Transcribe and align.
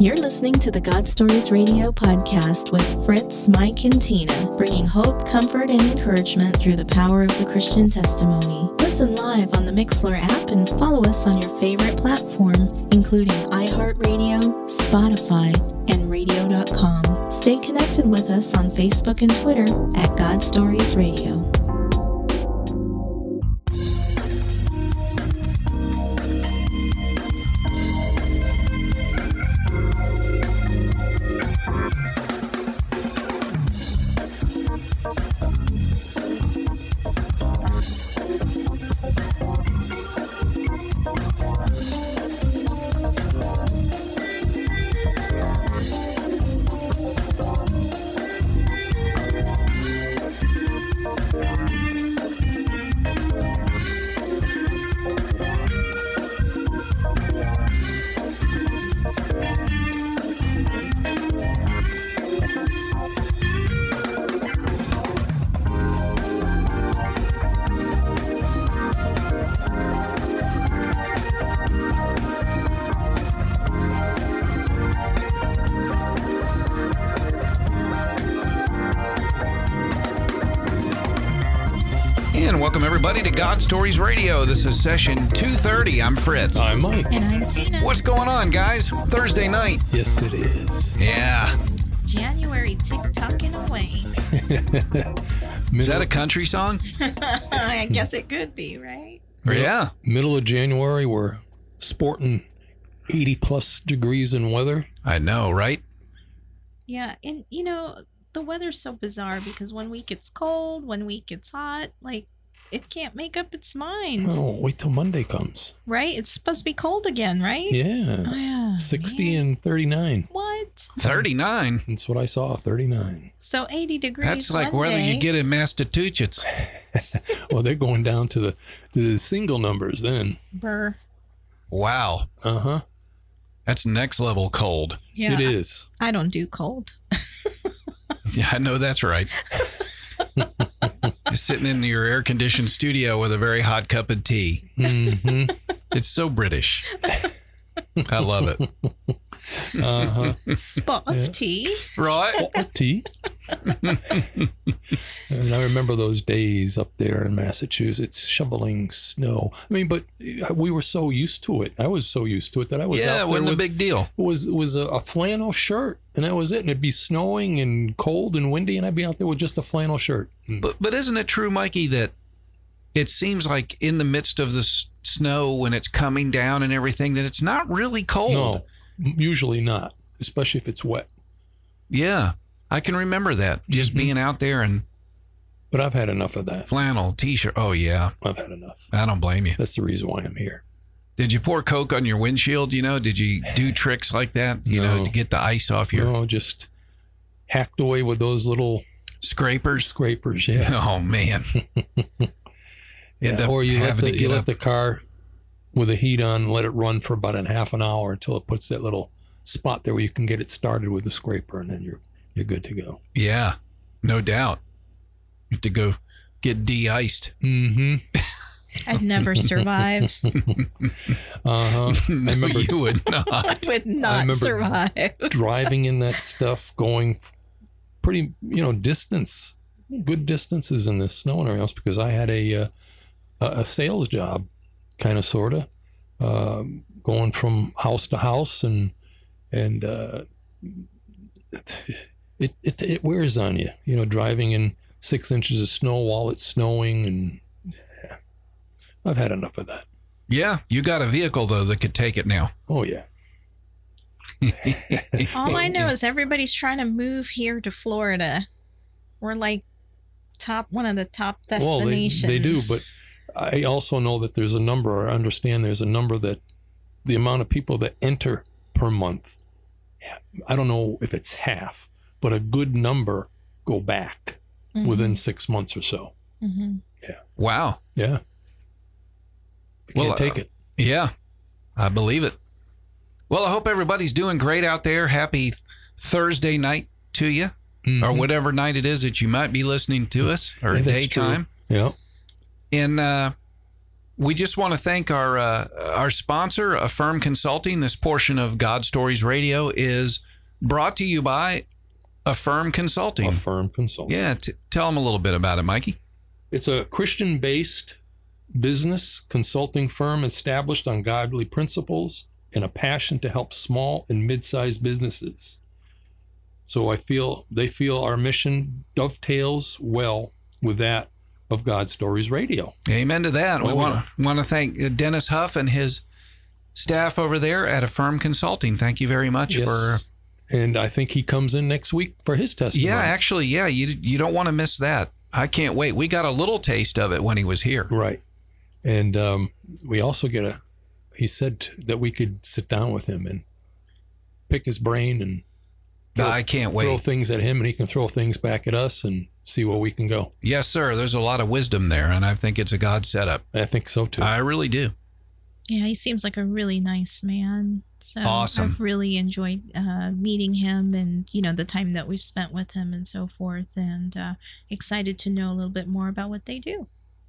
You're 0.00 0.16
listening 0.16 0.54
to 0.54 0.70
the 0.70 0.80
God 0.80 1.06
Stories 1.06 1.50
Radio 1.50 1.92
podcast 1.92 2.72
with 2.72 3.04
Fritz, 3.04 3.50
Mike, 3.50 3.84
and 3.84 4.00
Tina, 4.00 4.56
bringing 4.56 4.86
hope, 4.86 5.28
comfort, 5.28 5.68
and 5.68 5.78
encouragement 5.78 6.56
through 6.56 6.76
the 6.76 6.86
power 6.86 7.20
of 7.20 7.38
the 7.38 7.44
Christian 7.44 7.90
testimony. 7.90 8.72
Listen 8.78 9.14
live 9.16 9.52
on 9.52 9.66
the 9.66 9.72
Mixlr 9.72 10.18
app 10.18 10.48
and 10.48 10.66
follow 10.70 11.02
us 11.02 11.26
on 11.26 11.42
your 11.42 11.54
favorite 11.60 11.98
platform, 11.98 12.88
including 12.92 13.36
iHeartRadio, 13.50 14.40
Spotify, 14.70 15.54
and 15.92 16.10
radio.com. 16.10 17.30
Stay 17.30 17.58
connected 17.58 18.06
with 18.06 18.30
us 18.30 18.54
on 18.54 18.70
Facebook 18.70 19.20
and 19.20 19.36
Twitter 19.42 19.66
at 19.98 20.16
God 20.16 20.42
Stories 20.42 20.96
Radio. 20.96 21.59
Radio. 84.20 84.44
This 84.44 84.66
is 84.66 84.78
session 84.78 85.16
230. 85.16 86.02
I'm 86.02 86.14
Fritz. 86.14 86.58
I'm 86.58 86.82
Mike. 86.82 87.06
And 87.10 87.24
I'm 87.24 87.40
Tina. 87.48 87.80
What's 87.80 88.02
going 88.02 88.28
on, 88.28 88.50
guys? 88.50 88.90
Thursday 88.90 89.48
night. 89.48 89.78
Yes, 89.92 90.20
it 90.20 90.34
is. 90.34 90.94
Yeah. 90.98 91.56
January 92.04 92.76
tick-tocking 92.84 93.54
away. 93.54 93.84
Is 95.72 95.86
that 95.86 96.02
a 96.02 96.06
country 96.06 96.44
song? 96.44 96.80
I 97.00 97.88
guess 97.90 98.12
it 98.12 98.28
could 98.28 98.54
be, 98.54 98.76
right? 98.76 99.22
Yeah. 99.46 99.88
middle 100.02 100.36
of 100.36 100.44
January? 100.44 101.06
We're 101.06 101.38
sporting 101.78 102.44
80 103.08 103.36
plus 103.36 103.80
degrees 103.80 104.34
in 104.34 104.50
weather. 104.50 104.86
I 105.02 105.18
know, 105.18 105.50
right? 105.50 105.82
Yeah, 106.84 107.14
and 107.24 107.46
you 107.48 107.64
know, 107.64 108.02
the 108.34 108.42
weather's 108.42 108.82
so 108.82 108.92
bizarre 108.92 109.40
because 109.40 109.72
one 109.72 109.88
week 109.88 110.10
it's 110.10 110.28
cold, 110.28 110.84
one 110.84 111.06
week 111.06 111.32
it's 111.32 111.52
hot. 111.52 111.92
Like 112.02 112.26
it 112.72 112.88
can't 112.88 113.14
make 113.14 113.36
up 113.36 113.54
its 113.54 113.74
mind, 113.74 114.28
Oh, 114.30 114.56
wait 114.60 114.78
till 114.78 114.90
Monday 114.90 115.24
comes. 115.24 115.74
right? 115.86 116.16
It's 116.16 116.30
supposed 116.30 116.60
to 116.60 116.64
be 116.64 116.72
cold 116.74 117.06
again, 117.06 117.42
right? 117.42 117.70
Yeah. 117.70 118.24
Oh, 118.28 118.34
yeah. 118.34 118.76
60 118.76 119.32
man. 119.32 119.42
and 119.42 119.62
39. 119.62 120.28
what? 120.30 120.86
39. 120.98 121.82
That's 121.88 122.08
what 122.08 122.16
I 122.18 122.24
saw, 122.26 122.56
39. 122.56 123.32
So 123.38 123.66
80 123.70 123.98
degrees. 123.98 124.28
That's 124.28 124.50
like 124.50 124.72
one 124.72 124.88
weather 124.88 125.00
you 125.00 125.18
get 125.18 125.34
in 125.34 125.48
Massachusetts. 125.48 126.44
Well, 127.50 127.62
they're 127.64 127.74
going 127.74 128.04
down 128.04 128.28
to 128.28 128.40
the, 128.40 128.56
the 128.92 129.16
single 129.18 129.58
numbers 129.58 130.02
then. 130.02 130.38
Burr. 130.52 130.94
Wow. 131.68 132.28
Uh 132.44 132.58
huh. 132.60 132.80
That's 133.64 133.84
next 133.84 134.20
level 134.20 134.50
cold. 134.50 134.98
Yeah, 135.14 135.32
It 135.34 135.40
is. 135.40 135.88
I 136.00 136.10
don't 136.12 136.28
do 136.30 136.46
cold. 136.46 136.92
Yeah, 138.32 138.48
I 138.52 138.58
know 138.58 138.78
that's 138.78 139.02
right. 139.02 139.26
You're 141.30 141.36
sitting 141.36 141.66
in 141.66 141.82
your 141.84 142.04
air 142.04 142.22
conditioned 142.24 142.70
studio 142.70 143.20
with 143.20 143.32
a 143.32 143.38
very 143.38 143.60
hot 143.60 143.88
cup 143.88 144.10
of 144.10 144.24
tea. 144.24 144.64
hmm 144.74 145.44
It's 145.92 146.08
so 146.08 146.28
British. 146.28 146.84
I 148.10 148.18
love 148.18 148.48
it. 148.48 149.16
Uh 149.82 150.06
huh. 150.06 150.56
Spot 150.56 151.02
Yeah. 151.08 151.14
of 151.14 151.32
tea. 151.32 151.76
Right? 151.96 152.34
Spot 152.34 152.50
of 152.56 152.74
tea. 152.74 153.02
and 155.28 155.54
I 155.54 155.62
remember 155.62 155.96
those 155.96 156.20
days 156.22 156.76
up 156.78 156.96
there 156.96 157.24
in 157.24 157.34
Massachusetts 157.34 158.26
shoveling 158.26 158.90
snow. 158.90 159.50
I 159.54 159.74
mean, 159.74 159.88
but 159.88 160.04
we 160.54 160.70
were 160.70 160.82
so 160.82 161.10
used 161.10 161.42
to 161.44 161.62
it. 161.62 161.72
I 161.78 161.86
was 161.86 162.06
so 162.06 162.24
used 162.24 162.52
to 162.54 162.60
it 162.60 162.68
that 162.70 162.80
I 162.80 162.86
was 162.86 163.04
yeah, 163.04 163.10
out 163.10 163.14
it 163.14 163.18
there 163.18 163.42
wasn't 163.42 163.50
a 163.50 163.56
big 163.56 163.78
deal. 163.78 164.08
was 164.16 164.48
was 164.50 164.76
a, 164.76 164.86
a 164.86 165.00
flannel 165.00 165.52
shirt, 165.52 165.98
and 166.14 166.24
that 166.24 166.34
was 166.34 166.52
it. 166.52 166.60
And 166.60 166.70
it'd 166.70 166.80
be 166.80 166.90
snowing 166.90 167.60
and 167.60 167.96
cold 167.96 168.36
and 168.36 168.50
windy, 168.50 168.76
and 168.76 168.86
I'd 168.86 168.94
be 168.94 169.04
out 169.04 169.18
there 169.18 169.26
with 169.26 169.38
just 169.38 169.58
a 169.58 169.62
flannel 169.62 169.98
shirt. 169.98 170.30
But 170.60 170.76
but 170.80 170.94
isn't 170.94 171.16
it 171.16 171.26
true, 171.28 171.50
Mikey, 171.50 171.86
that 171.88 172.12
it 172.94 173.08
seems 173.08 173.46
like 173.46 173.76
in 173.80 173.98
the 173.98 174.04
midst 174.04 174.40
of 174.40 174.52
the 174.52 174.60
s- 174.60 174.86
snow 175.02 175.54
when 175.54 175.72
it's 175.72 175.86
coming 175.88 176.30
down 176.30 176.62
and 176.62 176.72
everything 176.72 177.14
that 177.14 177.24
it's 177.24 177.40
not 177.42 177.68
really 177.70 178.02
cold. 178.02 178.32
no, 178.34 178.64
usually 179.00 179.60
not, 179.60 179.94
especially 180.20 180.60
if 180.60 180.68
it's 180.68 180.84
wet. 180.84 181.08
Yeah, 181.88 182.32
I 182.70 182.80
can 182.80 182.94
remember 182.94 183.34
that 183.34 183.62
just 183.68 183.92
Mhm. 183.92 183.96
being 183.96 184.18
out 184.18 184.38
there 184.38 184.62
and. 184.62 184.82
But 185.72 185.80
I've 185.80 185.94
had 185.94 186.08
enough 186.08 186.34
of 186.36 186.46
that. 186.46 186.66
flannel 186.68 187.12
t-shirt. 187.12 187.52
Oh 187.56 187.72
yeah, 187.72 188.10
I've 188.24 188.36
had 188.36 188.50
enough. 188.50 188.88
I 188.92 189.06
don't 189.06 189.20
blame 189.20 189.46
you. 189.46 189.54
That's 189.56 189.76
the 189.76 189.82
reason 189.82 190.08
why 190.08 190.22
I'm 190.22 190.34
here. 190.36 190.64
Did 191.16 191.32
you 191.32 191.38
pour 191.40 191.62
Coke 191.62 191.92
on 191.92 192.04
your 192.04 192.16
windshield? 192.16 192.72
You 192.72 192.82
know, 192.82 192.98
did 192.98 193.18
you 193.18 193.42
do 193.54 193.70
tricks 193.72 194.12
like 194.12 194.32
that? 194.32 194.66
You 194.66 194.80
know, 194.82 195.04
to 195.04 195.10
get 195.10 195.30
the 195.30 195.38
ice 195.38 195.70
off 195.70 195.92
your 195.92 196.06
No, 196.06 196.26
just 196.26 196.66
hacked 197.46 197.78
away 197.80 198.02
with 198.02 198.18
those 198.18 198.46
little 198.46 198.82
scrapers? 199.20 199.86
scrapers. 199.86 200.48
Yeah. 200.48 200.70
Oh 200.88 200.98
man. 200.98 201.44
Yeah, 203.20 203.46
or 203.48 203.62
you 203.62 203.80
let 203.80 203.96
the 203.98 204.02
to 204.06 204.12
you 204.12 204.18
get 204.18 204.30
let 204.30 204.38
up. 204.40 204.44
the 204.46 204.54
car 204.54 205.02
with 205.74 205.88
the 205.88 205.96
heat 205.96 206.20
on, 206.20 206.48
let 206.48 206.64
it 206.64 206.70
run 206.70 207.00
for 207.00 207.14
about 207.14 207.36
a 207.36 207.46
half 207.48 207.72
an 207.72 207.82
hour 207.82 208.12
until 208.12 208.36
it 208.36 208.46
puts 208.46 208.68
that 208.68 208.82
little 208.82 209.10
spot 209.44 209.84
there 209.84 209.94
where 209.94 210.02
you 210.02 210.08
can 210.08 210.26
get 210.26 210.40
it 210.40 210.50
started 210.50 210.88
with 210.90 211.04
the 211.04 211.10
scraper, 211.10 211.60
and 211.60 211.70
then 211.70 211.82
you're 211.82 212.00
you're 212.34 212.44
good 212.44 212.64
to 212.64 212.74
go. 212.74 213.00
Yeah, 213.14 213.54
no 214.02 214.20
doubt. 214.20 214.60
You 215.50 215.56
have 215.56 215.60
to 215.62 215.70
go 215.70 215.94
get 216.42 216.64
de-iced. 216.64 217.32
Mm-hmm. 217.42 217.96
I'd 218.86 219.02
never 219.02 219.34
survive. 219.34 220.16
Uh 221.44 221.70
huh. 221.70 221.92
no, 222.08 222.32
remember- 222.32 222.60
you 222.60 222.78
would 222.78 223.02
I 223.06 223.24
not. 223.26 223.66
would 223.66 223.86
not 223.86 224.20
remember- 224.20 224.34
survive. 224.34 225.14
Driving 225.30 225.86
in 225.86 225.98
that 226.00 226.20
stuff, 226.20 226.74
going 226.76 227.18
pretty 228.02 228.32
you 228.42 228.62
know 228.62 228.72
distance, 228.72 229.54
good 230.04 230.26
distances 230.26 230.86
in 230.86 230.98
the 230.98 231.08
snow 231.08 231.34
and 231.40 231.42
everything 231.48 231.60
else 231.62 231.72
because 231.72 231.98
I 231.98 232.10
had 232.10 232.30
a 232.30 232.54
uh, 232.54 232.66
a 233.40 233.46
a 233.46 233.64
sales 233.64 234.06
job, 234.08 234.46
kind 235.00 235.18
of 235.18 235.24
sorta, 235.24 235.68
um, 236.20 236.84
going 237.02 237.32
from 237.32 237.72
house 237.78 238.06
to 238.08 238.18
house 238.18 238.62
and 238.62 238.92
and 239.50 239.84
uh, 239.84 240.22
it, 242.38 242.54
it 242.62 242.82
it 242.82 243.02
wears 243.02 243.36
on 243.36 243.56
you. 243.56 243.70
You 243.84 243.96
know, 243.96 244.04
driving 244.04 244.52
in 244.52 244.76
six 245.00 245.32
inches 245.32 245.60
of 245.60 245.68
snow 245.68 245.96
while 245.96 246.30
it's 246.30 246.44
snowing, 246.44 247.06
and 247.06 247.40
yeah, 247.64 248.16
I've 249.04 249.16
had 249.16 249.32
enough 249.32 249.58
of 249.58 249.66
that. 249.66 249.86
Yeah, 250.28 250.60
you 250.68 250.82
got 250.82 251.02
a 251.02 251.06
vehicle 251.06 251.46
though 251.46 251.64
that 251.64 251.80
could 251.80 251.94
take 251.94 252.16
it 252.16 252.26
now. 252.26 252.52
Oh 252.68 252.84
yeah, 252.84 253.02
All 255.34 255.56
I 255.56 255.68
know 255.68 255.88
is 255.88 256.02
everybody's 256.02 256.52
trying 256.52 256.78
to 256.78 256.84
move 256.84 257.28
here 257.28 257.60
to 257.60 257.70
Florida. 257.70 258.46
We're 259.20 259.34
like 259.34 259.64
top 260.38 260.68
one 260.70 260.86
of 260.86 260.96
the 260.96 261.04
top 261.04 261.42
destinations. 261.46 261.64
well 261.64 261.78
they, 261.86 262.08
destinations. 262.08 262.22
they 262.22 262.38
do, 262.38 262.62
but 262.68 262.82
I 263.36 263.62
also 263.64 263.98
know 263.98 264.18
that 264.18 264.34
there's 264.34 264.54
a 264.54 264.60
number. 264.60 264.90
or 264.90 265.10
I 265.10 265.14
understand 265.14 265.64
there's 265.64 265.80
a 265.82 265.86
number 265.86 266.18
that 266.18 266.40
the 267.04 267.14
amount 267.14 267.42
of 267.42 267.48
people 267.48 267.78
that 267.78 267.96
enter 268.02 268.44
per 268.74 268.90
month. 268.90 269.36
I 270.48 270.56
don't 270.56 270.68
know 270.68 270.96
if 271.00 271.12
it's 271.14 271.34
half, 271.34 271.90
but 272.20 272.32
a 272.32 272.40
good 272.40 272.74
number 272.74 273.28
go 273.64 273.80
back 273.80 274.36
Mhm. 274.74 274.86
within 274.86 275.14
six 275.16 275.48
months 275.48 275.76
or 275.76 275.82
so. 275.82 276.12
Mhm. 276.42 276.80
Wow. 277.36 277.80
Yeah. 277.94 278.20
They 279.88 280.00
Well, 280.00 280.06
can't 280.14 280.18
take 280.18 280.38
uh, 280.38 280.40
it. 280.42 280.50
Yeah, 280.78 281.10
I 281.76 281.88
believe 281.88 282.24
it. 282.24 282.34
Well, 283.28 283.44
I 283.44 283.50
hope 283.50 283.66
everybody's 283.68 284.12
doing 284.12 284.38
great 284.38 284.64
out 284.64 284.82
there. 284.84 285.08
Happy 285.08 285.52
Thursday 285.96 286.56
night 286.58 286.88
to 287.14 287.26
you, 287.26 287.46
or 287.86 287.90
Mhm. 287.90 288.16
whatever 288.18 288.52
night 288.52 288.76
it 288.76 288.86
is 288.86 289.02
that 289.02 289.20
you 289.20 289.28
might 289.28 289.52
be 289.52 289.62
listening 289.62 290.06
to 290.08 290.30
us, 290.30 290.54
or 290.62 290.76
Yeah, 290.76 290.82
daytime. 290.82 291.46
Yeah. 291.68 291.92
And 292.72 293.00
uh, 293.00 293.32
we 294.16 294.34
just 294.34 294.56
want 294.56 294.74
to 294.74 294.78
thank 294.78 295.10
our 295.10 295.38
uh, 295.38 295.68
our 295.94 296.10
sponsor, 296.10 296.74
Affirm 296.74 297.20
Consulting. 297.20 297.80
This 297.80 297.96
portion 297.96 298.38
of 298.38 298.58
God 298.58 298.84
Stories 298.84 299.24
Radio 299.24 299.70
is 299.74 300.20
brought 300.62 300.96
to 300.96 301.04
you 301.04 301.22
by 301.22 301.66
Affirm 302.26 302.70
Consulting. 302.70 303.28
Affirm 303.28 303.70
Consulting. 303.70 304.16
Yeah, 304.16 304.34
t- 304.34 304.52
tell 304.70 304.86
them 304.86 304.96
a 304.96 305.00
little 305.00 305.18
bit 305.18 305.34
about 305.34 305.58
it, 305.58 305.62
Mikey. 305.62 305.98
It's 306.50 306.68
a 306.68 306.84
Christian 306.84 307.38
based 307.38 307.96
business 308.58 309.20
consulting 309.28 309.88
firm 309.88 310.24
established 310.24 310.88
on 310.88 311.02
godly 311.02 311.44
principles 311.44 312.24
and 312.52 312.64
a 312.64 312.68
passion 312.68 313.18
to 313.20 313.28
help 313.28 313.52
small 313.52 314.06
and 314.08 314.26
mid 314.26 314.44
sized 314.44 314.82
businesses. 314.82 315.58
So 316.66 316.90
I 316.90 316.96
feel 316.96 317.46
they 317.50 317.66
feel 317.66 317.98
our 317.98 318.16
mission 318.16 318.84
dovetails 318.94 319.78
well 319.80 320.32
with 320.62 320.78
that 320.78 321.10
of 321.52 321.64
God 321.64 321.88
Stories 321.90 322.30
Radio. 322.30 322.74
Amen 322.88 323.22
to 323.24 323.30
that. 323.32 323.62
we 323.62 323.70
Oh, 323.70 323.74
want 323.74 324.06
want 324.18 324.38
to 324.38 324.44
thank 324.44 324.80
uh, 324.82 324.88
Dennis 324.88 325.28
Huff 325.28 325.56
and 325.56 325.70
his 325.70 326.02
staff 326.74 327.18
over 327.18 327.38
there 327.38 327.66
at 327.66 327.82
Affirm 327.84 328.18
Consulting. 328.18 328.76
Thank 328.76 329.00
you 329.00 329.08
very 329.08 329.30
much 329.30 329.56
for. 329.58 329.96
and 330.50 330.76
I 330.76 330.88
think 330.88 331.10
he 331.12 331.22
comes 331.22 331.54
in 331.54 331.68
next 331.68 331.92
week 331.92 332.14
for 332.24 332.36
his 332.36 332.54
testimony. 332.54 332.88
Yeah, 332.88 332.98
actually, 333.00 333.46
yeah, 333.46 333.66
you 333.66 333.96
you 334.00 334.18
don't 334.18 334.34
want 334.34 334.46
to 334.46 334.52
miss 334.52 334.76
that. 334.78 335.10
I 335.32 335.46
can't 335.46 335.74
wait. 335.74 335.92
We 335.94 336.08
got 336.08 336.24
a 336.24 336.30
little 336.30 336.58
taste 336.58 336.98
of 336.98 337.12
it 337.12 337.22
when 337.22 337.36
he 337.36 337.44
was 337.44 337.62
here. 337.62 337.86
Right. 337.90 338.20
And 338.82 339.16
um, 339.16 339.50
we 339.86 340.00
also 340.00 340.26
get 340.26 340.44
a, 340.44 340.60
he 341.14 341.26
said 341.26 341.68
that 341.78 341.98
we 341.98 342.10
could 342.10 342.44
sit 342.44 342.68
down 342.68 342.92
with 342.92 343.06
him 343.06 343.26
and 343.26 343.42
pick 344.48 344.64
his 344.64 344.78
brain 344.78 345.20
and 345.22 345.42
throw, 346.16 346.26
I 346.26 346.42
can't 346.42 346.72
wait. 346.74 346.84
throw 346.86 346.96
things 346.98 347.30
at 347.30 347.40
him 347.40 347.58
and 347.58 347.66
he 347.66 347.72
can 347.72 347.86
throw 347.86 348.08
things 348.08 348.38
back 348.38 348.66
at 348.66 348.74
us 348.74 349.04
and 349.04 349.28
see 349.50 349.64
where 349.64 349.78
we 349.78 349.90
can 349.90 350.06
go. 350.06 350.32
Yes, 350.40 350.66
sir. 350.68 350.94
There's 350.96 351.14
a 351.14 351.20
lot 351.20 351.40
of 351.40 351.48
wisdom 351.48 351.88
there, 351.88 352.06
and 352.10 352.24
I 352.24 352.34
think 352.34 352.58
it's 352.58 352.72
a 352.72 352.78
God 352.78 353.04
setup. 353.06 353.42
I 353.52 353.64
think 353.64 353.88
so 353.88 354.06
too. 354.06 354.22
I 354.22 354.38
really 354.38 354.68
do. 354.68 354.90
Yeah, 355.68 355.84
he 355.84 355.94
seems 355.94 356.24
like 356.24 356.36
a 356.36 356.44
really 356.44 356.80
nice 356.80 357.22
man. 357.22 357.82
So 358.00 358.22
Awesome. 358.22 358.72
I've 358.72 358.80
really 358.80 359.16
enjoyed 359.16 359.70
uh, 359.74 360.10
meeting 360.10 360.54
him 360.54 360.94
and 360.94 361.28
you 361.32 361.42
know 361.42 361.52
the 361.52 361.66
time 361.66 361.92
that 361.92 362.08
we've 362.08 362.22
spent 362.22 362.50
with 362.52 362.72
him 362.72 362.92
and 362.92 363.06
so 363.06 363.26
forth, 363.26 363.76
and 363.76 364.16
uh, 364.16 364.34
excited 364.68 365.18
to 365.20 365.30
know 365.30 365.48
a 365.48 365.54
little 365.54 365.70
bit 365.70 365.86
more 365.86 366.08
about 366.08 366.30
what 366.30 366.46
they 366.46 366.58
do. 366.58 366.86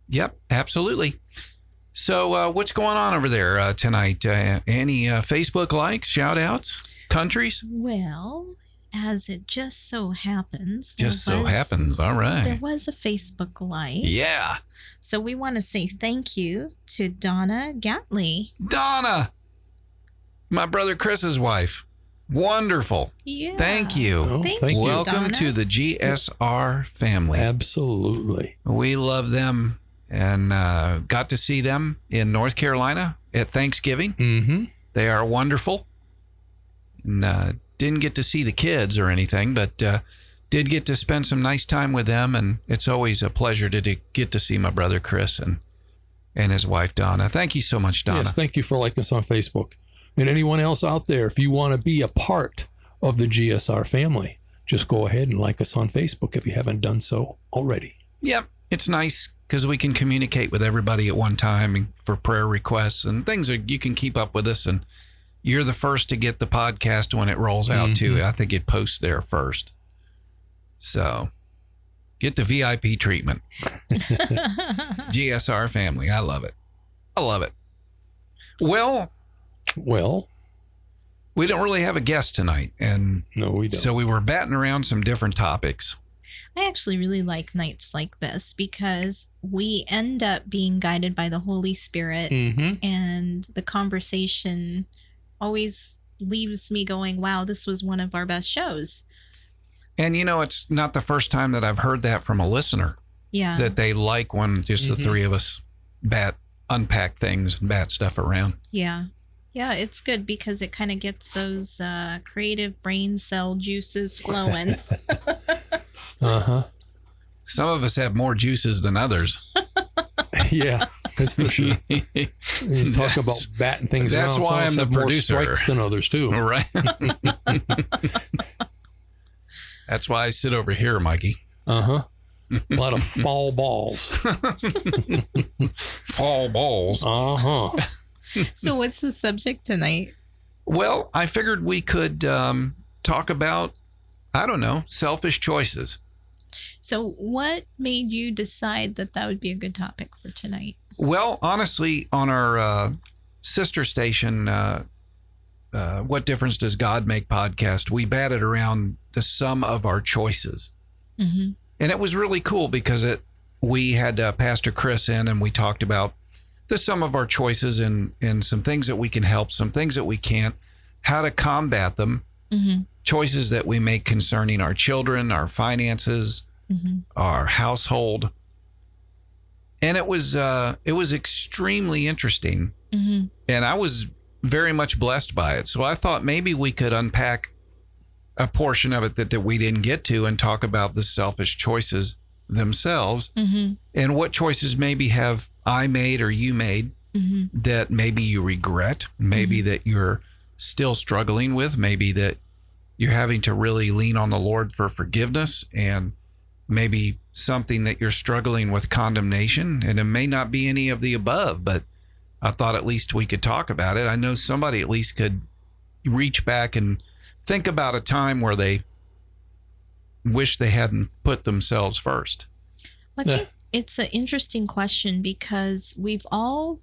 Yep, 0.09 0.37
absolutely. 0.49 1.19
So, 1.93 2.33
uh, 2.33 2.49
what's 2.49 2.71
going 2.71 2.95
on 2.97 3.13
over 3.13 3.27
there 3.27 3.59
uh, 3.59 3.73
tonight? 3.73 4.25
Uh, 4.25 4.61
any 4.65 5.09
uh, 5.09 5.21
Facebook 5.21 5.73
likes, 5.73 6.07
shout 6.07 6.37
outs, 6.37 6.81
countries? 7.09 7.63
Well, 7.69 8.55
as 8.93 9.29
it 9.29 9.47
just 9.47 9.87
so 9.89 10.11
happens, 10.11 10.95
there 10.95 11.09
Just 11.09 11.23
so 11.23 11.43
happens. 11.45 11.99
All 11.99 12.13
right. 12.15 12.43
there 12.43 12.59
was 12.61 12.87
a 12.87 12.91
Facebook 12.91 13.61
Live. 13.61 14.03
Yeah. 14.03 14.57
So 14.99 15.19
we 15.19 15.33
want 15.35 15.55
to 15.55 15.61
say 15.61 15.87
thank 15.87 16.35
you 16.37 16.71
to 16.87 17.07
Donna 17.09 17.73
Gatley. 17.73 18.51
Donna, 18.65 19.31
my 20.49 20.65
brother 20.65 20.95
Chris's 20.95 21.39
wife. 21.39 21.85
Wonderful. 22.29 23.11
Yeah. 23.25 23.57
Thank 23.57 23.95
you. 23.97 24.19
Oh, 24.21 24.41
Thank 24.43 24.59
thank 24.59 24.73
you. 24.73 24.79
you. 24.79 24.83
Welcome 24.85 25.13
Donna. 25.13 25.29
to 25.33 25.51
the 25.51 25.65
GSR 25.65 26.85
family. 26.87 27.39
Absolutely. 27.39 28.55
We 28.63 28.95
love 28.95 29.31
them 29.31 29.79
and 30.09 30.53
uh, 30.53 30.99
got 31.07 31.29
to 31.29 31.37
see 31.37 31.59
them 31.61 31.97
in 32.09 32.31
North 32.31 32.55
Carolina 32.55 33.17
at 33.33 33.51
Thanksgiving. 33.51 34.13
Mm-hmm. 34.13 34.63
They 34.93 35.09
are 35.09 35.25
wonderful. 35.25 35.85
And, 37.03 37.23
uh, 37.25 37.53
didn't 37.81 37.99
get 37.99 38.13
to 38.13 38.21
see 38.21 38.43
the 38.43 38.51
kids 38.51 38.99
or 38.99 39.09
anything, 39.09 39.55
but 39.55 39.81
uh, 39.81 39.99
did 40.51 40.69
get 40.69 40.85
to 40.85 40.95
spend 40.95 41.25
some 41.25 41.41
nice 41.41 41.65
time 41.65 41.91
with 41.93 42.05
them. 42.05 42.35
And 42.35 42.59
it's 42.67 42.87
always 42.87 43.23
a 43.23 43.29
pleasure 43.31 43.69
to, 43.69 43.81
to 43.81 43.95
get 44.13 44.29
to 44.31 44.39
see 44.39 44.59
my 44.59 44.69
brother 44.69 44.99
Chris 44.99 45.39
and 45.39 45.59
and 46.35 46.51
his 46.51 46.65
wife 46.65 46.93
Donna. 46.93 47.27
Thank 47.27 47.55
you 47.55 47.61
so 47.61 47.79
much, 47.79 48.05
Donna. 48.05 48.19
Yes, 48.19 48.35
thank 48.35 48.55
you 48.55 48.61
for 48.61 48.77
liking 48.77 49.01
us 49.01 49.11
on 49.11 49.23
Facebook. 49.23 49.73
And 50.15 50.29
anyone 50.29 50.59
else 50.59 50.83
out 50.83 51.07
there, 51.07 51.25
if 51.25 51.39
you 51.39 51.49
want 51.49 51.73
to 51.73 51.79
be 51.79 52.01
a 52.01 52.07
part 52.07 52.67
of 53.01 53.17
the 53.17 53.25
GSR 53.25 53.85
family, 53.87 54.39
just 54.65 54.87
go 54.87 55.07
ahead 55.07 55.29
and 55.31 55.39
like 55.39 55.59
us 55.59 55.75
on 55.75 55.89
Facebook 55.89 56.37
if 56.37 56.45
you 56.45 56.53
haven't 56.53 56.81
done 56.81 57.01
so 57.01 57.39
already. 57.51 57.95
Yep, 58.21 58.45
it's 58.69 58.87
nice 58.87 59.29
because 59.47 59.65
we 59.65 59.77
can 59.77 59.93
communicate 59.93 60.51
with 60.51 60.61
everybody 60.61 61.07
at 61.07 61.17
one 61.17 61.35
time 61.35 61.75
and 61.75 61.87
for 61.95 62.15
prayer 62.15 62.47
requests 62.47 63.03
and 63.03 63.25
things 63.25 63.47
that 63.47 63.69
you 63.71 63.79
can 63.79 63.95
keep 63.95 64.15
up 64.15 64.35
with 64.35 64.47
us. 64.47 64.67
And 64.67 64.85
you're 65.43 65.63
the 65.63 65.73
first 65.73 66.09
to 66.09 66.15
get 66.15 66.39
the 66.39 66.47
podcast 66.47 67.13
when 67.13 67.29
it 67.29 67.37
rolls 67.37 67.69
out 67.69 67.95
too. 67.95 68.15
Mhm. 68.15 68.23
I 68.23 68.31
think 68.31 68.53
it 68.53 68.65
posts 68.67 68.99
there 68.99 69.21
first. 69.21 69.71
So 70.77 71.29
get 72.19 72.35
the 72.35 72.43
VIP 72.43 72.99
treatment. 72.99 73.41
GSR 75.11 75.69
family. 75.69 76.09
I 76.09 76.19
love 76.19 76.43
it. 76.43 76.53
I 77.15 77.21
love 77.21 77.41
it. 77.41 77.51
Well, 78.59 79.11
Well, 79.75 80.27
we 81.35 81.47
don't 81.47 81.61
really 81.61 81.81
have 81.81 81.95
a 81.95 82.01
guest 82.01 82.35
tonight. 82.35 82.73
And 82.79 83.23
no, 83.35 83.51
we 83.51 83.67
don't. 83.67 83.79
so 83.79 83.93
we 83.93 84.05
were 84.05 84.21
batting 84.21 84.53
around 84.53 84.83
some 84.83 85.01
different 85.01 85.35
topics. 85.35 85.95
I 86.57 86.65
actually 86.67 86.97
really 86.97 87.21
like 87.21 87.55
nights 87.55 87.93
like 87.93 88.19
this 88.19 88.51
because 88.51 89.25
we 89.41 89.85
end 89.87 90.21
up 90.21 90.49
being 90.49 90.79
guided 90.79 91.15
by 91.15 91.29
the 91.29 91.39
Holy 91.39 91.73
Spirit, 91.73 92.29
mm-hmm. 92.31 92.73
and 92.85 93.47
the 93.53 93.61
conversation 93.61 94.85
always 95.41 95.99
leaves 96.21 96.69
me 96.71 96.85
going, 96.85 97.19
wow, 97.19 97.43
this 97.43 97.65
was 97.67 97.83
one 97.83 97.99
of 97.99 98.13
our 98.15 98.25
best 98.25 98.47
shows. 98.47 99.03
And 99.97 100.15
you 100.15 100.23
know, 100.23 100.41
it's 100.41 100.67
not 100.69 100.93
the 100.93 101.01
first 101.01 101.31
time 101.31 101.51
that 101.51 101.63
I've 101.63 101.79
heard 101.79 102.01
that 102.03 102.23
from 102.23 102.39
a 102.39 102.47
listener. 102.47 102.97
Yeah. 103.33 103.57
that 103.59 103.75
they 103.75 103.93
like 103.93 104.33
when 104.33 104.61
just 104.61 104.87
the 104.89 104.93
Mhm. 104.95 105.03
three 105.03 105.23
of 105.23 105.31
us 105.31 105.61
bat 106.03 106.35
unpack 106.69 107.15
things 107.17 107.57
and 107.59 107.69
bat 107.69 107.89
stuff 107.91 108.17
around. 108.17 108.53
yeah. 108.71 109.05
Yeah, 109.53 109.73
it's 109.73 109.99
good 109.99 110.25
because 110.25 110.61
it 110.61 110.71
kind 110.71 110.91
of 110.93 111.01
gets 111.01 111.29
those 111.31 111.81
uh, 111.81 112.19
creative 112.23 112.81
brain 112.81 113.17
cell 113.17 113.55
juices 113.55 114.17
flowing. 114.19 114.75
Uh-huh. 116.21 116.63
Some 117.43 117.67
of 117.67 117.83
us 117.83 117.95
have 117.95 118.15
more 118.15 118.35
juices 118.35 118.81
than 118.81 118.95
others. 118.95 119.39
yeah, 120.51 120.85
that's 121.17 121.33
for 121.33 121.49
sure. 121.49 121.77
You 121.89 122.91
talk 122.91 123.15
That's- 123.15 123.17
about 123.17 123.47
batting 123.57 123.87
things 123.87 124.13
out. 124.13 124.25
that's 124.25 124.37
around. 124.37 124.43
Some 124.43 124.51
why 124.53 124.61
of 124.63 124.67
I'm 124.67 124.75
the 124.75 124.81
have 124.81 124.91
more 124.91 125.01
producer. 125.03 125.21
strikes 125.41 125.65
than 125.65 125.79
others 125.79 126.09
too. 126.09 126.33
All 126.33 126.41
right. 126.41 126.65
That's 129.87 130.07
why 130.07 130.25
I 130.25 130.29
sit 130.29 130.53
over 130.53 130.71
here, 130.71 130.99
Mikey. 130.99 131.35
Uh-huh. 131.67 132.03
A 132.51 132.61
lot 132.75 132.93
of 132.93 133.03
fall 133.03 133.51
balls. 133.51 134.09
Fall 135.75 136.49
balls. 136.49 137.03
Uh-huh. 137.03 137.71
so, 138.53 138.75
what's 138.75 138.99
the 138.99 139.11
subject 139.11 139.65
tonight? 139.65 140.13
Well, 140.65 141.09
I 141.13 141.25
figured 141.25 141.63
we 141.63 141.81
could 141.81 142.23
um, 142.25 142.75
talk 143.03 143.29
about, 143.29 143.79
I 144.33 144.45
don't 144.45 144.59
know, 144.59 144.83
selfish 144.85 145.39
choices. 145.39 145.97
So, 146.81 147.11
what 147.11 147.63
made 147.79 148.11
you 148.11 148.31
decide 148.31 148.95
that 148.95 149.13
that 149.13 149.27
would 149.27 149.39
be 149.39 149.51
a 149.51 149.55
good 149.55 149.75
topic 149.75 150.15
for 150.17 150.29
tonight? 150.29 150.75
Well, 151.01 151.39
honestly, 151.41 152.07
on 152.13 152.29
our 152.29 152.59
uh, 152.59 152.91
sister 153.41 153.83
station, 153.83 154.47
uh, 154.47 154.83
uh, 155.73 156.01
What 156.01 156.25
Difference 156.25 156.59
Does 156.59 156.75
God 156.75 157.07
Make 157.07 157.27
podcast, 157.27 157.89
we 157.89 158.05
batted 158.05 158.43
around 158.43 158.97
the 159.13 159.23
sum 159.23 159.63
of 159.63 159.83
our 159.83 159.99
choices. 159.99 160.69
Mm-hmm. 161.17 161.53
And 161.79 161.91
it 161.91 161.97
was 161.97 162.15
really 162.15 162.39
cool 162.39 162.67
because 162.67 163.03
it 163.03 163.21
we 163.61 163.93
had 163.93 164.19
uh, 164.19 164.31
Pastor 164.33 164.71
Chris 164.71 165.09
in 165.09 165.27
and 165.27 165.41
we 165.41 165.49
talked 165.49 165.81
about 165.81 166.13
the 166.67 166.77
sum 166.77 167.01
of 167.01 167.15
our 167.15 167.25
choices 167.25 167.79
and, 167.79 168.13
and 168.21 168.43
some 168.43 168.61
things 168.61 168.85
that 168.85 168.95
we 168.95 169.09
can 169.09 169.23
help, 169.23 169.51
some 169.51 169.71
things 169.71 169.95
that 169.95 170.03
we 170.03 170.17
can't, 170.17 170.53
how 171.01 171.21
to 171.23 171.31
combat 171.31 171.95
them, 171.95 172.23
Mm-hmm. 172.51 172.81
choices 173.03 173.49
that 173.49 173.65
we 173.65 173.79
make 173.79 174.03
concerning 174.03 174.61
our 174.61 174.73
children, 174.75 175.31
our 175.31 175.47
finances, 175.47 176.43
Mm-hmm. 176.71 176.99
our 177.15 177.47
household. 177.47 178.29
And 179.81 179.97
it 179.97 180.05
was 180.07 180.35
uh, 180.35 180.75
it 180.85 180.93
was 180.93 181.13
extremely 181.13 182.07
interesting 182.07 182.73
Mm-hmm. 182.93 183.27
and 183.47 183.63
I 183.63 183.75
was 183.75 184.07
very 184.43 184.73
much 184.73 184.99
blessed 184.99 185.33
by 185.33 185.55
it. 185.55 185.67
So 185.69 185.81
I 185.81 185.95
thought 185.95 186.25
maybe 186.25 186.53
we 186.53 186.73
could 186.73 186.91
unpack 186.91 187.53
a 188.35 188.47
portion 188.47 188.91
of 188.91 189.03
it 189.03 189.15
that, 189.15 189.29
that 189.29 189.39
we 189.41 189.57
didn't 189.57 189.81
get 189.81 190.03
to 190.05 190.25
and 190.25 190.37
talk 190.37 190.61
about 190.63 190.93
the 190.93 191.03
selfish 191.03 191.57
choices 191.57 192.17
themselves 192.49 193.31
Mm-hmm. 193.37 193.73
and 193.93 194.15
what 194.15 194.31
choices 194.33 194.75
maybe 194.75 195.07
have 195.09 195.47
I 195.65 195.87
made 195.87 196.19
or 196.21 196.29
you 196.31 196.53
made 196.53 196.91
Mm-hmm. 197.13 197.59
that 197.61 197.89
maybe 197.91 198.23
you 198.23 198.41
regret, 198.41 199.07
maybe 199.19 199.61
that 199.61 199.85
you're 199.87 200.21
still 200.57 200.95
struggling 200.95 201.55
with, 201.55 201.77
maybe 201.77 202.11
that 202.13 202.37
you're 202.97 203.11
having 203.11 203.41
to 203.41 203.53
really 203.53 203.91
lean 203.91 204.15
on 204.17 204.29
the 204.29 204.39
Lord 204.39 204.71
for 204.73 204.87
forgiveness 204.89 205.65
and 205.73 206.11
maybe 206.71 207.19
something 207.33 207.83
that 207.83 207.99
you're 207.99 208.11
struggling 208.11 208.71
with 208.71 208.89
condemnation 208.89 209.83
and 209.85 209.99
it 209.99 210.05
may 210.05 210.25
not 210.25 210.49
be 210.49 210.67
any 210.67 210.89
of 210.89 211.01
the 211.01 211.13
above, 211.13 211.63
but 211.63 211.83
I 212.41 212.51
thought 212.51 212.75
at 212.75 212.85
least 212.85 213.13
we 213.13 213.25
could 213.25 213.43
talk 213.43 213.69
about 213.69 213.97
it. 213.97 214.07
I 214.07 214.15
know 214.15 214.35
somebody 214.35 214.81
at 214.81 214.89
least 214.89 215.15
could 215.15 215.41
reach 216.05 216.45
back 216.45 216.75
and 216.75 217.03
think 217.43 217.67
about 217.67 217.93
a 217.93 218.01
time 218.01 218.41
where 218.41 218.55
they 218.55 218.83
wish 220.25 220.57
they 220.57 220.69
hadn't 220.69 221.09
put 221.23 221.43
themselves 221.43 221.97
first. 221.97 222.47
I 223.17 223.23
think 223.23 223.49
it's 223.71 223.99
an 223.99 224.07
interesting 224.07 224.65
question 224.65 225.21
because 225.21 225.93
we've 225.97 226.25
all 226.31 226.79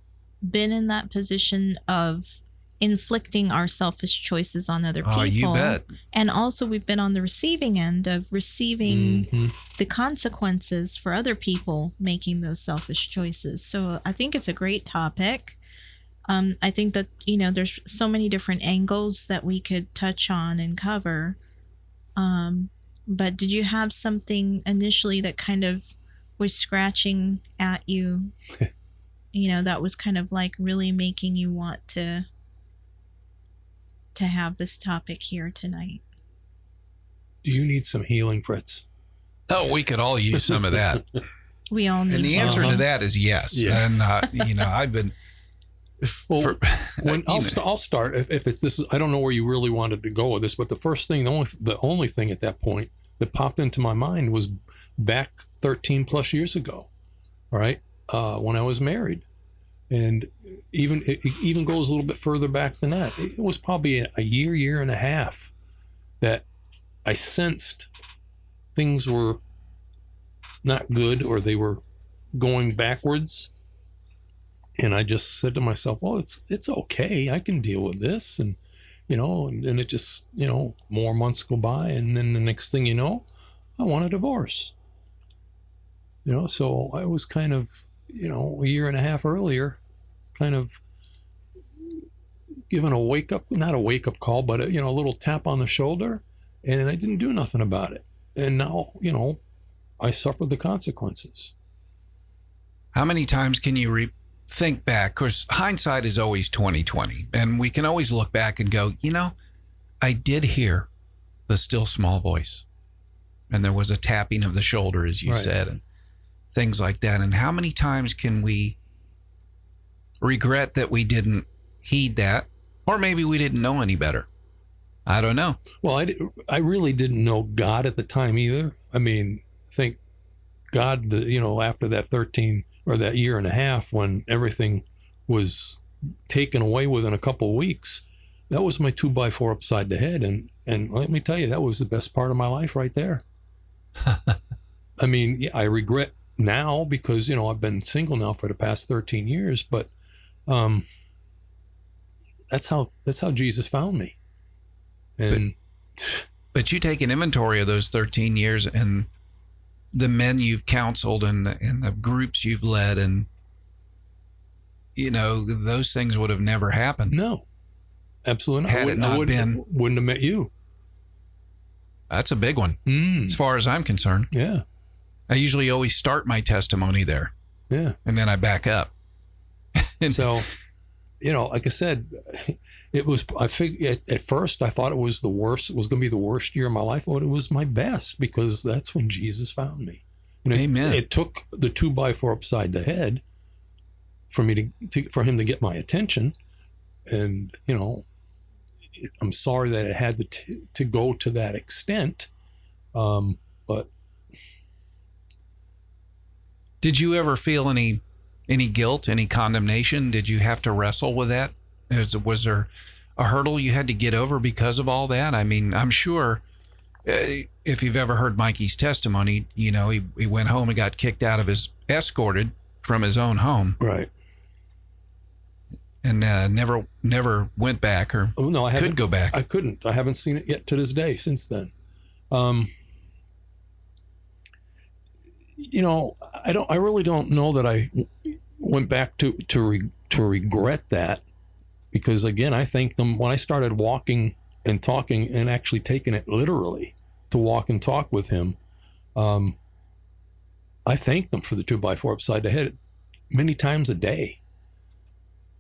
been 0.49 0.71
in 0.71 0.87
that 0.87 1.11
position 1.11 1.79
of 1.89 2.41
inflicting 2.81 3.51
our 3.51 3.67
selfish 3.67 4.23
choices 4.23 4.69
on 4.69 4.85
other 4.85 5.03
people. 5.03 5.21
Oh, 5.21 5.25
you 5.25 5.53
bet. 5.53 5.85
And 6.13 6.31
also, 6.31 6.65
we've 6.67 6.87
been 6.87 7.01
on 7.01 7.13
the 7.15 7.23
receiving 7.23 7.79
end 7.79 8.07
of 8.07 8.27
receiving 8.31 9.25
Mhm. 9.27 9.53
the 9.79 9.85
consequences 9.85 10.97
for 10.97 11.13
other 11.13 11.35
people 11.35 11.93
making 11.99 12.41
those 12.41 12.61
selfish 12.61 13.11
choices. 13.11 13.65
So 13.65 14.01
I 14.05 14.13
think 14.13 14.35
it's 14.35 14.49
a 14.49 14.53
great 14.53 14.85
topic. 14.87 15.59
Um, 16.29 16.57
I 16.61 16.71
think 16.71 16.95
that, 16.95 17.09
you 17.25 17.37
know, 17.37 17.51
there's 17.51 17.81
so 17.87 18.07
many 18.07 18.29
different 18.29 18.63
angles 18.63 19.27
that 19.27 19.45
we 19.45 19.61
could 19.61 19.93
touch 19.95 20.31
on 20.31 20.61
and 20.61 20.77
cover. 20.77 21.37
Um, 22.17 22.69
but 23.07 23.37
did 23.37 23.51
you 23.51 23.65
have 23.65 23.93
something 23.93 24.63
initially 24.67 25.21
that 25.23 25.37
kind 25.37 25.65
of 25.65 25.95
was 26.37 26.55
scratching 26.55 27.41
at 27.59 27.83
you? 27.89 28.33
you 29.33 29.49
know, 29.49 29.63
that 29.63 29.81
was 29.83 29.97
kind 29.97 30.19
of 30.19 30.31
like 30.31 30.55
really 30.59 30.93
making 30.93 31.35
you 31.37 31.51
want 31.51 31.87
to 31.89 32.27
to 34.19 34.27
have 34.27 34.59
this 34.59 34.77
topic 34.79 35.23
here 35.23 35.51
tonight. 35.51 36.01
Do 37.43 37.51
you 37.53 37.65
need 37.65 37.87
some 37.87 38.05
healing, 38.05 38.43
Fritz? 38.43 38.87
Oh, 39.51 39.73
we 39.73 39.83
could 39.83 39.99
all 40.01 40.19
use 40.19 40.45
some 40.45 40.65
of 40.65 40.73
that. 40.73 41.05
We 41.71 41.87
all 41.87 42.03
need 42.07 42.15
And 42.15 42.25
the 42.25 42.37
answer 42.39 42.63
Uh-huh. 42.63 42.71
to 42.71 42.77
that 42.79 43.03
is 43.03 43.19
yes. 43.19 43.55
Yes. 43.61 44.01
And, 44.01 44.41
uh, 44.41 44.47
you 44.47 44.55
know, 44.55 44.65
I've 44.67 44.91
been. 44.91 45.13
Well, 46.31 46.41
for- 46.41 46.59
when 47.03 47.25
I'll, 47.27 47.43
st- 47.43 47.67
I'll 47.67 47.77
start 47.77 48.15
if, 48.15 48.31
if 48.31 48.47
it's 48.47 48.63
this 48.63 48.79
is, 48.79 48.87
I 48.91 48.97
don't 48.97 49.13
know 49.13 49.19
where 49.19 49.33
you 49.33 49.47
really 49.47 49.69
wanted 49.69 50.03
to 50.05 50.11
go 50.11 50.29
with 50.31 50.41
this, 50.43 50.55
but 50.55 50.71
the 50.71 50.77
first 50.77 51.09
thing, 51.09 51.25
the 51.25 51.31
only 51.31 51.47
the 51.61 51.77
only 51.83 52.09
thing 52.09 52.31
at 52.31 52.41
that 52.41 52.63
point 52.63 52.91
that 53.19 53.35
popped 53.35 53.59
into 53.59 53.81
my 53.83 53.93
mind 53.93 54.33
was 54.33 54.49
back 54.97 55.31
13 55.61 56.07
plus 56.07 56.33
years 56.33 56.57
ago, 56.57 56.89
right? 57.51 57.81
uh, 58.09 58.39
when 58.39 58.57
I 58.57 58.63
was 58.63 58.81
married, 58.81 59.23
and 59.91 60.29
even 60.73 61.03
it, 61.07 61.21
even 61.43 61.65
goes 61.65 61.89
a 61.89 61.93
little 61.93 62.07
bit 62.07 62.17
further 62.17 62.49
back 62.49 62.81
than 62.81 62.91
that. 62.91 63.13
It 63.19 63.39
was 63.39 63.57
probably 63.57 64.01
a, 64.01 64.23
year, 64.23 64.55
year 64.55 64.83
and 64.83 64.91
a 64.91 64.97
half 64.97 65.53
that 66.21 66.45
I 67.07 67.15
sensed 67.15 67.87
things 68.77 69.09
were 69.09 69.39
not 70.63 70.93
good 70.93 71.23
or 71.23 71.41
they 71.41 71.57
were 71.57 71.79
going 72.39 72.73
backwards 72.73 73.53
and 74.79 74.95
I 74.95 75.03
just 75.03 75.39
said 75.39 75.55
to 75.55 75.61
myself, 75.61 75.99
"Well, 76.01 76.19
it's 76.19 76.41
it's 76.49 76.69
okay. 76.69 77.31
I 77.31 77.41
can 77.41 77.61
deal 77.61 77.81
with 77.81 78.01
this." 78.01 78.39
And 78.39 78.57
you 79.09 79.17
know, 79.17 79.49
and, 79.49 79.65
and 79.65 79.81
it 79.81 79.89
just 79.89 80.27
you 80.35 80.47
know, 80.47 80.75
more 80.89 81.15
months 81.15 81.43
go 81.43 81.57
by, 81.57 81.89
and 81.89 82.17
then 82.17 82.33
the 82.33 82.41
next 82.41 82.71
thing 82.71 82.87
you 82.87 82.95
know, 82.95 83.25
I 83.79 83.83
want 83.83 84.05
a 84.05 84.09
divorce. 84.09 84.75
You 86.25 86.33
know, 86.33 86.47
so 86.47 86.91
I 86.95 87.07
was 87.07 87.25
kind 87.25 87.53
of 87.53 87.88
you 88.09 88.29
know 88.29 88.61
a 88.63 88.67
year 88.67 88.87
and 88.89 88.97
a 88.97 89.01
half 89.01 89.25
earlier, 89.25 89.79
kind 90.35 90.55
of 90.55 90.81
given 92.71 92.93
a 92.93 93.01
wake 93.01 93.33
up, 93.33 93.45
not 93.51 93.75
a 93.75 93.79
wake 93.81 94.07
up 94.07 94.19
call, 94.21 94.43
but 94.43 94.61
a, 94.61 94.71
you 94.71 94.81
know, 94.81 94.89
a 94.89 94.91
little 94.93 95.13
tap 95.13 95.47
on 95.47 95.59
the 95.59 95.67
shoulder, 95.67 96.23
and 96.65 96.89
I 96.89 96.95
didn't 96.95 97.19
do 97.19 97.33
nothing 97.33 97.61
about 97.61 97.93
it. 97.93 98.05
And 98.37 98.59
now 98.59 98.93
you 99.01 99.13
know, 99.13 99.41
I 100.01 100.11
suffered 100.11 100.51
the 100.51 100.57
consequences. 100.57 101.55
How 102.93 103.05
many 103.05 103.27
times 103.27 103.59
can 103.59 103.77
you 103.77 103.91
re- 103.91 104.11
think 104.49 104.85
back? 104.85 105.15
Because 105.15 105.47
hindsight 105.51 106.05
is 106.05 106.19
always 106.19 106.49
twenty 106.49 106.83
twenty, 106.85 107.27
and 107.33 107.59
we 107.59 107.71
can 107.71 107.85
always 107.85 108.13
look 108.13 108.33
back 108.33 108.61
and 108.61 108.71
go, 108.71 108.95
you 109.01 109.13
know, 109.13 109.33
I 110.03 110.13
did 110.13 110.45
hear 110.45 110.89
the 111.47 111.57
still 111.57 111.87
small 111.87 112.21
voice, 112.21 112.65
and 113.51 113.65
there 113.65 113.73
was 113.73 113.91
a 113.91 113.97
tapping 113.97 114.45
of 114.45 114.55
the 114.55 114.63
shoulder, 114.63 115.07
as 115.07 115.23
you 115.23 115.33
Right. 115.33 115.41
said, 115.41 115.69
and 115.69 115.81
things 116.51 116.81
like 116.81 117.01
that. 117.01 117.21
And 117.21 117.35
how 117.35 117.53
many 117.53 117.73
times 117.73 118.15
can 118.15 118.43
we 118.43 118.79
regret 120.21 120.75
that 120.75 120.91
we 120.91 121.05
didn't 121.05 121.47
heed 121.81 122.17
that, 122.17 122.47
or 122.87 122.99
maybe 122.99 123.25
we 123.25 123.39
didn't 123.39 123.63
know 123.63 123.81
any 123.81 123.97
better? 123.97 124.29
I 125.07 125.21
don't 125.23 125.37
know. 125.37 125.57
Well, 125.81 125.99
I, 125.99 126.15
I 126.49 126.59
really 126.59 126.93
didn't 126.93 127.25
know 127.25 127.43
God 127.43 127.87
at 127.87 127.97
the 127.97 128.03
time 128.03 128.37
either. 128.37 128.75
I 128.93 128.99
mean, 128.99 129.41
think 129.71 129.99
God, 130.71 131.13
you 131.13 131.41
know, 131.41 131.63
after 131.63 131.89
that 131.89 132.09
13 132.09 132.65
or 132.85 132.99
that 132.99 133.17
year 133.17 133.39
and 133.39 133.47
a 133.47 133.53
half 133.53 133.93
when 133.93 134.25
everything 134.29 134.85
was 135.27 135.79
taken 136.29 136.61
away 136.61 136.87
within 136.87 137.15
a 137.15 137.19
couple 137.19 137.51
of 137.51 137.57
weeks, 137.57 138.03
that 138.51 138.63
was 138.63 138.79
my 138.79 138.91
two 138.91 139.11
by 139.11 139.31
four 139.31 139.51
upside 139.51 139.89
the 139.89 139.97
head. 139.97 140.23
And, 140.23 140.51
and 140.67 140.91
let 140.91 141.11
me 141.11 141.21
tell 141.21 141.39
you, 141.39 141.47
that 141.47 141.63
was 141.63 141.79
the 141.79 141.85
best 141.85 142.15
part 142.15 142.31
of 142.31 142.37
my 142.37 142.47
life 142.47 142.77
right 142.77 142.93
there. 142.93 143.23
I 145.01 145.07
mean, 145.07 145.49
I 145.55 145.63
regret 145.63 146.13
now 146.39 146.85
because, 146.85 147.29
you 147.29 147.37
know, 147.37 147.49
I've 147.49 147.61
been 147.61 147.81
single 147.81 148.17
now 148.17 148.33
for 148.33 148.49
the 148.49 148.55
past 148.55 148.89
13 148.89 149.27
years, 149.29 149.63
but, 149.63 149.89
um, 150.47 150.83
that's 152.51 152.69
how, 152.69 152.93
that's 153.05 153.21
how 153.21 153.31
Jesus 153.31 153.67
found 153.69 153.99
me. 153.99 154.17
And, 155.19 155.55
But 156.53 156.73
you 156.73 156.81
take 156.81 157.01
an 157.01 157.11
inventory 157.11 157.61
of 157.61 157.67
those 157.67 157.89
13 157.89 158.37
years 158.37 158.67
and 158.67 159.07
the 159.93 160.09
men 160.09 160.39
you've 160.39 160.65
counseled 160.67 161.25
and 161.25 161.45
the, 161.45 161.59
and 161.61 161.83
the 161.83 161.91
groups 161.91 162.45
you've 162.45 162.63
led, 162.65 162.99
and 162.99 163.27
you 164.95 165.11
know 165.11 165.45
those 165.47 165.93
things 165.93 166.17
would 166.19 166.31
have 166.31 166.41
never 166.41 166.71
happened. 166.71 167.13
No, 167.13 167.47
absolutely 168.27 168.65
not. 168.65 168.71
Had 168.73 168.79
I 168.79 168.83
it 168.83 168.85
wouldn't, 168.87 169.05
I 169.05 169.09
not 169.09 169.19
wouldn't, 169.19 169.55
been- 169.55 169.65
wouldn't 169.79 169.99
have 169.99 170.05
met 170.05 170.21
you. 170.21 170.51
That's 172.11 172.31
a 172.31 172.37
big 172.37 172.57
one, 172.59 172.79
Mm, 172.87 173.27
as 173.27 173.35
far 173.35 173.57
as 173.57 173.67
I'm 173.67 173.83
concerned. 173.85 174.29
yeah, 174.33 174.63
I 175.29 175.35
usually 175.35 175.71
always 175.71 175.95
start 175.97 176.27
my 176.27 176.41
testimony 176.41 177.05
there, 177.05 177.35
yeah. 177.71 177.93
and 178.07 178.17
then 178.17 178.29
I 178.29 178.37
back 178.37 178.67
up. 178.67 178.95
And- 180.01 180.13
So, 180.13 180.43
you 181.21 181.33
know, 181.33 181.47
like 181.49 181.67
I 181.67 181.71
said, 181.71 182.07
it 182.93 183.05
was. 183.05 183.25
I 183.39 183.49
figured 183.49 183.83
at, 184.09 184.09
at 184.09 184.21
first 184.21 184.63
I 184.63 184.69
thought 184.71 184.93
it 184.93 184.99
was 184.99 185.21
the 185.21 185.29
worst. 185.29 185.69
It 185.71 185.77
was 185.77 185.87
going 185.89 186.01
to 186.01 186.05
be 186.05 186.09
the 186.09 186.17
worst 186.17 186.55
year 186.55 186.67
of 186.67 186.73
my 186.73 186.81
life, 186.83 187.07
but 187.07 187.23
it 187.23 187.29
was 187.29 187.51
my 187.51 187.65
best 187.65 188.21
because 188.21 188.63
that's 188.63 188.95
when 188.95 189.09
Jesus 189.09 189.51
found 189.51 189.85
me. 189.85 190.05
And 190.45 190.55
it, 190.55 190.61
Amen. 190.61 190.95
It 190.95 191.11
took 191.11 191.43
the 191.51 191.69
two 191.69 191.91
by 191.91 192.13
four 192.13 192.33
upside 192.33 192.73
the 192.73 192.85
head 192.85 193.23
for 194.29 194.43
me 194.45 194.55
to, 194.55 194.89
to 194.91 195.09
for 195.11 195.25
him 195.25 195.37
to 195.39 195.45
get 195.45 195.61
my 195.61 195.75
attention, 195.75 196.35
and 197.07 197.53
you 197.67 197.75
know, 197.77 198.05
I'm 199.21 199.33
sorry 199.33 199.69
that 199.71 199.85
it 199.87 199.97
had 199.97 200.17
to 200.19 200.25
t- 200.25 200.63
to 200.75 200.85
go 200.85 201.13
to 201.15 201.31
that 201.31 201.55
extent, 201.57 202.29
um, 202.95 203.39
but 203.67 203.91
Did 206.81 207.01
you 207.01 207.15
ever 207.15 207.37
feel 207.37 207.69
any 207.69 208.01
any 208.49 208.69
guilt, 208.69 209.09
any 209.09 209.27
condemnation? 209.27 210.11
Did 210.11 210.29
you 210.29 210.39
have 210.39 210.63
to 210.63 210.73
wrestle 210.73 211.15
with 211.15 211.29
that? 211.29 211.53
Was, 212.25 212.45
there 212.45 212.69
a 213.17 213.25
hurdle 213.25 213.59
you 213.61 213.73
had 213.73 213.87
to 213.89 213.95
get 213.95 214.15
over 214.15 214.39
because 214.39 214.79
of 214.79 214.89
all 214.89 215.07
that? 215.09 215.35
I 215.35 215.45
mean, 215.45 215.75
I'm 215.75 215.91
sure 215.91 216.41
uh, 217.07 217.45
if 217.65 217.83
you've 217.83 217.97
ever 217.97 218.17
heard 218.17 218.37
Mikey's 218.37 218.77
testimony, 218.77 219.47
you 219.55 219.71
know 219.71 219.91
he, 219.91 220.03
he 220.17 220.27
went 220.27 220.49
home 220.49 220.69
and 220.69 220.77
got 220.77 220.97
kicked 220.97 221.23
out 221.23 221.41
of 221.41 221.47
his 221.47 221.69
escorted 221.89 222.51
from 222.81 223.03
his 223.03 223.19
own 223.19 223.39
home 223.39 223.77
right. 223.81 224.11
and 226.03 226.25
uh, 226.25 226.49
never 226.49 226.87
never 227.03 227.51
went 227.57 227.81
back 227.81 228.15
or 228.15 228.33
Oh 228.37 228.49
no, 228.49 228.67
I 228.67 228.79
could 228.79 228.97
go 228.97 229.07
back. 229.07 229.35
I 229.35 229.43
couldn't. 229.43 229.85
I 229.85 229.93
haven't 229.93 230.15
seen 230.15 230.37
it 230.37 230.47
yet 230.47 230.67
to 230.69 230.77
this 230.77 230.93
day 230.93 231.17
since 231.17 231.45
then. 231.45 231.73
Um, 232.31 232.67
you 235.57 235.83
know, 235.83 236.17
I 236.45 236.53
don't. 236.53 236.71
I 236.71 236.77
really 236.77 237.03
don't 237.03 237.31
know 237.31 237.53
that 237.53 237.67
I 237.67 237.91
went 238.59 238.89
back 238.89 239.17
to 239.19 239.33
to 239.33 239.69
re, 239.69 239.81
to 240.11 240.25
regret 240.25 240.89
that 240.91 241.21
because 241.91 242.25
again, 242.25 242.55
I 242.55 242.65
think 242.65 242.97
them 242.97 243.19
when 243.19 243.31
I 243.31 243.37
started 243.37 243.73
walking 243.73 244.35
and 244.65 244.83
talking 244.83 245.29
and 245.29 245.49
actually 245.49 245.81
taking 245.81 246.15
it 246.15 246.29
literally 246.29 246.95
to 247.31 247.39
walk 247.39 247.69
and 247.69 247.81
talk 247.81 248.13
with 248.13 248.29
him. 248.29 248.57
Um, 249.17 249.57
I 250.87 250.97
thank 250.97 251.31
them 251.31 251.41
for 251.41 251.55
the 251.55 251.63
two 251.63 251.79
by 251.79 251.97
four 251.97 252.13
upside 252.13 252.43
the 252.43 252.51
head 252.51 252.77
many 253.31 253.55
times 253.55 253.91
a 253.91 253.95
day. 253.95 254.41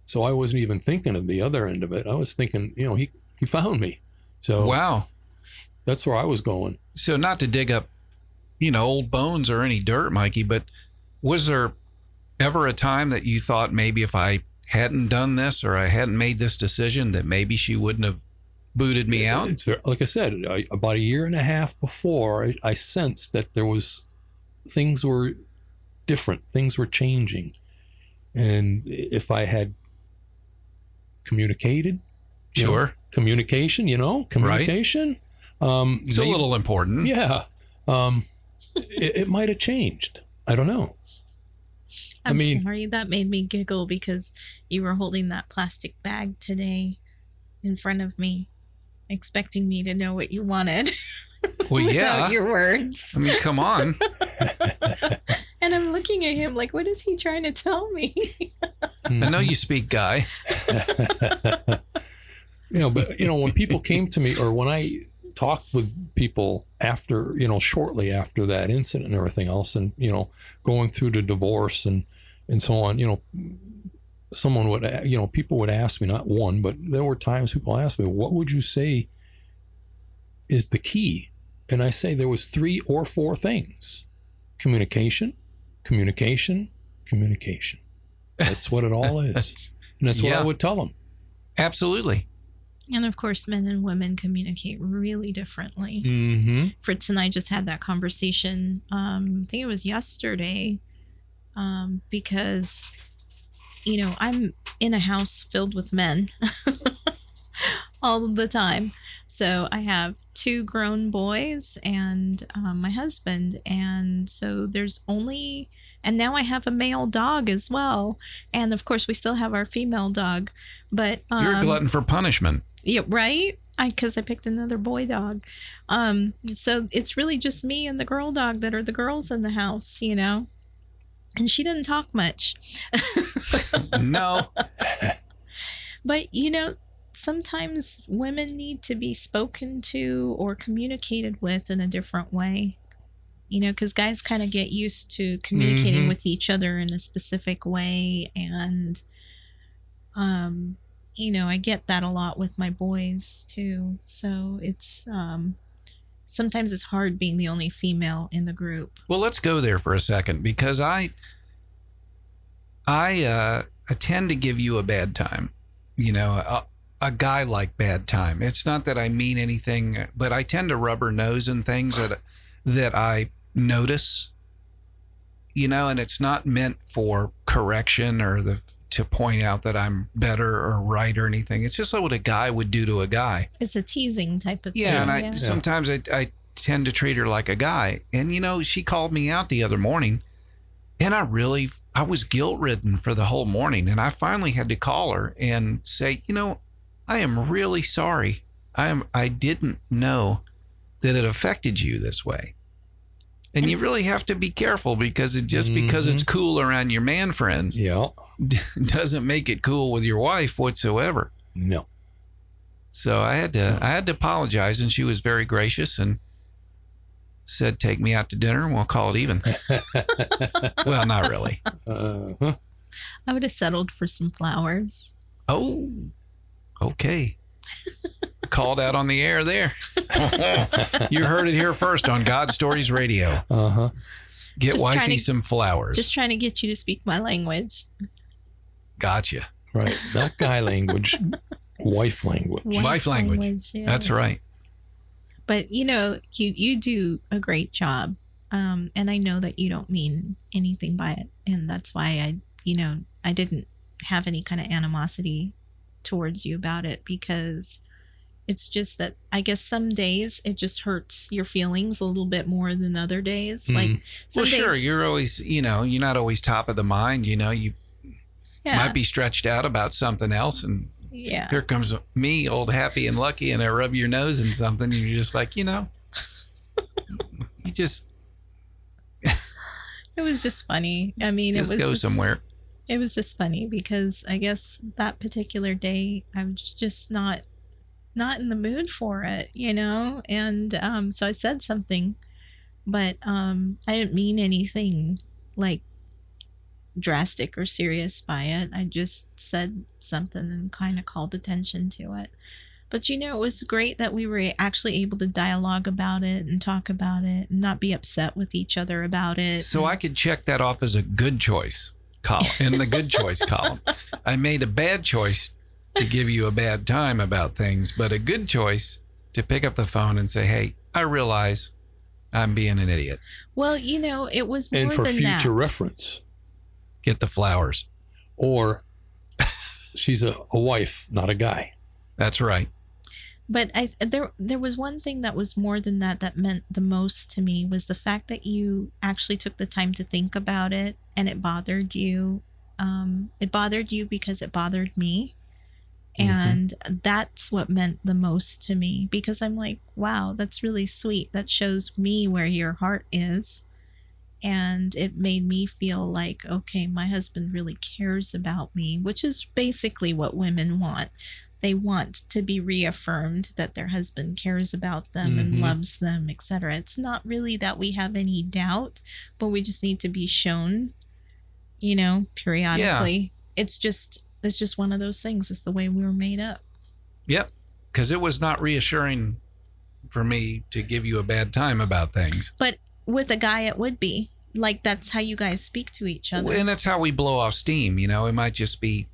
So 0.06 0.23
I 0.23 0.32
wasn't 0.32 0.62
even 0.62 0.80
thinking 0.80 1.16
of 1.16 1.26
the 1.26 1.42
other 1.42 1.66
end 1.66 1.82
of 1.85 1.92
it. 1.92 2.06
I 2.06 2.14
was 2.14 2.32
thinking, 2.32 2.73
you 2.76 2.87
know, 2.87 2.94
he 2.94 3.11
he 3.38 3.47
found 3.47 3.80
me. 3.80 4.00
So 4.40 4.66
wow. 4.66 5.08
that's 5.85 6.06
where 6.06 6.16
I 6.16 6.25
was 6.25 6.40
going. 6.40 6.78
So 6.94 7.16
not 7.16 7.40
to 7.40 7.47
dig 7.47 7.70
up, 7.70 7.88
you 8.58 8.70
know, 8.70 8.84
old 8.84 9.10
bones 9.10 9.48
or 9.50 9.62
any 9.62 9.80
dirt, 9.80 10.10
Mikey, 10.12 10.42
but 10.42 10.64
was 11.22 11.46
there 11.46 11.72
ever 12.40 12.66
a 12.66 12.72
time 12.72 13.10
that 13.10 13.24
you 13.24 13.40
thought 13.40 13.72
maybe 13.72 14.02
if 14.02 14.14
I 14.14 14.40
hadn't 14.66 15.08
done 15.08 15.36
this 15.36 15.64
or 15.64 15.76
I 15.76 15.86
hadn't 15.86 16.18
made 16.18 16.38
this 16.38 16.56
decision 16.56 17.12
that 17.12 17.24
maybe 17.24 17.56
she 17.56 17.74
wouldn't 17.76 18.04
have 18.04 18.20
booted 18.74 19.08
me 19.08 19.26
out? 19.26 19.48
It's 19.48 19.66
like 19.84 20.02
I 20.02 20.04
said, 20.04 20.44
I, 20.48 20.66
about 20.70 20.96
a 20.96 21.00
year 21.00 21.24
and 21.26 21.34
a 21.34 21.42
half 21.42 21.78
before, 21.80 22.44
I, 22.44 22.54
I 22.62 22.74
sensed 22.74 23.32
that 23.32 23.54
there 23.54 23.66
was 23.66 24.04
things 24.68 25.04
were 25.04 25.32
different, 26.06 26.42
things 26.50 26.76
were 26.78 26.86
changing, 26.86 27.52
and 28.34 28.82
if 28.86 29.30
I 29.30 29.44
had 29.46 29.74
communicated, 31.24 32.00
you 32.54 32.64
know, 32.64 32.70
Sure. 32.72 32.94
communication, 33.10 33.88
you 33.88 33.98
know, 33.98 34.24
communication, 34.24 35.16
um, 35.60 36.02
It's 36.06 36.18
a 36.18 36.24
little 36.24 36.54
important. 36.54 37.06
yeah, 37.06 37.44
um, 37.86 38.24
it, 38.90 39.16
it 39.16 39.28
might 39.28 39.49
have 39.49 39.58
changed. 39.58 40.20
I 40.47 40.54
don't 40.54 40.66
know. 40.66 40.97
I 42.25 42.30
I'm 42.30 42.37
mean- 42.37 42.62
sorry. 42.62 42.87
That 42.87 43.08
made 43.08 43.28
me 43.30 43.42
giggle 43.42 43.87
because 43.87 44.32
you 44.68 44.82
were 44.82 44.94
holding 44.94 45.28
that 45.28 45.49
plastic 45.49 46.00
bag 46.02 46.38
today 46.40 46.99
in 47.62 47.76
front 47.76 48.00
of 48.02 48.18
me, 48.18 48.49
expecting 49.08 49.68
me 49.68 49.82
to 49.82 49.94
know 49.94 50.14
what 50.14 50.32
you 50.32 50.42
wanted. 50.42 50.92
Well, 51.70 51.82
yeah. 51.85 52.30
your 52.30 52.49
words. 52.50 53.12
I 53.14 53.20
mean, 53.20 53.38
come 53.38 53.61
on. 53.61 53.94
And 55.61 55.75
I'm 55.75 55.92
looking 55.92 56.25
at 56.25 56.35
him 56.35 56.54
like, 56.56 56.73
what 56.73 56.87
is 56.88 57.02
he 57.02 57.16
trying 57.16 57.42
to 57.44 57.52
tell 57.52 57.90
me? 57.92 58.32
I 59.04 59.11
know 59.11 59.38
you 59.38 59.54
speak 59.54 59.88
guy. 59.88 60.26
you 62.70 62.78
know, 62.80 62.90
but 62.90 63.18
you 63.20 63.26
know, 63.26 63.37
when 63.37 63.52
people 63.52 63.80
came 63.80 64.08
to 64.08 64.20
me 64.20 64.37
or 64.37 64.52
when 64.52 64.68
I 64.68 64.90
talked 65.38 65.73
with 65.73 66.14
people 66.16 66.66
after, 66.80 67.33
you 67.37 67.47
know, 67.47 67.61
shortly 67.61 68.11
after 68.11 68.45
that 68.45 68.71
incident 68.71 69.07
and 69.09 69.14
everything 69.16 69.47
else, 69.47 69.76
and 69.76 69.92
you 69.97 70.11
know, 70.11 70.30
going 70.64 70.90
through 70.90 71.11
the 71.11 71.23
divorce 71.23 71.87
and 71.87 72.04
and 72.49 72.61
so 72.61 72.75
on, 72.75 72.99
you 72.99 73.07
know, 73.07 73.23
someone 74.33 74.68
would, 74.68 74.83
you 75.04 75.16
know, 75.16 75.28
people 75.28 75.57
would 75.59 75.71
ask 75.71 76.00
me, 76.00 76.09
not 76.09 76.26
one, 76.26 76.61
but 76.61 76.75
there 76.78 77.04
were 77.04 77.14
times 77.14 77.52
people 77.52 77.76
asked 77.76 78.00
me, 78.00 78.07
what 78.07 78.33
would 78.33 78.50
you 78.50 78.61
say 78.61 79.09
is 80.49 80.66
the 80.66 80.78
key? 80.78 81.28
And 81.68 81.83
I 81.85 81.90
say 81.90 82.14
there 82.14 82.28
was 82.28 82.47
three 82.47 82.80
or 82.87 83.04
four 83.04 83.37
things: 83.37 84.07
communication, 84.59 85.35
communication, 85.85 86.71
communication. 87.04 87.78
That's 88.38 88.73
what 88.73 88.83
it 88.83 88.92
all 88.92 89.21
is, 89.37 89.73
and 90.00 90.09
that's 90.09 90.21
what 90.21 90.33
I 90.33 90.42
would 90.42 90.59
tell 90.59 90.75
them. 90.75 90.95
absolutely. 91.57 92.26
And 92.92 93.04
of 93.04 93.16
course, 93.16 93.47
men 93.47 93.66
and 93.66 93.83
women 93.83 94.16
communicate 94.16 94.78
really 94.80 95.33
differently. 95.33 96.02
Mm-hmm. 96.04 96.66
Fritz 96.80 97.09
and 97.09 97.18
I 97.18 97.28
just 97.28 97.49
had 97.49 97.66
that 97.66 97.80
conversation. 97.80 98.83
Um, 98.90 99.42
I 99.42 99.47
think 99.50 99.62
it 99.62 99.66
was 99.66 99.85
yesterday, 99.85 100.80
um, 101.57 102.02
because 102.11 102.90
you 103.85 104.02
know 104.02 104.14
I'm 104.18 104.54
in 104.80 104.95
a 104.95 104.99
house 104.99 105.47
filled 105.50 105.75
with 105.75 105.92
men 105.92 106.30
all 108.02 108.26
the 108.28 108.49
time. 108.49 108.92
So 109.26 109.68
I 109.71 109.80
have 109.80 110.14
two 110.33 110.64
grown 110.64 111.11
boys 111.11 111.76
and 111.83 112.47
um, 112.54 112.80
my 112.80 112.90
husband, 112.90 113.61
and 113.66 114.28
so 114.28 114.66
there's 114.66 115.00
only. 115.07 115.68
And 116.04 116.16
now 116.16 116.37
I 116.37 116.42
have 116.42 116.64
a 116.66 116.71
male 116.71 117.07
dog 117.07 117.50
as 117.50 117.68
well, 117.68 118.18
and 118.54 118.73
of 118.73 118.85
course 118.85 119.09
we 119.09 119.14
still 119.14 119.35
have 119.35 119.52
our 119.52 119.64
female 119.64 120.11
dog. 120.11 120.50
But 120.92 121.23
um, 121.30 121.45
You're 121.45 121.59
a 121.59 121.62
glutton 121.62 121.88
for 121.88 122.00
punishment. 122.00 122.62
Yeah, 122.88 123.02
right. 123.07 123.59
I 123.78 123.90
because 123.90 124.16
I 124.16 124.23
picked 124.23 124.47
another 124.47 124.76
boy 124.78 125.07
dog. 125.07 125.45
Um, 125.88 126.35
so 126.54 126.88
it's 126.90 127.16
really 127.16 127.38
just 127.38 127.64
me 127.64 127.87
and 127.87 128.00
the 128.00 128.04
girl 128.04 128.33
dog 128.33 128.61
that 128.61 128.75
are 128.75 128.83
the 128.83 128.92
girls 128.92 129.30
in 129.30 129.42
the 129.42 129.50
house, 129.50 130.02
you 130.02 130.16
know. 130.16 130.49
And 131.37 131.49
she 131.50 131.62
didn't 131.62 131.85
talk 131.85 132.12
much, 132.12 132.54
No. 134.00 134.49
but 136.04 136.33
you 136.35 136.50
know, 136.50 136.75
sometimes 137.12 138.02
women 138.09 138.57
need 138.57 138.83
to 138.83 138.95
be 138.95 139.14
spoken 139.14 139.80
to 139.83 140.35
or 140.38 140.54
communicated 140.57 141.40
with 141.40 141.71
in 141.71 141.80
a 141.80 141.87
different 141.87 142.33
way. 142.33 142.76
You 143.49 143.61
know, 143.61 143.71
because 143.71 143.92
guys 143.92 144.21
kind 144.21 144.42
of 144.42 144.50
get 144.50 144.71
used 144.73 145.11
to 145.12 145.38
communicating 145.38 146.04
Mhm. 146.04 146.09
with 146.09 146.26
each 146.26 146.50
other 146.50 146.78
in 146.78 146.92
a 146.92 146.99
specific 146.99 147.64
way, 147.64 148.30
and 148.37 149.00
um, 150.16 150.76
you 151.18 151.30
know, 151.30 151.48
I 151.48 151.56
get 151.56 151.87
that 151.87 152.02
a 152.02 152.08
lot 152.08 152.38
with 152.38 152.58
my 152.58 152.70
boys 152.70 153.44
too. 153.48 153.98
So 154.02 154.58
it's 154.62 155.06
um, 155.10 155.56
sometimes 156.26 156.72
it's 156.72 156.84
hard 156.84 157.18
being 157.18 157.37
the 157.37 157.48
only 157.48 157.68
female 157.68 158.28
in 158.30 158.44
the 158.44 158.52
group. 158.52 158.92
Well, 159.08 159.18
let's 159.18 159.40
go 159.40 159.60
there 159.60 159.78
for 159.78 159.94
a 159.94 160.00
second 160.00 160.42
because 160.42 160.80
I 160.80 161.10
I 162.87 163.25
uh 163.25 163.62
I 163.90 163.94
tend 163.94 164.28
to 164.28 164.37
give 164.37 164.60
you 164.60 164.78
a 164.78 164.82
bad 164.82 165.14
time. 165.14 165.50
You 165.96 166.12
know, 166.12 166.32
a, 166.32 166.66
a 167.02 167.10
guy 167.10 167.42
like 167.42 167.76
bad 167.76 168.06
time. 168.06 168.42
It's 168.42 168.64
not 168.64 168.84
that 168.84 168.98
I 168.98 169.08
mean 169.08 169.38
anything, 169.38 170.06
but 170.16 170.32
I 170.32 170.42
tend 170.42 170.68
to 170.68 170.76
rubber 170.76 171.10
nose 171.10 171.48
in 171.48 171.62
things 171.62 171.96
that 171.96 172.20
that 172.64 172.94
I 172.94 173.31
notice. 173.54 174.31
You 175.54 175.66
know, 175.66 175.88
and 175.88 175.98
it's 175.98 176.20
not 176.20 176.46
meant 176.46 176.76
for 176.85 177.33
correction 177.44 178.22
or 178.22 178.42
the 178.42 178.61
to 178.90 179.05
point 179.05 179.42
out 179.42 179.62
that 179.62 179.77
I'm 179.77 180.09
better 180.14 180.57
or 180.64 180.81
right 180.81 181.16
or 181.16 181.27
anything. 181.27 181.64
It's 181.64 181.77
just 181.77 181.92
like 181.92 182.03
what 182.03 182.12
a 182.12 182.18
guy 182.18 182.51
would 182.51 182.70
do 182.70 182.87
to 182.87 183.01
a 183.01 183.07
guy. 183.07 183.51
It's 183.61 183.77
a 183.77 183.83
teasing 183.83 184.38
type 184.38 184.64
of 184.66 184.72
thing. 184.72 184.83
Yeah, 184.83 185.05
thing. 185.05 185.24
and 185.27 185.35
I 185.35 185.37
sometimes 185.37 185.90
I, 185.90 186.01
I 186.12 186.33
tend 186.55 186.87
to 186.87 186.92
treat 186.92 187.16
her 187.16 187.27
like 187.27 187.48
a 187.48 187.57
guy. 187.57 188.01
And 188.12 188.33
you 188.33 188.40
know, 188.40 188.62
she 188.62 188.83
called 188.83 189.12
me 189.12 189.31
out 189.31 189.48
the 189.48 189.62
other 189.62 189.79
morning, 189.79 190.22
and 190.98 191.14
I 191.14 191.22
really 191.22 191.68
I 191.94 192.03
was 192.03 192.24
guilt 192.24 192.61
ridden 192.61 192.96
for 192.96 193.14
the 193.14 193.27
whole 193.27 193.44
morning, 193.44 193.88
and 193.88 194.01
I 194.01 194.11
finally 194.11 194.53
had 194.53 194.68
to 194.68 194.77
call 194.77 195.12
her 195.12 195.35
and 195.38 195.81
say, 195.83 196.22
you 196.27 196.35
know, 196.35 196.61
I 197.07 197.18
am 197.18 197.48
really 197.48 197.83
sorry. 197.83 198.42
I 198.74 198.88
am 198.88 199.05
I 199.12 199.29
didn't 199.29 199.79
know 199.90 200.40
that 201.01 201.14
it 201.14 201.24
affected 201.24 201.81
you 201.81 201.98
this 201.98 202.24
way. 202.24 202.55
And 203.54 203.68
you 203.70 203.78
really 203.78 204.02
have 204.04 204.24
to 204.26 204.34
be 204.34 204.50
careful 204.50 204.94
because 204.94 205.34
it 205.34 205.46
just 205.46 205.72
because 205.72 206.06
it's 206.06 206.22
cool 206.22 206.61
around 206.61 206.90
your 206.90 207.00
man 207.02 207.32
friends 207.32 207.76
Yeah. 207.76 208.08
doesn't 208.84 209.26
make 209.26 209.48
it 209.48 209.62
cool 209.62 209.90
with 209.90 210.04
your 210.04 210.18
wife 210.18 210.58
whatsoever. 210.58 211.32
No. 211.54 211.87
So 212.90 213.20
I 213.20 213.34
had 213.37 213.52
to 213.54 213.78
I 213.80 213.87
had 213.88 214.06
to 214.06 214.12
apologize, 214.12 214.80
and 214.80 214.90
she 214.92 215.02
was 215.04 215.20
very 215.20 215.44
gracious 215.44 215.98
and 215.98 216.18
said, 217.44 217.80
"Take 217.80 218.00
me 218.00 218.14
out 218.14 218.28
to 218.30 218.37
dinner, 218.37 218.64
and 218.66 218.74
we'll 218.74 218.84
call 218.84 219.11
it 219.11 219.16
even." 219.18 219.42
well, 220.87 221.06
not 221.06 221.30
really. 221.30 221.61
Uh-huh. 221.87 222.56
I 223.26 223.32
would 223.32 223.42
have 223.42 223.52
settled 223.52 223.90
for 223.90 224.06
some 224.06 224.30
flowers. 224.30 225.14
Oh, 225.48 225.90
okay. 226.80 227.37
Called 228.50 228.80
out 228.80 228.94
on 228.94 229.06
the 229.06 229.20
air 229.22 229.44
there. 229.44 229.74
you 231.11 231.24
heard 231.24 231.48
it 231.48 231.52
here 231.54 231.72
first 231.74 232.08
on 232.08 232.24
God 232.24 232.50
Stories 232.50 232.90
Radio. 232.90 233.42
Uh-huh. 233.50 233.90
Get 234.58 234.72
Just 234.72 234.82
wifey 234.84 235.16
to- 235.16 235.22
some 235.22 235.42
flowers. 235.42 235.96
Just 235.96 236.12
trying 236.12 236.30
to 236.30 236.37
get 236.37 236.62
you 236.62 236.68
to 236.70 236.76
speak 236.76 237.00
my 237.04 237.18
language. 237.20 237.87
gotcha. 238.98 239.46
Right. 239.74 239.96
Not 240.14 240.38
guy 240.38 240.61
language, 240.61 241.16
wife 241.78 242.24
language. 242.24 242.62
Wife 242.64 243.06
language. 243.06 243.70
yeah. 243.74 243.87
That's 243.87 244.11
right. 244.11 244.40
But 245.46 245.70
you 245.70 245.84
know, 245.84 246.20
you 246.32 246.52
you 246.56 246.76
do 246.80 247.20
a 247.30 247.38
great 247.38 247.70
job, 247.70 248.16
um, 248.50 248.90
and 248.96 249.11
I 249.11 249.18
know 249.18 249.40
that 249.40 249.58
you 249.58 249.68
don't 249.68 249.88
mean 249.90 250.37
anything 250.54 250.96
by 250.96 251.12
it, 251.12 251.28
and 251.46 251.68
that's 251.70 251.94
why 251.94 252.04
I, 252.06 252.37
you 252.64 252.76
know, 252.76 253.00
I 253.22 253.32
didn't 253.32 253.68
have 254.04 254.26
any 254.26 254.42
kind 254.42 254.61
of 254.61 254.66
animosity 254.68 255.52
towards 256.02 256.44
you 256.46 256.56
about 256.56 256.84
it 256.87 257.04
because 257.04 257.80
it's 258.48 258.66
just 258.66 258.96
that 258.98 259.14
I 259.30 259.40
guess 259.42 259.61
some 259.61 259.90
days 259.90 260.40
it 260.44 260.54
just 260.56 260.80
hurts 260.80 261.28
your 261.30 261.44
feelings 261.44 262.00
a 262.00 262.04
little 262.04 262.24
bit 262.26 262.48
more 262.48 262.74
than 262.74 262.96
other 262.96 263.20
days. 263.20 263.68
Like 263.68 263.90
Mm. 263.90 264.02
some 264.28 264.40
Well, 264.40 264.46
sure. 264.46 264.72
days- 264.74 264.84
You're 264.84 265.04
always, 265.04 265.38
you 265.40 265.61
know, 265.62 265.82
you're 265.82 266.00
not 266.00 266.16
always 266.16 266.40
top 266.40 266.68
of 266.68 266.74
the 266.76 266.82
mind. 266.84 267.26
You 267.26 267.37
know, 267.37 267.50
you 267.50 267.74
yeah, 268.64 268.76
might 268.78 268.94
be 268.94 269.04
stretched 269.04 269.46
out 269.46 269.64
about 269.64 269.92
something 269.94 270.32
else, 270.32 270.64
and 270.64 270.88
yeah. 271.12 271.48
here 271.50 271.62
comes 271.62 271.94
me, 272.14 272.48
old 272.48 272.72
happy 272.72 273.06
and 273.06 273.16
lucky, 273.18 273.52
and 273.52 273.62
I 273.62 273.68
rub 273.68 273.94
your 273.94 274.08
nose 274.08 274.40
in 274.44 274.52
something, 274.52 274.84
and 274.92 274.94
you're 274.94 275.14
just 275.16 275.34
like, 275.34 275.54
you 275.54 275.64
know, 275.64 275.88
you 277.64 277.70
just 277.70 278.04
It 280.16 280.22
was 280.22 280.42
just 280.42 280.66
funny. 280.66 281.14
I 281.22 281.30
mean, 281.30 281.54
just 281.54 281.70
it 281.70 281.76
was 281.76 281.82
go 281.84 281.90
just, 281.90 282.02
somewhere. 282.02 282.40
It 282.88 282.98
was 282.98 283.14
just 283.14 283.37
funny 283.38 283.66
because 283.66 284.24
I 284.26 284.38
guess 284.38 284.80
that 284.96 285.18
particular 285.20 285.74
day 285.74 286.24
I 286.34 286.44
was 286.44 286.61
just 286.76 287.11
not 287.11 287.42
not 288.14 288.40
in 288.40 288.49
the 288.49 288.57
mood 288.57 288.90
for 288.90 289.23
it, 289.25 289.51
you 289.53 289.73
know? 289.73 290.23
And 290.29 290.75
um 290.75 291.11
so 291.11 291.27
I 291.27 291.33
said 291.33 291.62
something, 291.62 292.16
but 292.87 293.16
um 293.23 293.79
I 293.87 293.97
didn't 293.97 294.14
mean 294.14 294.38
anything 294.38 295.21
like 295.57 295.81
drastic 296.99 297.57
or 297.57 297.66
serious 297.66 298.21
by 298.21 298.44
it. 298.44 298.71
I 298.75 298.85
just 298.85 299.27
said 299.38 299.85
something 300.01 300.51
and 300.51 300.73
kind 300.73 300.99
of 300.99 301.07
called 301.07 301.35
attention 301.35 301.88
to 301.90 302.14
it. 302.14 302.31
But 302.90 303.09
you 303.09 303.18
know, 303.18 303.37
it 303.37 303.40
was 303.40 303.62
great 303.62 303.99
that 303.99 304.14
we 304.14 304.27
were 304.27 304.53
actually 304.59 304.97
able 305.03 305.18
to 305.18 305.27
dialogue 305.27 305.87
about 305.87 306.23
it 306.23 306.47
and 306.47 306.61
talk 306.61 306.88
about 306.88 307.23
it 307.25 307.51
and 307.51 307.61
not 307.61 307.81
be 307.81 307.92
upset 307.92 308.37
with 308.37 308.55
each 308.55 308.79
other 308.79 309.05
about 309.05 309.38
it. 309.38 309.62
So 309.64 309.85
I 309.85 309.97
could 309.97 310.16
check 310.16 310.47
that 310.47 310.61
off 310.61 310.83
as 310.83 310.94
a 310.94 311.03
good 311.03 311.38
choice 311.38 311.92
column 312.23 312.47
in 312.59 312.79
the 312.79 312.87
good 312.87 313.09
choice 313.11 313.44
column. 313.47 313.81
I 314.25 314.37
made 314.37 314.62
a 314.62 314.66
bad 314.66 315.05
choice 315.05 315.51
to 315.98 316.04
give 316.06 316.28
you 316.30 316.46
a 316.46 316.50
bad 316.50 316.87
time 316.87 317.20
about 317.20 317.54
things, 317.54 317.92
but 317.96 318.12
a 318.12 318.18
good 318.18 318.48
choice 318.48 318.98
to 319.32 319.42
pick 319.42 319.64
up 319.64 319.74
the 319.74 319.84
phone 319.87 320.18
and 320.18 320.28
say, 320.28 320.46
"Hey, 320.46 320.74
I 320.94 321.02
realize 321.02 321.70
I'm 322.32 322.54
being 322.54 322.78
an 322.78 322.88
idiot. 322.88 323.20
Well, 323.54 323.76
you 323.76 323.98
know, 323.98 324.28
it 324.30 324.46
was 324.48 324.70
more 324.72 324.82
And 324.82 324.92
for 324.92 325.04
than 325.04 325.14
future 325.14 325.48
that. 325.50 325.54
reference. 325.54 326.22
Get 327.02 327.20
the 327.20 327.26
flowers." 327.26 327.87
Or 328.37 328.82
she's 329.94 330.22
a, 330.22 330.37
a 330.52 330.58
wife, 330.61 331.06
not 331.11 331.28
a 331.30 331.34
guy. 331.34 331.74
That's 332.16 332.40
right. 332.40 332.68
but 333.48 333.70
I 333.74 333.90
there 334.00 334.32
there 334.38 334.58
was 334.58 334.76
one 334.76 335.00
thing 335.00 335.20
that 335.22 335.34
was 335.34 335.56
more 335.56 335.80
than 335.80 335.98
that 336.00 336.20
that 336.20 336.37
meant 336.37 336.64
the 336.70 336.80
most 336.80 337.30
to 337.32 337.40
me 337.42 337.64
was 337.64 337.87
the 337.87 337.94
fact 337.94 338.28
that 338.28 338.44
you 338.46 338.90
actually 339.02 339.37
took 339.37 339.56
the 339.56 339.66
time 339.66 339.92
to 339.94 340.04
think 340.04 340.34
about 340.37 340.72
it 340.72 340.96
and 341.16 341.28
it 341.28 341.40
bothered 341.42 341.94
you. 341.94 342.42
Um, 342.78 343.30
it 343.40 343.50
bothered 343.50 343.90
you 343.90 344.04
because 344.06 344.40
it 344.42 344.52
bothered 344.52 344.96
me. 344.96 345.34
Mhm. 346.18 346.26
And 346.26 346.74
that's 347.02 347.52
what 347.52 347.70
meant 347.70 348.00
the 348.04 348.14
most 348.14 348.62
to 348.62 348.74
me 348.74 349.07
because 349.11 349.40
I'm 349.40 349.54
like, 349.54 349.78
wow, 349.94 350.35
that's 350.37 350.62
really 350.62 350.87
sweet. 350.87 351.33
That 351.33 351.48
shows 351.50 351.92
me 351.96 352.26
where 352.26 352.46
your 352.46 352.72
heart 352.74 353.07
is. 353.12 353.62
And 354.42 354.94
it 354.94 355.16
made 355.16 355.46
me 355.46 355.66
feel 355.66 356.09
like, 356.11 356.44
okay, 356.46 356.87
my 356.87 357.07
husband 357.07 357.52
really 357.52 357.74
cares 357.76 358.35
about 358.35 358.74
me, 358.74 358.98
which 358.98 359.24
is 359.24 359.46
basically 359.54 360.12
what 360.12 360.37
women 360.37 360.78
want 360.78 361.11
they 361.61 361.74
want 361.74 362.22
to 362.28 362.40
be 362.40 362.61
reaffirmed 362.61 363.50
that 363.57 363.74
their 363.74 363.88
husband 363.88 364.37
cares 364.40 364.72
about 364.72 365.12
them 365.12 365.40
and 365.40 365.54
Mhm. 365.54 365.61
loves 365.61 365.96
them, 365.96 366.31
etc. 366.31 366.76
It's 366.76 366.96
not 366.96 367.26
really 367.26 367.57
that 367.57 367.78
we 367.78 367.90
have 367.92 368.14
any 368.14 368.44
doubt, 368.44 369.00
but 369.40 369.48
we 369.48 369.61
just 369.61 369.83
need 369.83 369.98
to 369.98 370.09
be 370.09 370.24
shown, 370.28 370.94
you 371.81 371.96
know, 371.96 372.26
periodically. 372.37 373.33
It's 373.57 373.76
just 373.76 374.22
it's 374.42 374.59
just 374.59 374.79
one 374.79 374.92
of 374.92 375.01
those 375.01 375.22
things. 375.22 375.51
It's 375.51 375.61
the 375.61 375.72
way 375.72 375.88
we 375.88 376.03
were 376.03 376.12
made 376.12 376.40
up. 376.40 376.61
Yep. 377.27 377.51
Because 377.92 378.11
it 378.11 378.20
was 378.20 378.40
not 378.40 378.61
reassuring 378.61 379.38
for 380.09 380.24
me 380.24 380.62
to 380.70 380.83
give 380.83 381.05
you 381.05 381.18
a 381.18 381.22
bad 381.22 381.53
time 381.53 381.81
about 381.81 382.12
things. 382.12 382.53
But 382.59 382.79
with 383.07 383.31
a 383.31 383.37
guy 383.37 383.61
it 383.62 383.79
would 383.79 383.98
be. 383.98 384.31
Like 384.55 384.83
that's 384.83 385.11
how 385.11 385.20
you 385.20 385.37
guys 385.37 385.62
speak 385.62 385.90
to 385.92 386.07
each 386.07 386.33
other. 386.33 386.53
And 386.53 386.68
that's 386.68 386.85
how 386.85 386.98
we 386.98 387.11
blow 387.11 387.38
off 387.38 387.55
steam. 387.55 387.98
You 387.98 388.09
know, 388.09 388.27
it 388.27 388.33
might 388.33 388.55
just 388.55 388.81
be 388.81 389.07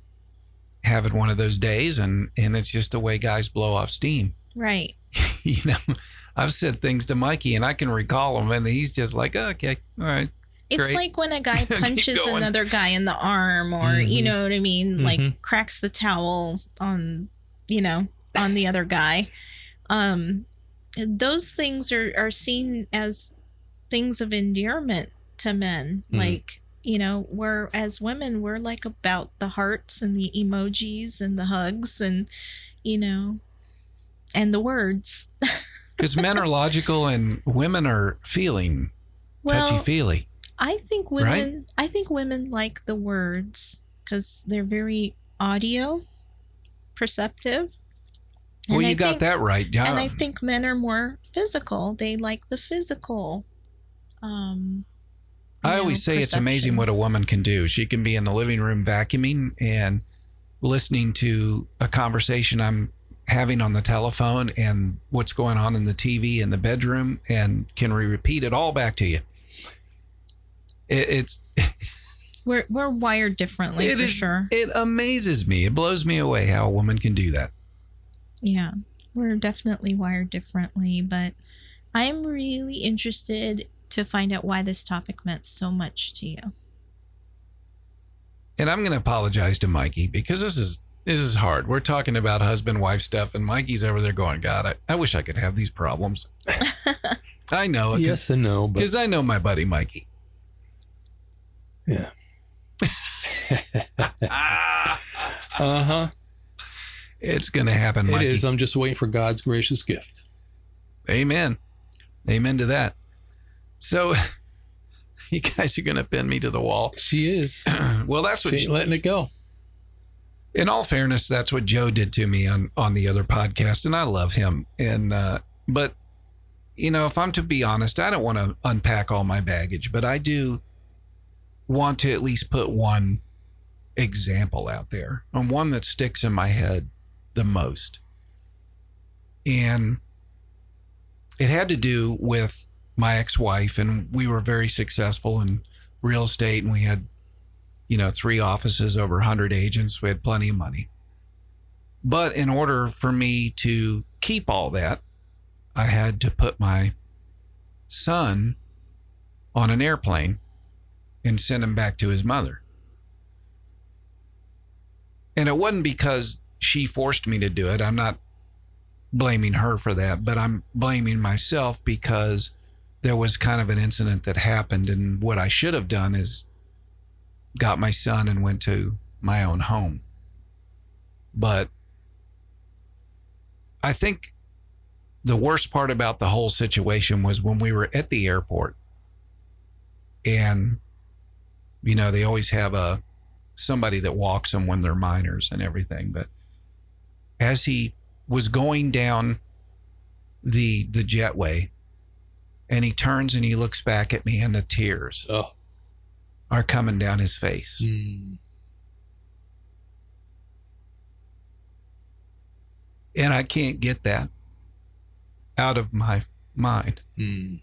having 0.83 1.13
one 1.13 1.29
of 1.29 1.37
those 1.37 1.57
days 1.57 1.97
and 1.97 2.29
and 2.37 2.55
it's 2.55 2.69
just 2.69 2.91
the 2.91 2.99
way 2.99 3.17
guys 3.17 3.49
blow 3.49 3.73
off 3.73 3.89
steam. 3.89 4.33
right. 4.55 4.95
you 5.43 5.61
know, 5.65 5.95
I've 6.35 6.53
said 6.53 6.81
things 6.81 7.05
to 7.07 7.15
Mikey 7.15 7.55
and 7.55 7.65
I 7.65 7.73
can 7.73 7.89
recall 7.89 8.35
them 8.35 8.51
and 8.51 8.65
he's 8.65 8.93
just 8.93 9.13
like, 9.13 9.35
okay, 9.35 9.77
all 9.99 10.05
right. 10.05 10.29
It's 10.69 10.81
Great. 10.87 10.95
like 10.95 11.17
when 11.17 11.31
a 11.31 11.41
guy 11.41 11.63
punches 11.69 12.19
another 12.25 12.65
guy 12.65 12.87
in 12.89 13.05
the 13.05 13.13
arm 13.15 13.73
or 13.73 13.99
you 13.99 14.21
Mhm. 14.21 14.25
know 14.25 14.43
what 14.43 14.51
I 14.51 14.59
mean, 14.59 15.03
like 15.03 15.19
Mhm. 15.19 15.41
cracks 15.41 15.79
the 15.79 15.89
towel 15.89 16.61
on 16.79 17.29
you 17.67 17.81
know, 17.81 18.07
on 18.35 18.53
the 18.53 18.67
other 18.67 18.83
guy. 18.85 19.29
Um 19.89 20.45
those 20.97 21.51
things 21.51 21.91
are 21.91 22.13
are 22.17 22.31
seen 22.31 22.87
as 22.93 23.33
things 23.89 24.21
of 24.21 24.33
endearment 24.33 25.09
to 25.37 25.53
men. 25.53 26.03
Mhm. 26.11 26.17
Like, 26.17 26.61
you 26.83 26.97
know, 26.97 27.27
we're 27.29 27.69
as 27.73 27.99
women, 28.01 28.41
we're 28.41 28.57
like 28.59 28.85
about 28.85 29.37
the 29.39 29.49
hearts 29.49 30.01
and 30.01 30.15
the 30.17 30.31
emojis 30.35 31.21
and 31.21 31.37
the 31.37 31.45
hugs 31.45 31.99
and 32.01 32.27
you 32.83 32.97
know 32.97 33.39
and 34.33 34.53
the 34.53 34.59
words. 34.59 35.27
Because 35.97 36.17
men 36.17 36.37
are 36.37 36.45
logical 36.47 37.07
and 37.07 37.41
women 37.45 37.85
are 37.87 38.17
feeling 38.21 38.91
touchy 39.47 39.75
Well, 39.75 39.83
feely. 39.83 40.27
I 40.57 40.77
think 40.77 41.11
women 41.11 41.65
I 41.77 41.87
think 41.87 42.09
women 42.09 42.49
like 42.51 42.85
the 42.85 42.95
words 42.95 43.77
cuz 44.05 44.43
they're 44.47 44.63
very 44.63 45.15
audio 45.39 46.01
perceptive. 46.95 47.77
Well, 48.69 48.81
you 48.81 48.89
I 48.89 48.93
got 48.93 49.09
think- 49.11 49.19
that 49.21 49.39
right. 49.39 49.67
Yeah. 49.71 49.89
And 49.89 49.99
I 49.99 50.07
think 50.07 50.41
men 50.41 50.65
are 50.65 50.75
more 50.75 51.19
physical. 51.33 51.93
They 51.93 52.15
like 52.17 52.49
the 52.49 52.57
physical 52.57 53.45
um 54.21 54.85
I 55.63 55.75
know, 55.75 55.81
always 55.81 56.03
say 56.03 56.19
it's 56.19 56.33
amazing 56.33 56.75
what 56.75 56.89
a 56.89 56.93
woman 56.93 57.23
can 57.25 57.41
do. 57.41 57.67
She 57.67 57.85
can 57.87 58.03
be 58.03 58.15
in 58.15 58.23
the 58.23 58.33
living 58.33 58.61
room 58.61 58.85
vacuuming 58.85 59.53
and 59.59 60.01
listening 60.61 61.11
to 61.13 61.67
a 61.79 61.87
conversation 61.87 62.61
I'm 62.61 62.91
having 63.27 63.61
on 63.61 63.71
the 63.71 63.81
telephone 63.81 64.51
and 64.55 64.99
what's 65.09 65.33
going 65.33 65.57
on 65.57 65.75
in 65.75 65.83
the 65.83 65.93
TV 65.95 66.39
in 66.39 66.49
the 66.51 66.57
bedroom 66.57 67.19
and 67.27 67.65
can 67.75 67.91
re- 67.91 68.05
repeat 68.05 68.43
it 68.43 68.53
all 68.53 68.71
back 68.71 68.95
to 68.97 69.05
you. 69.07 69.21
It, 70.87 71.09
it's 71.09 71.39
we're 72.45 72.65
we're 72.69 72.89
wired 72.89 73.37
differently 73.37 73.87
it 73.87 73.97
for 73.97 74.03
is- 74.03 74.11
sure. 74.11 74.47
it 74.51 74.69
amazes 74.75 75.47
me. 75.47 75.65
It 75.65 75.75
blows 75.75 76.05
me 76.05 76.17
away 76.17 76.47
how 76.47 76.67
a 76.67 76.69
woman 76.69 76.97
can 76.97 77.13
do 77.13 77.31
that. 77.31 77.51
Yeah, 78.41 78.71
we're 79.13 79.35
definitely 79.37 79.95
wired 79.95 80.29
differently, 80.29 81.01
but 81.01 81.33
I'm 81.93 82.25
really 82.25 82.77
interested 82.77 83.67
to 83.89 84.03
find 84.03 84.33
out 84.33 84.43
why 84.43 84.61
this 84.61 84.83
topic 84.83 85.25
meant 85.25 85.45
so 85.45 85.71
much 85.71 86.13
to 86.19 86.27
you. 86.27 86.39
And 88.57 88.69
I'm 88.69 88.79
going 88.79 88.91
to 88.91 88.97
apologize 88.97 89.59
to 89.59 89.67
Mikey 89.67 90.07
because 90.07 90.41
this 90.41 90.57
is 90.57 90.79
this 91.05 91.19
is 91.19 91.35
hard. 91.35 91.67
We're 91.67 91.79
talking 91.79 92.15
about 92.15 92.41
husband 92.41 92.81
wife 92.81 93.01
stuff, 93.01 93.35
and 93.35 93.45
Mikey's 93.45 93.83
over 93.83 94.01
there 94.01 94.11
going, 94.13 94.41
"God, 94.41 94.65
I, 94.65 94.75
I 94.89 94.95
wish 94.95 95.15
I 95.15 95.21
could 95.21 95.37
have 95.37 95.55
these 95.55 95.69
problems." 95.69 96.27
I 97.51 97.67
know 97.67 97.93
it 97.93 98.01
yes 98.01 98.29
and 98.29 98.41
no, 98.43 98.67
because 98.67 98.95
I 98.95 99.05
know 99.05 99.21
my 99.21 99.39
buddy 99.39 99.65
Mikey. 99.65 100.07
Yeah. 101.87 102.09
Uh 105.57 105.83
huh. 105.83 106.07
It's 107.21 107.49
going 107.49 107.67
to 107.67 107.73
happen, 107.73 108.07
It 108.07 108.11
Mikey. 108.11 108.25
is. 108.27 108.43
I'm 108.43 108.57
just 108.57 108.75
waiting 108.75 108.95
for 108.97 109.07
God's 109.07 109.41
gracious 109.41 109.83
gift. 109.83 110.23
Amen. 111.09 111.57
Amen 112.29 112.57
to 112.57 112.65
that. 112.65 112.95
So, 113.79 114.13
you 115.31 115.39
guys 115.39 115.77
are 115.77 115.81
going 115.81 115.95
to 115.95 116.03
pin 116.03 116.27
me 116.27 116.41
to 116.41 116.49
the 116.51 116.59
wall. 116.59 116.93
She 116.97 117.29
is. 117.29 117.63
well, 118.05 118.21
that's 118.21 118.41
She 118.41 118.49
what. 118.49 118.61
ain't 118.61 118.69
letting 118.71 118.93
it 118.93 118.97
go. 119.03 119.29
in 120.53 120.67
all 120.67 120.83
fairness, 120.83 121.27
that's 121.27 121.53
what 121.53 121.63
Joe 121.65 121.89
did 121.89 122.11
to 122.13 122.27
me 122.27 122.47
on 122.47 122.69
on 122.75 122.91
the 122.93 123.07
other 123.07 123.23
podcast, 123.23 123.85
and 123.85 123.95
I 123.95 124.03
love 124.03 124.33
him. 124.33 124.65
And 124.77 125.13
uh, 125.13 125.39
but 125.69 125.93
you 126.75 126.91
know, 126.91 127.05
if 127.05 127.17
I'm 127.17 127.31
to 127.31 127.41
be 127.43 127.63
honest, 127.63 127.97
I 127.99 128.09
don't 128.09 128.23
want 128.23 128.37
to 128.39 128.57
unpack 128.65 129.09
all 129.09 129.23
my 129.23 129.39
baggage, 129.39 129.91
but 129.93 130.03
I 130.03 130.17
do 130.17 130.61
want 131.67 131.99
to 131.99 132.11
at 132.11 132.21
least 132.21 132.49
put 132.49 132.69
one 132.69 133.21
example 133.95 134.67
out 134.67 134.89
there, 134.89 135.23
and 135.33 135.49
one 135.49 135.69
that 135.69 135.85
sticks 135.85 136.23
in 136.23 136.33
my 136.33 136.47
head 136.47 136.89
the 137.33 137.43
most. 137.43 137.99
And 139.45 139.97
it 141.39 141.49
had 141.49 141.69
to 141.69 141.77
do 141.77 142.17
with 142.19 142.67
my 142.97 143.15
ex-wife, 143.17 143.77
and 143.77 144.09
we 144.11 144.27
were 144.27 144.39
very 144.39 144.67
successful 144.67 145.41
in 145.41 145.63
real 146.01 146.23
estate, 146.23 146.63
and 146.63 146.71
we 146.71 146.81
had 146.81 147.07
you 147.87 147.97
know, 147.97 148.09
three 148.09 148.39
offices, 148.39 148.97
over 148.97 149.15
100 149.15 149.53
agents. 149.53 150.01
We 150.01 150.09
had 150.09 150.23
plenty 150.23 150.49
of 150.49 150.55
money. 150.55 150.89
But 152.03 152.35
in 152.35 152.49
order 152.49 152.87
for 152.87 153.11
me 153.11 153.49
to 153.57 154.03
keep 154.21 154.49
all 154.49 154.69
that, 154.71 155.01
I 155.75 155.85
had 155.85 156.21
to 156.21 156.31
put 156.31 156.59
my 156.59 156.93
son 157.87 158.55
on 159.53 159.69
an 159.69 159.81
airplane 159.81 160.39
and 161.25 161.41
send 161.41 161.63
him 161.63 161.75
back 161.75 161.97
to 161.97 162.09
his 162.09 162.23
mother. 162.23 162.61
And 165.35 165.49
it 165.49 165.57
wasn't 165.57 165.83
because 165.83 166.39
she 166.59 166.85
forced 166.85 167.27
me 167.27 167.39
to 167.39 167.49
do 167.49 167.67
it. 167.67 167.81
I'm 167.81 167.95
not 167.95 168.19
blaming 169.11 169.53
her 169.53 169.77
for 169.77 169.93
that, 169.93 170.23
but 170.23 170.37
I'm 170.37 170.63
blaming 170.73 171.19
myself 171.19 171.83
because 171.83 172.51
there 173.01 173.15
was 173.15 173.37
kind 173.37 173.59
of 173.59 173.69
an 173.69 173.77
incident 173.77 174.23
that 174.23 174.37
happened. 174.37 174.89
And 174.89 175.21
what 175.21 175.37
I 175.37 175.47
should 175.47 175.73
have 175.73 175.87
done 175.87 176.15
is 176.15 176.43
got 177.57 177.79
my 177.79 177.91
son 177.91 178.27
and 178.27 178.43
went 178.43 178.61
to 178.63 178.97
my 179.19 179.43
own 179.43 179.61
home. 179.61 180.01
But 181.33 181.69
I 183.83 183.93
think 183.93 184.33
the 185.23 185.35
worst 185.35 185.71
part 185.71 185.91
about 185.91 186.19
the 186.19 186.27
whole 186.27 186.49
situation 186.49 187.23
was 187.23 187.41
when 187.41 187.57
we 187.57 187.71
were 187.71 187.89
at 187.93 188.09
the 188.09 188.27
airport 188.27 188.75
and 190.23 190.79
you 191.85 191.95
know 191.95 192.11
they 192.11 192.23
always 192.23 192.49
have 192.49 192.73
a 192.73 193.01
somebody 193.55 193.99
that 194.01 194.15
walks 194.15 194.51
them 194.51 194.67
when 194.67 194.81
they're 194.81 194.95
minors 194.95 195.49
and 195.51 195.61
everything 195.61 196.11
but 196.11 196.27
as 197.39 197.63
he 197.65 197.93
was 198.27 198.47
going 198.49 198.91
down 198.91 199.39
the 200.43 200.83
the 200.91 201.03
jetway 201.03 201.69
and 202.69 202.83
he 202.83 202.91
turns 202.91 203.33
and 203.33 203.45
he 203.45 203.55
looks 203.55 203.81
back 203.81 204.13
at 204.13 204.25
me 204.25 204.41
and 204.41 204.53
the 204.55 204.61
tears 204.61 205.25
Oh. 205.29 205.53
are 206.51 206.63
coming 206.63 206.97
down 206.97 207.19
his 207.19 207.37
face. 207.37 207.79
Mm. 207.83 208.37
And 213.15 213.33
I 213.33 213.43
can't 213.43 213.79
get 213.79 214.03
that 214.03 214.29
out 215.57 215.77
of 215.77 215.93
my 215.93 216.23
mind 216.55 217.01
Mm. 217.17 217.61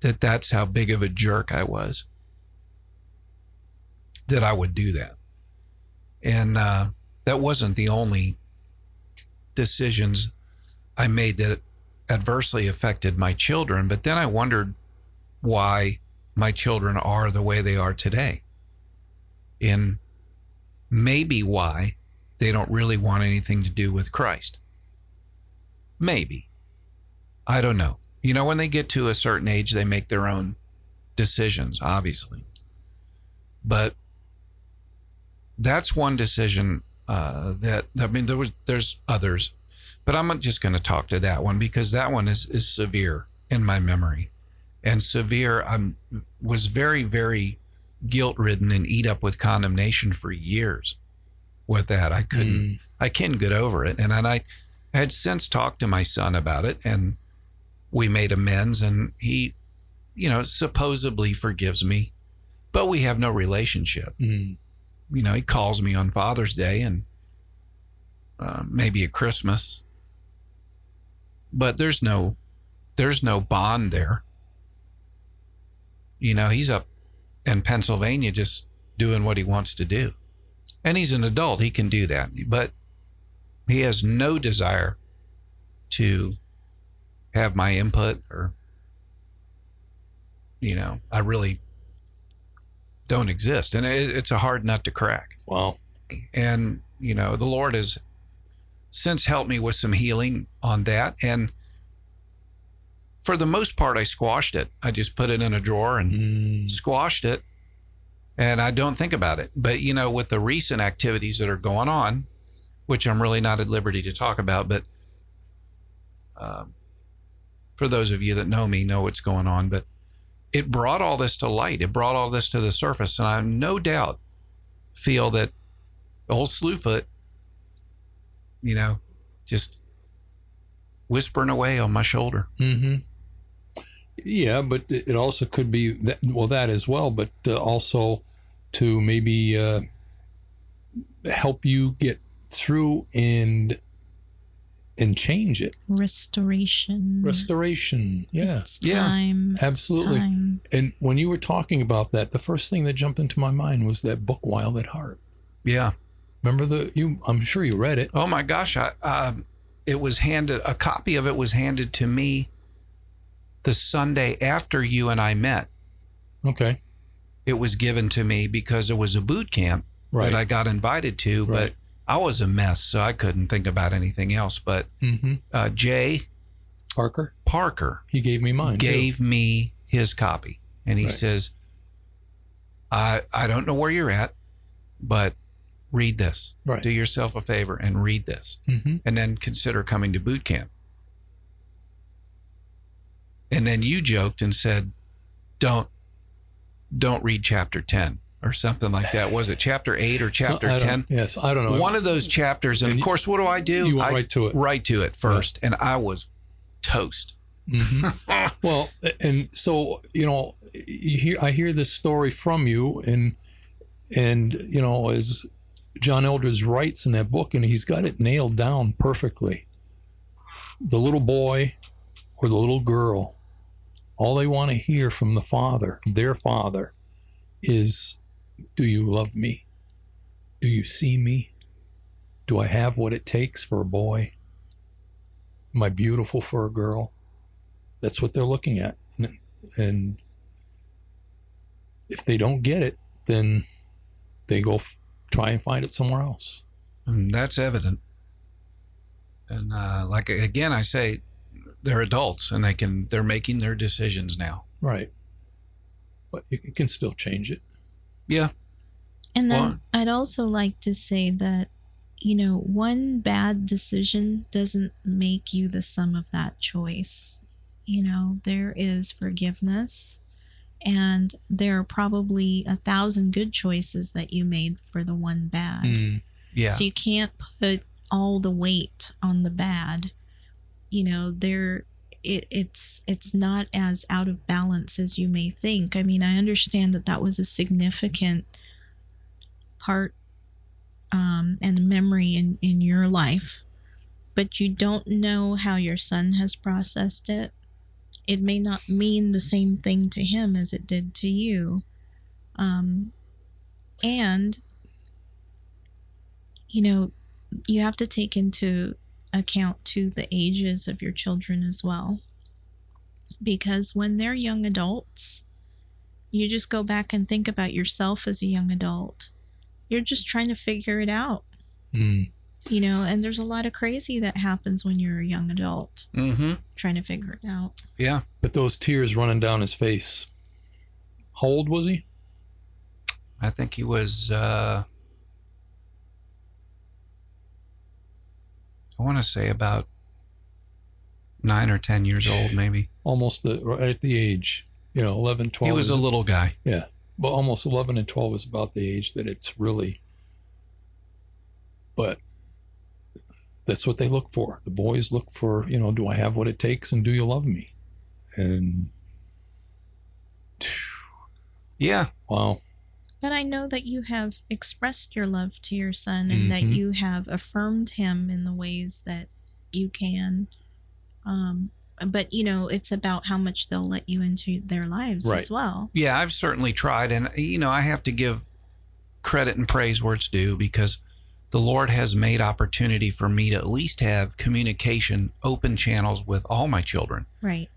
that 0.00 0.20
that's 0.20 0.50
how 0.50 0.64
big 0.66 0.90
of 0.90 1.02
a 1.02 1.08
jerk 1.08 1.52
I 1.52 1.62
was. 1.64 2.04
That 4.30 4.42
I 4.44 4.52
would 4.52 4.74
do 4.74 4.92
that. 4.92 5.16
And 6.22 6.56
uh, 6.56 6.86
that 7.24 7.40
wasn't 7.40 7.76
the 7.76 7.88
only 7.88 8.36
decisions 9.54 10.28
I 10.96 11.08
made 11.08 11.36
that 11.38 11.60
adversely 12.08 12.68
affected 12.68 13.18
my 13.18 13.32
children. 13.32 13.88
But 13.88 14.02
then 14.02 14.18
I 14.18 14.26
wondered 14.26 14.74
why 15.40 15.98
my 16.34 16.52
children 16.52 16.96
are 16.96 17.30
the 17.30 17.42
way 17.42 17.60
they 17.60 17.76
are 17.76 17.94
today. 17.94 18.42
And 19.60 19.98
maybe 20.90 21.42
why 21.42 21.96
they 22.38 22.52
don't 22.52 22.70
really 22.70 22.96
want 22.96 23.24
anything 23.24 23.62
to 23.62 23.70
do 23.70 23.92
with 23.92 24.12
Christ. 24.12 24.58
Maybe. 25.98 26.48
I 27.46 27.60
don't 27.60 27.76
know. 27.76 27.98
You 28.22 28.34
know, 28.34 28.44
when 28.44 28.58
they 28.58 28.68
get 28.68 28.88
to 28.90 29.08
a 29.08 29.14
certain 29.14 29.48
age, 29.48 29.72
they 29.72 29.84
make 29.84 30.08
their 30.08 30.26
own 30.26 30.56
decisions, 31.16 31.80
obviously. 31.82 32.44
But 33.64 33.94
that's 35.60 35.94
one 35.94 36.16
decision 36.16 36.82
uh, 37.06 37.54
that 37.60 37.86
I 38.00 38.06
mean, 38.06 38.26
there 38.26 38.36
was 38.36 38.52
there's 38.66 38.98
others, 39.06 39.52
but 40.04 40.16
I'm 40.16 40.40
just 40.40 40.60
going 40.60 40.74
to 40.74 40.82
talk 40.82 41.08
to 41.08 41.20
that 41.20 41.44
one 41.44 41.58
because 41.58 41.92
that 41.92 42.10
one 42.10 42.28
is 42.28 42.46
is 42.46 42.68
severe 42.68 43.26
in 43.50 43.64
my 43.64 43.78
memory, 43.78 44.30
and 44.82 45.02
severe. 45.02 45.62
I'm 45.62 45.96
was 46.42 46.66
very 46.66 47.02
very 47.02 47.58
guilt 48.06 48.38
ridden 48.38 48.72
and 48.72 48.86
eat 48.86 49.06
up 49.06 49.22
with 49.22 49.38
condemnation 49.38 50.12
for 50.12 50.32
years. 50.32 50.96
With 51.66 51.86
that, 51.88 52.12
I 52.12 52.22
couldn't 52.22 52.60
Mm. 52.60 52.78
I 52.98 53.08
couldn't 53.08 53.38
get 53.38 53.52
over 53.52 53.84
it, 53.84 53.98
and, 53.98 54.12
and 54.12 54.26
I 54.26 54.44
had 54.94 55.12
since 55.12 55.46
talked 55.48 55.80
to 55.80 55.86
my 55.86 56.02
son 56.02 56.34
about 56.34 56.64
it, 56.64 56.78
and 56.84 57.16
we 57.90 58.08
made 58.08 58.32
amends, 58.32 58.82
and 58.82 59.12
he, 59.18 59.54
you 60.14 60.28
know, 60.28 60.42
supposedly 60.42 61.32
forgives 61.32 61.84
me, 61.84 62.12
but 62.72 62.86
we 62.86 63.00
have 63.00 63.18
no 63.18 63.30
relationship 63.30 64.14
Mm. 64.18 64.56
You 65.12 65.22
know, 65.22 65.34
he 65.34 65.42
calls 65.42 65.82
me 65.82 65.94
on 65.94 66.10
Father's 66.10 66.54
Day 66.54 66.82
and 66.82 67.04
uh, 68.38 68.62
maybe 68.68 69.04
at 69.04 69.12
Christmas, 69.12 69.82
but 71.52 71.76
there's 71.76 72.02
no, 72.02 72.36
there's 72.96 73.22
no 73.22 73.40
bond 73.40 73.90
there. 73.90 74.24
You 76.18 76.34
know, 76.34 76.48
he's 76.48 76.70
up 76.70 76.86
in 77.44 77.62
Pennsylvania 77.62 78.30
just 78.30 78.66
doing 78.98 79.24
what 79.24 79.36
he 79.36 79.44
wants 79.44 79.74
to 79.74 79.84
do, 79.84 80.12
and 80.84 80.96
he's 80.96 81.12
an 81.12 81.24
adult; 81.24 81.60
he 81.60 81.70
can 81.70 81.88
do 81.88 82.06
that. 82.06 82.30
But 82.46 82.72
he 83.66 83.80
has 83.80 84.04
no 84.04 84.38
desire 84.38 84.96
to 85.90 86.34
have 87.34 87.56
my 87.56 87.74
input, 87.74 88.22
or 88.30 88.52
you 90.60 90.74
know, 90.74 91.00
I 91.10 91.20
really 91.20 91.58
don't 93.10 93.28
exist, 93.28 93.74
and 93.74 93.84
it, 93.84 94.16
it's 94.16 94.30
a 94.30 94.38
hard 94.38 94.64
nut 94.64 94.84
to 94.84 94.90
crack. 94.90 95.36
Wow. 95.46 95.76
and 96.32 96.82
you 96.98 97.14
know 97.14 97.36
the 97.36 97.44
lord 97.44 97.74
has 97.74 97.98
since 98.90 99.24
helped 99.26 99.48
me 99.48 99.58
with 99.58 99.74
some 99.76 99.92
healing 99.92 100.46
on 100.62 100.84
that. 100.84 101.14
And 101.22 101.52
for 103.20 103.36
the 103.36 103.46
most 103.46 103.76
part 103.76 103.96
i 103.98 104.04
squashed 104.04 104.54
it. 104.54 104.68
I 104.82 104.90
just 104.90 105.14
put 105.16 105.28
it 105.30 105.40
in 105.42 105.52
a 105.54 105.60
drawer 105.60 105.98
and 105.98 106.10
Mm. 106.12 106.70
squashed 106.70 107.24
it. 107.24 107.42
And 108.38 108.60
i 108.60 108.70
don't 108.70 108.96
think 108.96 109.12
about 109.12 109.38
it. 109.38 109.50
But 109.56 109.80
you 109.80 109.92
know 109.94 110.10
with 110.10 110.28
the 110.30 110.40
recent 110.40 110.80
activities 110.80 111.38
that 111.38 111.48
are 111.48 111.56
going 111.70 111.88
on 111.88 112.26
which 112.86 113.06
i'm 113.06 113.22
really 113.22 113.40
not 113.40 113.60
at 113.60 113.68
liberty 113.68 114.02
to 114.02 114.12
talk 114.12 114.38
about 114.40 114.68
but 114.68 114.82
um, 116.36 116.74
for 117.76 117.86
those 117.88 118.10
of 118.10 118.20
you 118.22 118.34
that 118.34 118.48
know 118.48 118.66
me 118.66 118.82
know 118.84 119.02
what's 119.02 119.20
going 119.20 119.46
on. 119.46 119.68
But 119.68 119.84
it 120.52 120.70
brought 120.70 121.02
all 121.02 121.16
this 121.16 121.36
to 121.38 121.48
light. 121.48 121.82
It 121.82 121.92
brought 121.92 122.16
all 122.16 122.30
this 122.30 122.48
to 122.48 122.60
the 122.60 122.72
surface. 122.72 123.18
And 123.18 123.28
i 123.28 123.40
no 123.40 123.78
doubt 123.78 124.18
feel 124.94 125.30
that 125.30 125.50
old 126.28 126.48
slewfoot 126.48 127.04
you 128.62 128.74
know 128.74 128.98
just 129.46 129.78
whispering 131.08 131.50
away 131.50 131.78
on 131.78 131.92
my 131.92 132.02
shoulder. 132.02 132.46
Mm-hmm. 132.60 132.96
Yeah, 134.24 134.62
but 134.62 134.84
it 134.88 135.16
also 135.16 135.44
could 135.44 135.70
be 135.70 135.92
that, 136.04 136.18
well 136.22 136.46
that 136.46 136.70
as 136.70 136.86
well, 136.86 137.10
but 137.10 137.30
uh, 137.48 137.56
also 137.56 138.22
to 138.72 139.00
maybe 139.00 139.58
uh, 139.58 139.80
help 141.24 141.64
you 141.64 141.96
get 141.98 142.20
through 142.50 143.08
and 143.12 143.76
and 145.00 145.16
change 145.16 145.60
it. 145.62 145.74
Restoration. 145.88 147.22
Restoration. 147.24 148.26
Yeah, 148.30 148.60
It's 148.60 148.78
Yeah. 148.82 149.32
absolutely. 149.60 150.18
Time. 150.20 150.60
And 150.70 150.92
when 150.98 151.18
you 151.18 151.28
were 151.28 151.38
talking 151.38 151.80
about 151.82 152.10
that, 152.12 152.30
the 152.30 152.38
first 152.38 152.68
thing 152.70 152.84
that 152.84 152.92
jumped 152.92 153.18
into 153.18 153.40
my 153.40 153.50
mind 153.50 153.86
was 153.86 154.02
that 154.02 154.26
book 154.26 154.40
Wild 154.44 154.76
at 154.76 154.86
Heart. 154.86 155.18
yeah 155.64 155.92
Remember 156.42 156.64
the 156.64 156.90
you? 156.94 157.20
I'm 157.26 157.40
sure 157.40 157.64
you 157.64 157.76
read 157.76 157.98
it. 157.98 158.10
Oh 158.14 158.26
my 158.26 158.42
gosh! 158.42 158.74
I 158.76 158.92
um, 159.02 159.44
it 159.84 160.00
was 160.00 160.18
handed 160.18 160.62
a 160.64 160.74
copy 160.74 161.14
of 161.16 161.26
it 161.26 161.36
was 161.36 161.52
handed 161.52 161.92
to 161.94 162.06
me 162.06 162.48
the 163.64 163.74
Sunday 163.74 164.38
after 164.40 164.82
you 164.82 165.10
and 165.10 165.20
I 165.20 165.34
met. 165.34 165.68
Okay, 166.46 166.78
It 167.44 167.54
was 167.54 167.74
given 167.74 168.08
to 168.10 168.24
me 168.24 168.46
because 168.46 168.88
it 168.88 168.96
was 168.96 169.14
a 169.14 169.20
boot 169.20 169.50
camp 169.50 169.84
right. 170.12 170.32
that 170.32 170.34
I 170.34 170.44
got 170.46 170.66
invited 170.66 171.18
to, 171.18 171.44
Right. 171.44 171.74
but 171.74 171.74
I 172.10 172.16
was 172.16 172.40
a 172.40 172.48
mess, 172.48 172.80
so 172.80 172.98
I 172.98 173.12
couldn't 173.12 173.46
think 173.46 173.68
about 173.68 173.92
anything 173.92 174.32
else. 174.34 174.58
But 174.58 174.86
mm-hmm. 175.00 175.34
uh, 175.52 175.68
Jay 175.68 176.22
Parker, 176.92 177.34
Parker 177.44 178.02
he 178.10 178.20
gave 178.20 178.42
me 178.42 178.52
mine. 178.52 178.78
too. 178.78 178.86
gave 178.88 179.20
me 179.20 179.72
his 179.86 180.12
copy, 180.12 180.58
and 180.84 180.98
he 180.98 181.04
Right. 181.04 181.14
says, 181.14 181.50
"I 182.90 183.22
I 183.32 183.46
don't 183.46 183.64
know 183.64 183.74
where 183.74 183.92
you're 183.92 184.10
at, 184.10 184.34
but 185.00 185.34
read 185.92 186.18
this. 186.18 186.54
Right. 186.66 186.82
Do 186.82 186.90
yourself 186.90 187.36
a 187.36 187.40
favor 187.40 187.76
and 187.76 188.02
read 188.02 188.26
this." 188.26 188.58
Mm-hmm. 188.66 188.96
and 189.04 189.16
then 189.16 189.36
consider 189.36 189.84
coming 189.84 190.12
to 190.12 190.18
boot 190.18 190.42
camp. 190.44 190.68
And 193.52 193.66
then 193.68 193.82
you 193.82 194.00
joked 194.00 194.42
and 194.42 194.52
said, 194.52 194.90
"Don't, 195.60 195.88
don't 196.96 197.22
read 197.22 197.44
chapter 197.44 197.80
ten 197.80 198.18
or 198.42 198.52
something 198.52 198.90
like 198.92 199.12
that." 199.12 199.30
Was 199.32 199.48
it 199.48 199.58
chapter 199.58 199.96
eight 199.96 200.22
or 200.22 200.30
chapter 200.30 200.68
So, 200.78 200.84
ten? 200.84 201.04
Yes, 201.08 201.36
I 201.36 201.54
don't 201.54 201.64
know. 201.70 201.80
One 201.80 201.94
of 201.96 202.04
those 202.04 202.26
chapters. 202.26 202.82
And, 202.82 202.92
And 202.92 203.00
of 203.00 203.04
course, 203.04 203.26
what 203.26 203.38
do 203.38 203.46
I 203.46 203.60
do? 203.60 203.86
you 203.86 203.96
went 203.96 204.08
I 204.10 204.12
right 204.14 204.30
to 204.30 204.46
it. 204.46 204.54
right 204.54 204.84
to 204.84 205.02
it 205.02 205.16
first, 205.16 205.58
and 205.62 205.74
I 205.80 205.96
was 205.96 206.26
toast. 206.82 207.34
Mhm. 207.68 208.52
well, 208.62 208.90
and 209.20 209.48
so 209.52 210.02
you 210.12 210.26
know, 210.26 210.54
you 210.72 211.18
hear 211.18 211.36
I 211.40 211.50
hear 211.52 211.72
this 211.72 211.92
story 211.92 212.30
from 212.30 212.66
you, 212.66 213.00
and 213.06 213.36
and 214.16 214.52
you 214.68 214.80
know, 214.80 215.10
as 215.10 215.44
John 216.00 216.24
Eldredge 216.24 216.64
writes 216.66 217.04
in 217.06 217.12
that 217.12 217.30
book, 217.30 217.54
and 217.54 217.64
he's 217.64 217.84
got 217.84 218.04
it 218.04 218.18
nailed 218.18 218.56
down 218.56 218.94
perfectly. 218.98 219.66
The 220.80 220.98
little 220.98 221.20
boy 221.20 221.74
or 222.38 222.48
the 222.48 222.56
little 222.56 222.80
girl, 222.80 223.34
all 224.16 224.34
they 224.36 224.46
want 224.46 224.70
to 224.70 224.76
hear 224.76 225.10
from 225.10 225.34
the 225.34 225.42
father, 225.42 226.00
their 226.06 226.32
father, 226.32 226.92
is, 227.62 228.16
"Do 228.76 228.84
you 228.84 229.10
love 229.10 229.34
me? 229.36 229.66
Do 230.60 230.68
you 230.68 230.82
see 230.82 231.16
me? 231.16 231.52
Do 232.46 232.58
I 232.58 232.66
have 232.66 232.96
what 232.96 233.12
it 233.12 233.24
takes 233.24 233.62
for 233.62 233.80
a 233.80 233.84
boy? 233.84 234.32
Am 235.74 235.82
I 235.82 235.88
beautiful 235.88 236.40
for 236.40 236.66
a 236.66 236.70
girl?" 236.70 237.12
That's 238.00 238.20
what 238.22 238.32
they're 238.32 238.44
looking 238.44 238.78
at. 238.78 238.96
And- 239.76 240.16
if 242.08 242.24
they 242.24 242.36
don't 242.36 242.62
get 242.62 242.82
it, 242.82 242.98
then 243.26 243.64
they 244.48 244.60
go 244.60 244.76
f- 244.76 244.98
try 245.30 245.50
and 245.50 245.62
find 245.62 245.84
it 245.84 245.92
somewhere 245.92 246.22
else. 246.22 246.64
And 247.06 247.30
that's 247.30 247.56
evident. 247.56 248.00
And 249.48 249.72
uh, 249.72 250.06
like 250.08 250.28
again, 250.28 250.72
I 250.72 250.82
say, 250.82 251.22
they're 251.82 252.00
adults 252.00 252.50
and 252.50 252.64
they 252.64 252.74
can 252.74 253.06
they're 253.06 253.22
making 253.22 253.58
their 253.58 253.74
decisions 253.74 254.36
now. 254.36 254.64
Right. 254.80 255.12
But 256.32 256.44
you 256.48 256.72
can 256.72 256.88
still 256.88 257.12
change 257.12 257.50
it. 257.50 257.62
Yeah, 258.30 258.50
And 259.34 259.50
then 259.50 259.62
Well- 259.62 259.80
I'd 259.92 260.08
also 260.08 260.44
like 260.44 260.80
to 260.80 260.92
say 260.94 261.30
that, 261.30 261.68
you 262.18 262.34
know, 262.34 262.58
one 262.58 263.20
bad 263.20 263.64
decision 263.66 264.46
doesn't 264.50 264.92
make 265.04 265.52
you 265.52 265.68
the 265.68 265.82
sum 265.82 266.14
of 266.14 266.30
that 266.32 266.58
choice. 266.58 267.38
You 267.86 268.02
know, 268.02 268.40
there 268.44 268.72
is 268.76 269.12
forgiveness, 269.12 270.18
and 270.82 271.34
there 271.48 271.78
are 271.78 271.84
probably 271.84 272.64
a 272.66 272.76
thousand 272.76 273.32
good 273.32 273.52
choices 273.52 274.12
that 274.12 274.32
you 274.32 274.44
made 274.44 274.78
for 274.90 275.04
the 275.04 275.14
one 275.14 275.46
bad. 275.48 275.84
Mm. 275.84 276.22
yeah. 276.54 276.70
So 276.72 276.84
you 276.84 276.92
can't 276.92 277.32
put 277.60 277.82
all 278.10 278.40
the 278.40 278.50
weight 278.50 279.12
on 279.22 279.42
the 279.44 279.50
bad. 279.50 280.10
You 280.88 281.04
know, 281.04 281.30
there 281.30 281.84
it, 282.22 282.46
it's 282.50 283.02
it's 283.06 283.32
not 283.32 283.66
as 283.72 284.04
out 284.10 284.28
of 284.28 284.46
balance 284.46 284.98
as 284.98 285.18
you 285.18 285.28
may 285.28 285.50
think. 285.50 285.96
I 285.96 286.02
mean, 286.02 286.22
I 286.22 286.36
understand 286.36 286.94
that 286.94 287.06
that 287.06 287.22
was 287.22 287.38
a 287.38 287.44
significant 287.44 288.44
part 289.78 290.14
um, 291.12 291.58
and 291.62 291.88
memory 291.88 292.34
in 292.36 292.58
in 292.60 292.80
your 292.80 293.08
life, 293.08 293.62
but 294.34 294.60
you 294.60 294.68
don't 294.68 295.06
know 295.06 295.54
how 295.54 295.76
your 295.76 295.96
son 295.96 296.34
has 296.34 296.54
processed 296.54 297.28
it. 297.28 297.52
It 298.26 298.40
may 298.40 298.58
not 298.58 298.88
mean 298.88 299.32
the 299.32 299.40
same 299.40 299.76
thing 299.76 300.10
to 300.10 300.22
him 300.22 300.56
as 300.56 300.72
it 300.72 300.86
did 300.86 301.14
to 301.14 301.28
you. 301.28 301.82
Um, 302.56 303.12
and 304.04 304.58
you 306.68 306.82
know, 306.82 307.10
you 307.66 307.80
have 307.80 307.96
to 307.96 308.06
take 308.06 308.36
into 308.36 308.94
account 309.32 309.84
to 309.86 310.10
the 310.10 310.26
ages 310.32 310.88
of 310.88 311.00
your 311.02 311.12
children 311.12 311.62
as 311.62 311.82
well. 311.84 312.20
Because 313.42 313.94
when 313.94 314.16
they're 314.16 314.34
young 314.34 314.66
adults, 314.66 315.42
you 316.30 316.48
just 316.48 316.68
go 316.68 316.82
back 316.82 317.12
and 317.12 317.28
think 317.28 317.48
about 317.48 317.72
yourself 317.72 318.26
as 318.28 318.42
a 318.42 318.46
young 318.46 318.70
adult. 318.70 319.30
You're 319.88 320.00
just 320.00 320.26
trying 320.26 320.48
to 320.48 320.54
figure 320.54 321.00
it 321.00 321.08
out. 321.08 321.44
Mm. 321.94 322.30
You 322.68 322.80
know, 322.82 323.02
and 323.02 323.24
there's 323.24 323.38
a 323.38 323.44
lot 323.44 323.64
of 323.66 323.72
crazy 323.72 324.20
that 324.20 324.36
happens 324.36 324.84
when 324.84 324.98
you're 324.98 325.20
a 325.20 325.24
young 325.24 325.50
adult 325.50 326.06
Mm-hmm. 326.14 326.54
trying 326.76 326.96
to 326.96 327.02
figure 327.02 327.38
it 327.42 327.48
out. 327.48 327.82
Yeah. 327.96 328.20
But 328.42 328.52
those 328.52 328.76
tears 328.76 329.16
running 329.16 329.40
down 329.40 329.62
his 329.62 329.72
face. 329.72 330.26
How 331.40 331.46
old 331.46 331.68
was 331.70 331.86
he? 331.86 332.04
I 333.40 333.48
think 333.48 333.74
he 333.74 333.82
was 333.82 334.30
uh 334.30 334.84
I 339.00 339.02
want 339.02 339.16
to 339.16 339.24
say 339.24 339.48
about 339.48 339.88
nine 341.42 341.70
or 341.70 341.78
ten 341.78 342.04
years 342.04 342.30
old, 342.30 342.52
maybe. 342.52 342.90
Almost 343.02 343.42
the, 343.42 343.58
right 343.64 343.80
at 343.88 344.02
the 344.02 344.18
age, 344.18 344.66
you 344.92 345.02
know, 345.02 345.14
11, 345.14 345.50
12. 345.50 345.70
he 345.72 345.74
was 345.76 345.86
is- 345.88 345.94
a 345.94 345.98
little 345.98 346.22
guy. 346.22 346.56
Yeah. 346.64 346.84
Well, 347.16 347.32
almost 347.32 347.64
11 347.64 347.96
and 347.96 348.06
12 348.06 348.34
is 348.34 348.44
about 348.44 348.74
the 348.74 348.86
age 348.90 349.12
that 349.14 349.26
it's 349.26 349.58
really, 349.58 350.00
but 351.96 352.18
that's 353.66 353.86
what 353.86 353.96
they 353.98 354.08
look 354.08 354.30
for. 354.30 354.60
The 354.64 354.70
boys 354.70 355.10
look 355.12 355.30
for, 355.30 355.66
you 355.68 355.78
know, 355.78 355.92
do 355.92 356.06
I 356.08 356.14
have 356.14 356.36
what 356.36 356.48
it 356.48 356.58
takes 356.58 356.92
and 356.92 357.04
do 357.04 357.10
you 357.10 357.24
love 357.26 357.44
me? 357.46 357.72
And 358.36 358.90
Yeah. 361.78 362.08
wow. 362.28 362.58
But 363.20 363.32
I 363.32 363.42
know 363.42 363.66
that 363.68 363.84
you 363.84 364.02
have 364.02 364.36
expressed 364.48 365.14
your 365.14 365.26
love 365.26 365.60
to 365.62 365.74
your 365.76 365.92
son 365.92 366.30
and 366.30 366.50
that 366.50 366.62
Mhm. 366.62 366.74
you 366.74 366.90
have 366.92 367.28
affirmed 367.28 367.90
him 367.90 368.30
in 368.30 368.44
the 368.44 368.52
ways 368.52 369.02
that 369.04 369.28
you 369.72 369.88
can. 369.90 370.46
Um, 371.26 371.70
but, 372.04 372.32
you 372.32 372.42
know, 372.44 372.66
it's 372.68 372.90
about 372.90 373.26
how 373.26 373.36
much 373.36 373.68
they'll 373.68 373.86
let 373.86 374.08
you 374.08 374.22
into 374.22 374.62
their 374.64 374.86
lives 374.86 375.26
Right. 375.26 375.40
as 375.40 375.50
well. 375.50 375.90
Yeah, 375.92 376.18
I've 376.18 376.32
certainly 376.32 376.72
tried. 376.72 377.12
And, 377.12 377.28
you 377.36 377.58
know, 377.58 377.68
I 377.70 377.82
have 377.82 378.02
to 378.04 378.12
give 378.12 378.40
credit 379.22 379.56
and 379.58 379.68
praise 379.68 380.02
where 380.02 380.14
it's 380.14 380.28
due 380.28 380.56
because 380.56 380.96
the 381.50 381.60
Lord 381.60 381.90
has 381.90 382.16
made 382.16 382.40
opportunity 382.40 383.10
for 383.10 383.28
me 383.28 383.50
to 383.50 383.56
at 383.56 383.66
least 383.68 384.00
have 384.00 384.38
communication, 384.38 385.32
open 385.42 385.76
channels 385.76 386.26
with 386.26 386.46
all 386.48 386.68
my 386.68 386.80
children. 386.80 387.26
Right. 387.42 387.68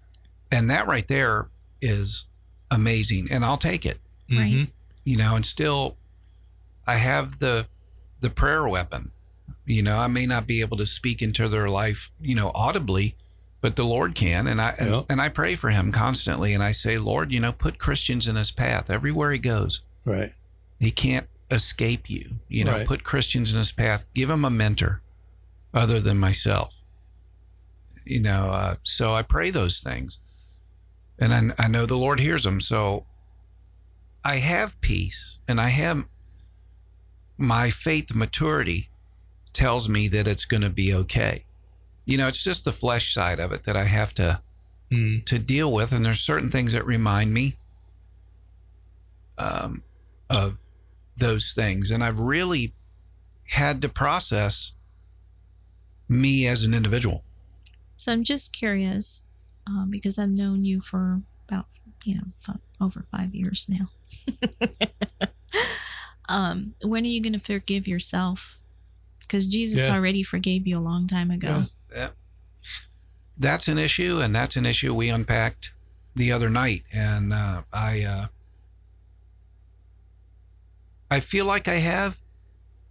And 0.49 0.69
that 0.69 0.87
right 0.87 1.07
there 1.07 1.49
is 1.81 2.25
amazing. 2.71 3.29
And 3.29 3.43
I'll 3.43 3.57
take 3.57 3.85
it, 3.85 3.99
Right. 4.31 4.53
Mhm. 4.53 4.71
You 5.03 5.17
know, 5.17 5.35
and 5.35 5.45
still 5.45 5.97
I 6.87 6.95
have 6.95 7.39
the 7.39 7.67
the 8.19 8.29
prayer 8.29 8.67
weapon. 8.67 9.11
You 9.65 9.81
know, 9.81 9.97
I 9.97 10.07
may 10.07 10.25
not 10.25 10.47
be 10.47 10.61
able 10.61 10.77
to 10.77 10.85
speak 10.85 11.21
into 11.21 11.47
their 11.47 11.67
life, 11.69 12.11
you 12.21 12.35
know, 12.35 12.51
audibly, 12.53 13.15
but 13.61 13.75
the 13.75 13.83
Lord 13.85 14.15
can. 14.15 14.47
And 14.47 14.59
I 14.61 14.75
Yeah. 14.79 15.01
and 15.09 15.21
I 15.21 15.29
pray 15.29 15.55
for 15.55 15.69
him 15.69 15.91
constantly. 15.91 16.53
And 16.53 16.61
I 16.63 16.71
say, 16.73 16.97
Lord, 16.97 17.31
you 17.31 17.39
know, 17.39 17.51
put 17.53 17.77
Christians 17.79 18.27
in 18.27 18.35
his 18.35 18.51
path 18.51 18.89
everywhere 18.89 19.31
he 19.31 19.39
goes. 19.39 19.81
Right. 20.05 20.33
He 20.79 20.91
can't 20.91 21.27
escape 21.51 22.09
you. 22.09 22.39
You 22.49 22.65
know, 22.65 22.73
Right. 22.73 22.87
put 22.87 23.03
Christians 23.03 23.51
in 23.51 23.57
his 23.57 23.71
path. 23.71 24.05
Give 24.13 24.29
him 24.29 24.43
a 24.43 24.49
mentor 24.49 25.01
other 25.73 25.99
than 26.01 26.17
myself. 26.17 26.75
You 28.05 28.19
know, 28.21 28.49
uh, 28.51 28.75
so 28.83 29.13
I 29.13 29.21
pray 29.21 29.49
those 29.49 29.79
things. 29.79 30.19
And 31.19 31.33
I, 31.33 31.65
I 31.65 31.67
know 31.69 31.85
the 31.85 31.95
Lord 31.97 32.19
hears 32.19 32.43
them. 32.43 32.59
So 32.59 33.05
I 34.25 34.37
have 34.37 34.79
peace 34.81 35.39
and 35.47 35.59
I 35.59 35.69
have 35.69 36.05
my 37.37 37.69
faith 37.69 38.13
maturity 38.15 38.89
tells 39.51 39.89
me 39.89 40.07
that 40.07 40.27
it's 40.27 40.45
going 40.45 40.61
to 40.61 40.69
be 40.69 40.93
okay. 40.93 41.45
You 42.05 42.17
know, 42.17 42.27
it's 42.27 42.43
just 42.43 42.63
the 42.65 42.71
flesh 42.71 43.13
side 43.13 43.39
of 43.39 43.51
it 43.51 43.63
that 43.63 43.75
I 43.75 43.85
have 43.85 44.13
to 44.15 44.41
Mm. 44.91 45.25
to 45.25 45.39
deal 45.39 45.71
with 45.71 45.91
and 45.91 46.05
there's 46.05 46.19
certain 46.19 46.51
things 46.51 46.73
that 46.73 46.85
remind 46.85 47.33
me 47.33 47.57
um, 49.39 49.81
of 50.29 50.59
those 51.17 51.53
things 51.53 51.89
and 51.89 52.03
i've 52.03 52.19
really 52.19 52.73
had 53.47 53.81
to 53.81 53.89
process 53.89 54.73
me 56.07 56.45
as 56.45 56.63
an 56.63 56.73
individual 56.75 57.23
So 57.95 58.11
I'm 58.11 58.23
just 58.23 58.51
curious 58.51 59.23
um, 59.65 59.87
because 59.89 60.19
I've 60.19 60.29
known 60.29 60.63
you 60.65 60.81
for 60.81 61.21
about, 61.47 61.65
you 62.03 62.15
know, 62.15 62.23
f- 62.47 62.57
over 62.81 63.05
five 63.09 63.33
years 63.33 63.65
now. 63.69 63.87
um, 66.29 66.73
when 66.83 67.03
are 67.03 67.07
you 67.09 67.21
going 67.21 67.33
to 67.33 67.39
forgive 67.39 67.87
yourself? 67.87 68.57
Because 69.19 69.45
Jesus 69.47 69.87
Yeah. 69.87 69.95
already 69.95 70.23
forgave 70.23 70.67
you 70.67 70.77
a 70.77 70.81
long 70.81 71.07
time 71.07 71.31
ago. 71.31 71.65
Yeah. 71.91 72.09
that's 73.37 73.67
an 73.67 73.77
issue 73.77 74.19
and 74.19 74.35
that's 74.35 74.55
an 74.55 74.65
issue 74.65 74.93
we 74.93 75.09
unpacked 75.09 75.73
the 76.15 76.31
other 76.31 76.49
night 76.51 76.83
and 76.93 77.33
uh, 77.33 77.63
i 77.73 78.03
uh, 78.03 78.27
i 81.09 81.19
feel 81.19 81.45
like 81.45 81.67
i 81.67 81.75
have 81.75 82.19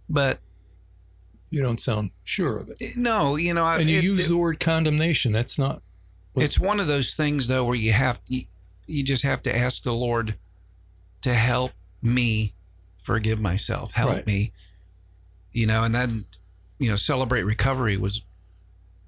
but 0.09 0.39
You 1.49 1.61
don't 1.61 1.79
sound 1.79 2.11
sure 2.23 2.57
of 2.57 2.71
it. 2.79 2.97
no 2.97 3.35
you 3.37 3.53
know 3.53 3.63
I, 3.63 3.79
And 3.79 3.89
you 3.89 3.99
it- 3.99 4.03
use 4.03 4.25
it- 4.25 4.29
the 4.29 4.37
word 4.37 4.59
condemnation. 4.59 5.31
That's 5.31 5.57
not, 5.57 5.81
But- 6.33 6.43
it's 6.43 6.59
one 6.59 6.79
of 6.79 6.87
those 6.87 7.13
things 7.13 7.47
though 7.47 7.65
where 7.65 7.75
you 7.75 7.93
have 7.93 8.19
you, 8.27 8.45
you 8.87 9.03
just 9.03 9.23
have 9.23 9.41
to 9.43 9.55
ask 9.55 9.83
the 9.83 9.93
lord 9.93 10.35
to 11.23 11.33
help 11.33 11.71
me 12.01 12.53
forgive 12.97 13.39
myself 13.39 13.91
help 13.93 14.11
Right. 14.11 14.27
me 14.27 14.51
you 15.51 15.65
know 15.65 15.83
and 15.83 15.93
then 15.93 16.25
you 16.79 16.89
know 16.89 16.95
celebrate 16.95 17.43
recovery 17.43 17.97
was 17.97 18.21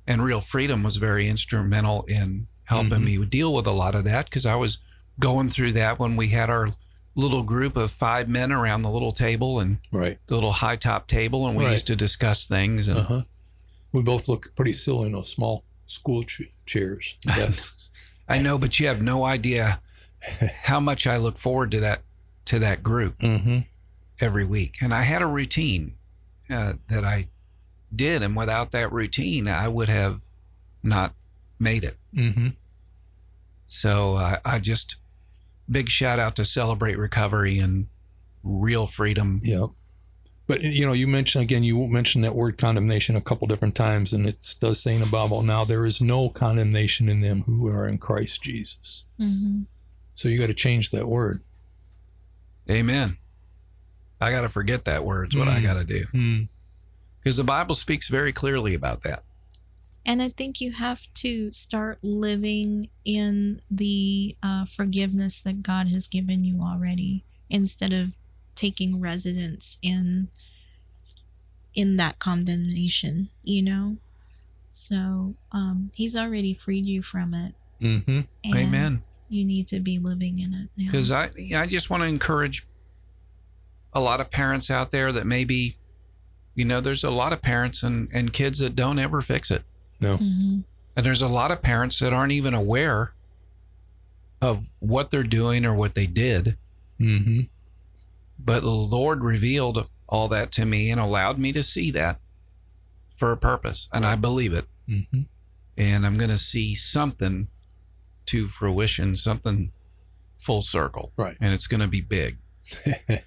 and 0.08 0.23
real 0.23 0.41
freedom 0.41 0.84
was 0.84 0.97
very 0.97 1.28
instrumental 1.28 2.04
in 2.04 2.47
helping 2.65 3.01
Mhm. 3.01 3.19
me 3.19 3.25
deal 3.25 3.54
with 3.54 3.67
a 3.67 3.71
lot 3.71 3.95
of 3.95 4.04
that 4.06 4.25
because 4.25 4.45
i 4.45 4.56
was 4.56 4.80
going 5.19 5.47
through 5.49 5.71
that 5.73 5.97
when 5.99 6.15
we 6.15 6.30
had 6.30 6.49
our 6.49 6.69
little 7.15 7.43
group 7.43 7.78
of 7.78 7.89
five 7.91 8.28
men 8.28 8.51
around 8.51 8.82
the 8.82 8.89
little 8.89 9.12
table 9.13 9.60
and 9.62 9.78
right. 9.91 10.19
the 10.28 10.34
little 10.36 10.51
high 10.51 10.75
top 10.75 11.08
table 11.08 11.47
and 11.47 11.56
we 11.56 11.63
Right. 11.63 11.71
used 11.71 11.88
to 11.88 11.95
discuss 11.95 12.45
things 12.45 12.88
and 12.89 12.99
Uh 12.99 13.04
huh. 13.04 13.23
We 13.93 14.01
both 14.04 14.28
look 14.28 14.54
pretty 14.58 14.73
silly 14.73 15.06
in 15.06 15.13
those 15.13 15.30
small 15.32 15.63
school 15.86 16.25
ch- 16.25 16.51
chairs. 16.65 17.15
Yes. 17.25 17.71
I 18.28 18.39
know, 18.39 18.58
but 18.58 18.78
you 18.78 18.88
have 18.88 19.01
no 19.01 19.23
idea 19.23 19.80
how 20.63 20.82
much 20.82 21.08
I 21.08 21.15
look 21.15 21.38
forward 21.38 21.71
to 21.71 21.80
that 21.80 22.01
to 22.46 22.60
that 22.60 22.84
group 22.84 23.20
mm-hmm. 23.20 23.60
every 24.20 24.46
week. 24.46 24.78
And 24.82 24.94
I 24.94 25.02
had 25.02 25.22
a 25.22 25.28
routine 25.28 25.96
uh, 26.50 26.74
that 26.90 27.04
I 27.04 27.28
did, 27.96 28.22
and 28.22 28.36
without 28.36 28.72
that 28.72 28.92
routine, 28.92 29.48
I 29.48 29.68
would 29.68 29.90
have 29.90 30.22
not 30.84 31.14
made 31.60 31.84
it. 31.84 31.98
Mm-hmm. 32.16 32.50
So 33.68 34.16
uh, 34.16 34.40
I 34.46 34.60
just 34.60 34.96
big 35.70 35.90
shout 35.90 36.20
out 36.20 36.36
to 36.36 36.46
Celebrate 36.46 36.98
Recovery 36.98 37.60
and 37.60 37.88
Real 38.44 38.88
Freedom. 38.88 39.40
Yeah. 39.44 39.68
But 40.48 40.62
you 40.62 40.86
know, 40.86 40.94
you 40.94 41.08
mentioned 41.08 41.42
again, 41.42 41.64
you 41.64 41.88
mentioned 41.88 42.24
that 42.24 42.36
word 42.36 42.58
condemnation 42.58 43.16
a 43.16 43.22
couple 43.22 43.48
different 43.48 43.76
times, 43.76 44.14
and 44.14 44.28
it 44.28 44.56
does 44.60 44.80
say 44.80 44.94
in 44.94 45.02
the 45.02 45.08
Bible, 45.08 45.42
now 45.42 45.66
there 45.66 45.86
is 45.86 46.00
no 46.00 46.30
condemnation 46.30 47.10
in 47.10 47.22
them 47.22 47.44
who 47.48 47.68
are 47.68 47.88
in 47.88 47.98
Christ 47.98 48.44
Jesus. 48.44 49.06
Mm-hmm. 49.20 49.62
So 50.14 50.30
you 50.30 50.40
got 50.40 50.48
to 50.48 50.54
change 50.54 50.92
that 50.92 51.08
word. 51.08 51.42
Amen. 52.69 53.17
I 54.19 54.32
got 54.32 54.41
to 54.41 54.49
forget 54.49 54.86
that 54.86 55.04
word's 55.06 55.36
what 55.36 55.47
I 55.47 55.60
Mm. 55.60 55.63
got 55.63 55.73
to 55.75 55.84
do 55.84 56.06
Mm. 56.13 56.47
because 57.19 57.38
the 57.38 57.43
Bible 57.43 57.75
speaks 57.75 58.08
very 58.08 58.32
clearly 58.32 58.73
about 58.73 59.01
that. 59.04 59.23
And 60.06 60.21
I 60.21 60.30
think 60.30 60.62
you 60.62 60.71
have 60.73 61.08
to 61.15 61.51
start 61.51 61.97
living 62.04 62.89
in 63.04 63.62
the 63.71 64.36
uh, 64.43 64.65
forgiveness 64.65 65.41
that 65.41 65.63
God 65.63 65.89
has 65.89 66.08
given 66.08 66.43
you 66.45 66.62
already, 66.62 67.23
instead 67.49 67.91
of 67.91 68.13
taking 68.56 68.99
residence 69.01 69.78
in 69.82 70.30
in 71.73 71.97
that 71.97 72.19
condemnation. 72.19 73.30
You 73.43 73.62
know, 73.63 73.97
so 74.71 75.36
um, 75.51 75.91
He's 75.95 76.15
already 76.15 76.54
freed 76.54 76.86
you 76.86 77.01
from 77.01 77.34
it. 77.34 77.56
Mm-hmm. 77.82 78.21
Amen. 78.56 79.01
You 79.30 79.44
need 79.46 79.68
to 79.68 79.80
be 79.80 79.98
living 80.00 80.40
in 80.40 80.54
it 80.54 80.70
now. 80.78 80.86
because 80.92 81.12
I 81.12 81.32
I 81.56 81.66
just 81.68 81.90
want 81.90 82.04
to 82.04 82.08
encourage 82.10 82.66
a 83.94 84.00
lot 84.00 84.20
of 84.20 84.30
parents 84.30 84.70
out 84.70 84.92
there 84.92 85.12
that 85.12 85.26
maybe 85.26 85.78
you 86.54 86.66
know 86.66 86.80
there's 86.82 87.04
a 87.04 87.10
lot 87.10 87.34
of 87.34 87.42
parents 87.42 87.82
and 87.84 88.10
and 88.14 88.32
kids 88.34 88.60
that 88.60 88.76
don't 88.76 89.00
ever 89.00 89.22
fix 89.22 89.50
it 89.52 89.64
No. 90.00 90.18
Mhm. 90.18 90.64
and 90.96 91.06
there's 91.06 91.22
a 91.22 91.28
lot 91.28 91.52
of 91.52 91.62
parents 91.62 92.00
that 92.00 92.14
aren't 92.14 92.32
even 92.34 92.54
aware 92.54 93.14
of 94.42 94.68
what 94.80 95.12
they're 95.12 95.24
doing 95.24 95.66
or 95.66 95.74
what 95.74 95.96
they 95.96 96.08
did 96.08 96.58
Mm-hmm. 97.00 97.42
but 98.40 98.62
the 98.62 98.70
Lord 98.70 99.22
revealed 99.24 99.89
all 100.08 100.28
that 100.30 100.52
to 100.54 100.66
me 100.66 100.91
and 100.91 100.99
allowed 101.02 101.38
me 101.39 101.52
to 101.52 101.64
see 101.64 101.91
that 101.91 102.20
for 103.14 103.32
a 103.32 103.38
purpose 103.38 103.88
and 103.91 104.06
I 104.06 104.16
believe 104.16 104.54
it 104.54 104.66
Mm-hmm. 104.88 105.22
and 105.78 106.06
I'm 106.06 106.16
going 106.18 106.30
to 106.30 106.38
see 106.38 106.76
something 106.76 107.47
to 108.28 108.47
fruition 108.47 109.15
something 109.15 109.71
full 110.38 110.61
circle 110.61 111.11
Right. 111.17 111.38
and 111.41 111.53
it's 111.53 111.67
going 111.67 111.82
to 111.82 111.88
be 111.88 112.01
big 112.01 112.38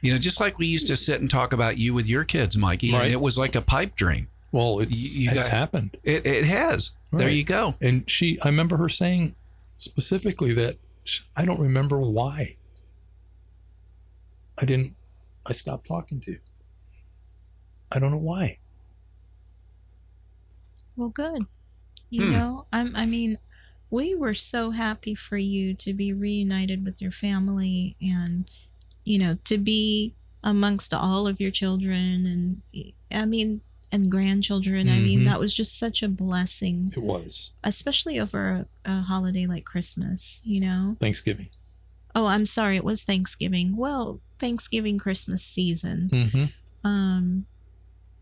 You 0.00 0.12
know, 0.12 0.18
just 0.18 0.38
like 0.38 0.58
we 0.58 0.66
used 0.66 0.86
to 0.88 0.96
sit 0.96 1.22
and 1.22 1.30
talk 1.30 1.54
about 1.54 1.78
you 1.78 1.94
with 1.94 2.04
your 2.06 2.24
kids, 2.24 2.58
Mikey, 2.58 2.92
Right. 2.92 3.04
and 3.04 3.12
it 3.12 3.20
was 3.22 3.38
like 3.38 3.54
a 3.54 3.62
pipe 3.62 3.96
dream. 3.96 4.28
well, 4.52 4.78
it's 4.80 5.16
You- 5.16 5.24
you 5.24 5.30
it's 5.30 5.48
got- 5.48 5.56
happened. 5.56 5.96
It, 6.04 6.26
it 6.26 6.44
has. 6.44 6.90
There 7.10 7.30
you 7.30 7.42
go. 7.42 7.74
And 7.80 8.08
she, 8.10 8.38
I 8.42 8.48
remember 8.48 8.76
her 8.76 8.88
saying 8.90 9.34
specifically 9.78 10.52
that 10.52 10.76
sh- 11.04 11.20
I 11.34 11.44
don't 11.46 11.58
remember 11.58 11.98
why. 12.00 12.56
I 14.58 14.64
didn't, 14.66 14.94
I 15.46 15.52
stopped 15.52 15.86
talking 15.86 16.20
to 16.20 16.32
you. 16.32 16.40
I 17.90 17.98
don't 17.98 18.10
know 18.10 18.18
why. 18.18 18.58
Well, 20.96 21.08
good. 21.08 21.42
You 22.10 22.26
Hmm. 22.26 22.32
know, 22.32 22.66
I'm. 22.72 22.94
I 22.94 23.06
mean, 23.06 23.36
we 23.94 24.14
were 24.14 24.34
so 24.34 24.70
happy 24.72 25.14
for 25.14 25.36
you 25.38 25.74
to 25.74 25.92
be 25.92 26.12
reunited 26.12 26.84
with 26.84 27.00
your 27.00 27.10
family, 27.12 27.96
and 28.00 28.50
you 29.04 29.18
know, 29.18 29.38
to 29.44 29.56
be 29.58 30.14
amongst 30.42 30.92
all 30.92 31.26
of 31.26 31.40
your 31.40 31.50
children, 31.50 32.26
and 32.26 32.92
I 33.10 33.24
mean, 33.24 33.60
and 33.92 34.10
grandchildren. 34.10 34.88
I 34.88 34.98
mean, 34.98 35.20
Mhm. 35.20 35.24
that 35.26 35.38
was 35.40 35.54
just 35.54 35.78
such 35.78 36.02
a 36.02 36.08
blessing, 36.08 36.92
It 36.96 37.02
was 37.02 37.52
especially 37.62 38.18
over 38.18 38.66
a, 38.84 38.90
a 38.96 39.00
holiday 39.02 39.46
like 39.46 39.64
Christmas. 39.64 40.42
You 40.44 40.60
know. 40.60 40.96
Thanksgiving. 41.00 41.48
Oh, 42.16 42.26
I'm 42.26 42.46
sorry. 42.46 42.76
It 42.76 42.84
was 42.84 43.02
Thanksgiving. 43.04 43.76
Well, 43.76 44.20
Thanksgiving 44.38 44.98
Christmas 44.98 45.42
season. 45.44 46.08
Mm-hmm. 46.12 46.44
um 46.92 47.46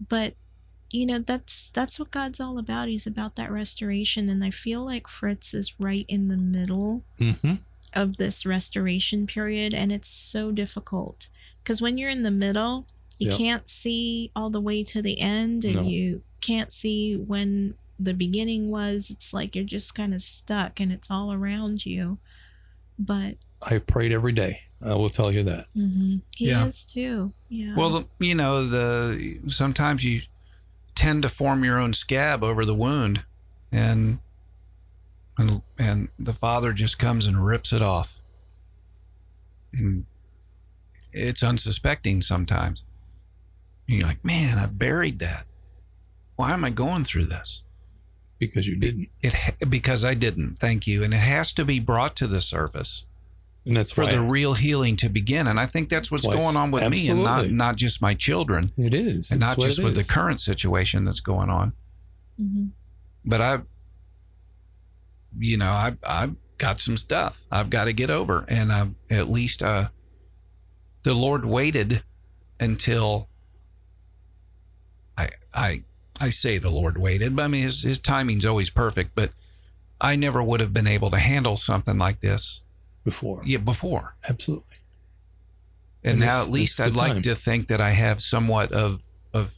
but 0.08 0.34
you 0.92 1.06
know 1.06 1.18
that's 1.18 1.70
that's 1.72 1.98
what 1.98 2.10
god's 2.10 2.38
all 2.40 2.58
about 2.58 2.86
he's 2.88 3.06
about 3.06 3.34
that 3.36 3.50
restoration 3.50 4.28
and 4.28 4.44
i 4.44 4.50
feel 4.50 4.84
like 4.84 5.08
fritz 5.08 5.54
is 5.54 5.74
right 5.80 6.04
in 6.08 6.28
the 6.28 6.36
middle 6.36 7.02
Mm-hmm. 7.18 7.54
of 7.94 8.16
this 8.16 8.44
restoration 8.46 9.26
period 9.26 9.72
and 9.74 9.90
it's 9.92 10.08
so 10.08 10.50
difficult 10.52 11.28
because 11.62 11.80
when 11.82 11.98
you're 11.98 12.10
in 12.10 12.22
the 12.22 12.30
middle 12.30 12.86
you 13.18 13.28
Yep. 13.28 13.38
can't 13.38 13.68
see 13.68 14.30
all 14.34 14.50
the 14.50 14.60
way 14.60 14.82
to 14.84 15.00
the 15.02 15.20
end 15.20 15.64
and 15.64 15.74
No. 15.76 15.82
you 15.82 16.22
can't 16.40 16.72
see 16.72 17.14
when 17.16 17.74
the 17.98 18.14
beginning 18.14 18.68
was 18.70 19.10
it's 19.10 19.32
like 19.32 19.54
you're 19.54 19.64
just 19.64 19.94
kind 19.94 20.12
of 20.14 20.20
stuck 20.22 20.80
and 20.80 20.90
it's 20.92 21.10
all 21.10 21.32
around 21.32 21.86
you 21.86 22.18
but 22.98 23.36
I 23.62 23.78
prayed 23.78 24.10
every 24.12 24.32
day. 24.32 24.62
I 24.84 24.94
will 24.94 25.08
tell 25.10 25.30
you 25.30 25.44
that. 25.44 25.66
mhm, 25.76 26.22
he 26.36 26.48
Yeah. 26.48 26.66
is 26.66 26.84
too 26.84 27.32
yeah 27.48 27.76
Well, 27.76 27.90
the, 27.90 28.06
you 28.18 28.34
know, 28.34 28.66
the 28.66 29.38
sometimes 29.48 30.04
you 30.04 30.22
tend 30.94 31.22
to 31.22 31.28
form 31.28 31.64
your 31.64 31.78
own 31.78 31.92
scab 31.92 32.42
over 32.44 32.64
the 32.64 32.74
wound, 32.74 33.24
and 33.70 34.18
and 35.38 35.62
and 35.78 36.08
the 36.18 36.32
father 36.32 36.72
just 36.72 36.98
comes 36.98 37.26
and 37.26 37.44
rips 37.44 37.72
it 37.72 37.82
off, 37.82 38.20
and 39.72 40.04
it's 41.12 41.42
unsuspecting 41.42 42.22
sometimes. 42.22 42.84
You're 43.86 44.06
like, 44.06 44.24
man, 44.24 44.58
I 44.58 44.66
buried 44.66 45.18
that. 45.18 45.46
Why 46.36 46.52
am 46.52 46.64
I 46.64 46.70
going 46.70 47.04
through 47.04 47.26
this? 47.26 47.64
Because 48.38 48.66
you 48.66 48.76
didn't. 48.76 49.08
It 49.22 49.34
ha- 49.34 49.66
because 49.68 50.04
I 50.04 50.14
didn't. 50.14 50.54
Thank 50.54 50.86
you, 50.86 51.02
and 51.02 51.12
it 51.12 51.18
has 51.18 51.52
to 51.54 51.64
be 51.64 51.78
brought 51.78 52.16
to 52.16 52.26
the 52.26 52.40
surface 52.40 53.06
And 53.64 53.76
that's 53.76 53.92
for 53.92 54.02
why 54.04 54.10
the 54.10 54.20
real 54.20 54.54
healing 54.54 54.96
to 54.96 55.08
begin. 55.08 55.46
And 55.46 55.60
I 55.60 55.66
think 55.66 55.88
that's 55.88 56.10
what's 56.10 56.26
That's 56.26 56.36
why 56.36 56.42
going 56.42 56.56
on 56.56 56.70
with 56.72 56.88
me, 56.90 57.08
and 57.08 57.22
not 57.22 57.48
not 57.50 57.76
just 57.76 58.02
my 58.02 58.14
children 58.14 58.72
it 58.76 58.92
is. 58.92 59.30
and 59.30 59.40
It's 59.40 59.50
not 59.50 59.58
just 59.60 59.78
with 59.82 59.96
is. 59.96 60.04
the 60.06 60.12
current 60.12 60.40
situation 60.40 61.04
that's 61.04 61.20
going 61.20 61.48
on. 61.48 61.72
Mhm. 62.40 62.70
But 63.24 63.40
I've, 63.40 63.62
you 65.38 65.56
know, 65.58 65.70
I 65.70 65.96
I've 66.02 66.34
got 66.58 66.80
some 66.80 66.96
stuff 66.96 67.42
I've 67.52 67.70
got 67.70 67.84
to 67.84 67.92
get 67.92 68.10
over, 68.10 68.44
and 68.48 68.72
uh, 68.72 68.86
at 69.10 69.30
least 69.30 69.62
uh, 69.62 69.88
the 71.04 71.14
Lord 71.14 71.44
waited 71.44 72.02
until 72.58 73.28
I 75.16 75.30
I 75.54 75.82
I 76.20 76.30
say 76.30 76.58
the 76.58 76.70
Lord 76.70 76.98
waited, 76.98 77.36
but 77.36 77.42
I 77.42 77.48
mean 77.48 77.62
his 77.62 77.82
his 77.82 77.98
timing's 78.00 78.44
always 78.44 78.70
perfect. 78.70 79.14
But 79.14 79.30
I 80.00 80.16
never 80.16 80.42
would 80.42 80.58
have 80.60 80.72
been 80.72 80.88
able 80.88 81.10
to 81.12 81.18
handle 81.18 81.56
something 81.56 81.96
like 81.98 82.20
this 82.20 82.62
before. 83.04 83.42
Yeah, 83.44 83.58
before. 83.58 84.16
Absolutely. 84.28 84.76
And, 86.04 86.12
And 86.14 86.20
now 86.20 86.42
at 86.42 86.50
least 86.50 86.80
I'd 86.80 86.96
like 86.96 87.12
time. 87.12 87.22
to 87.22 87.34
think 87.34 87.68
that 87.68 87.80
I 87.80 87.90
have 87.90 88.20
somewhat 88.20 88.72
of 88.72 89.02
of 89.32 89.54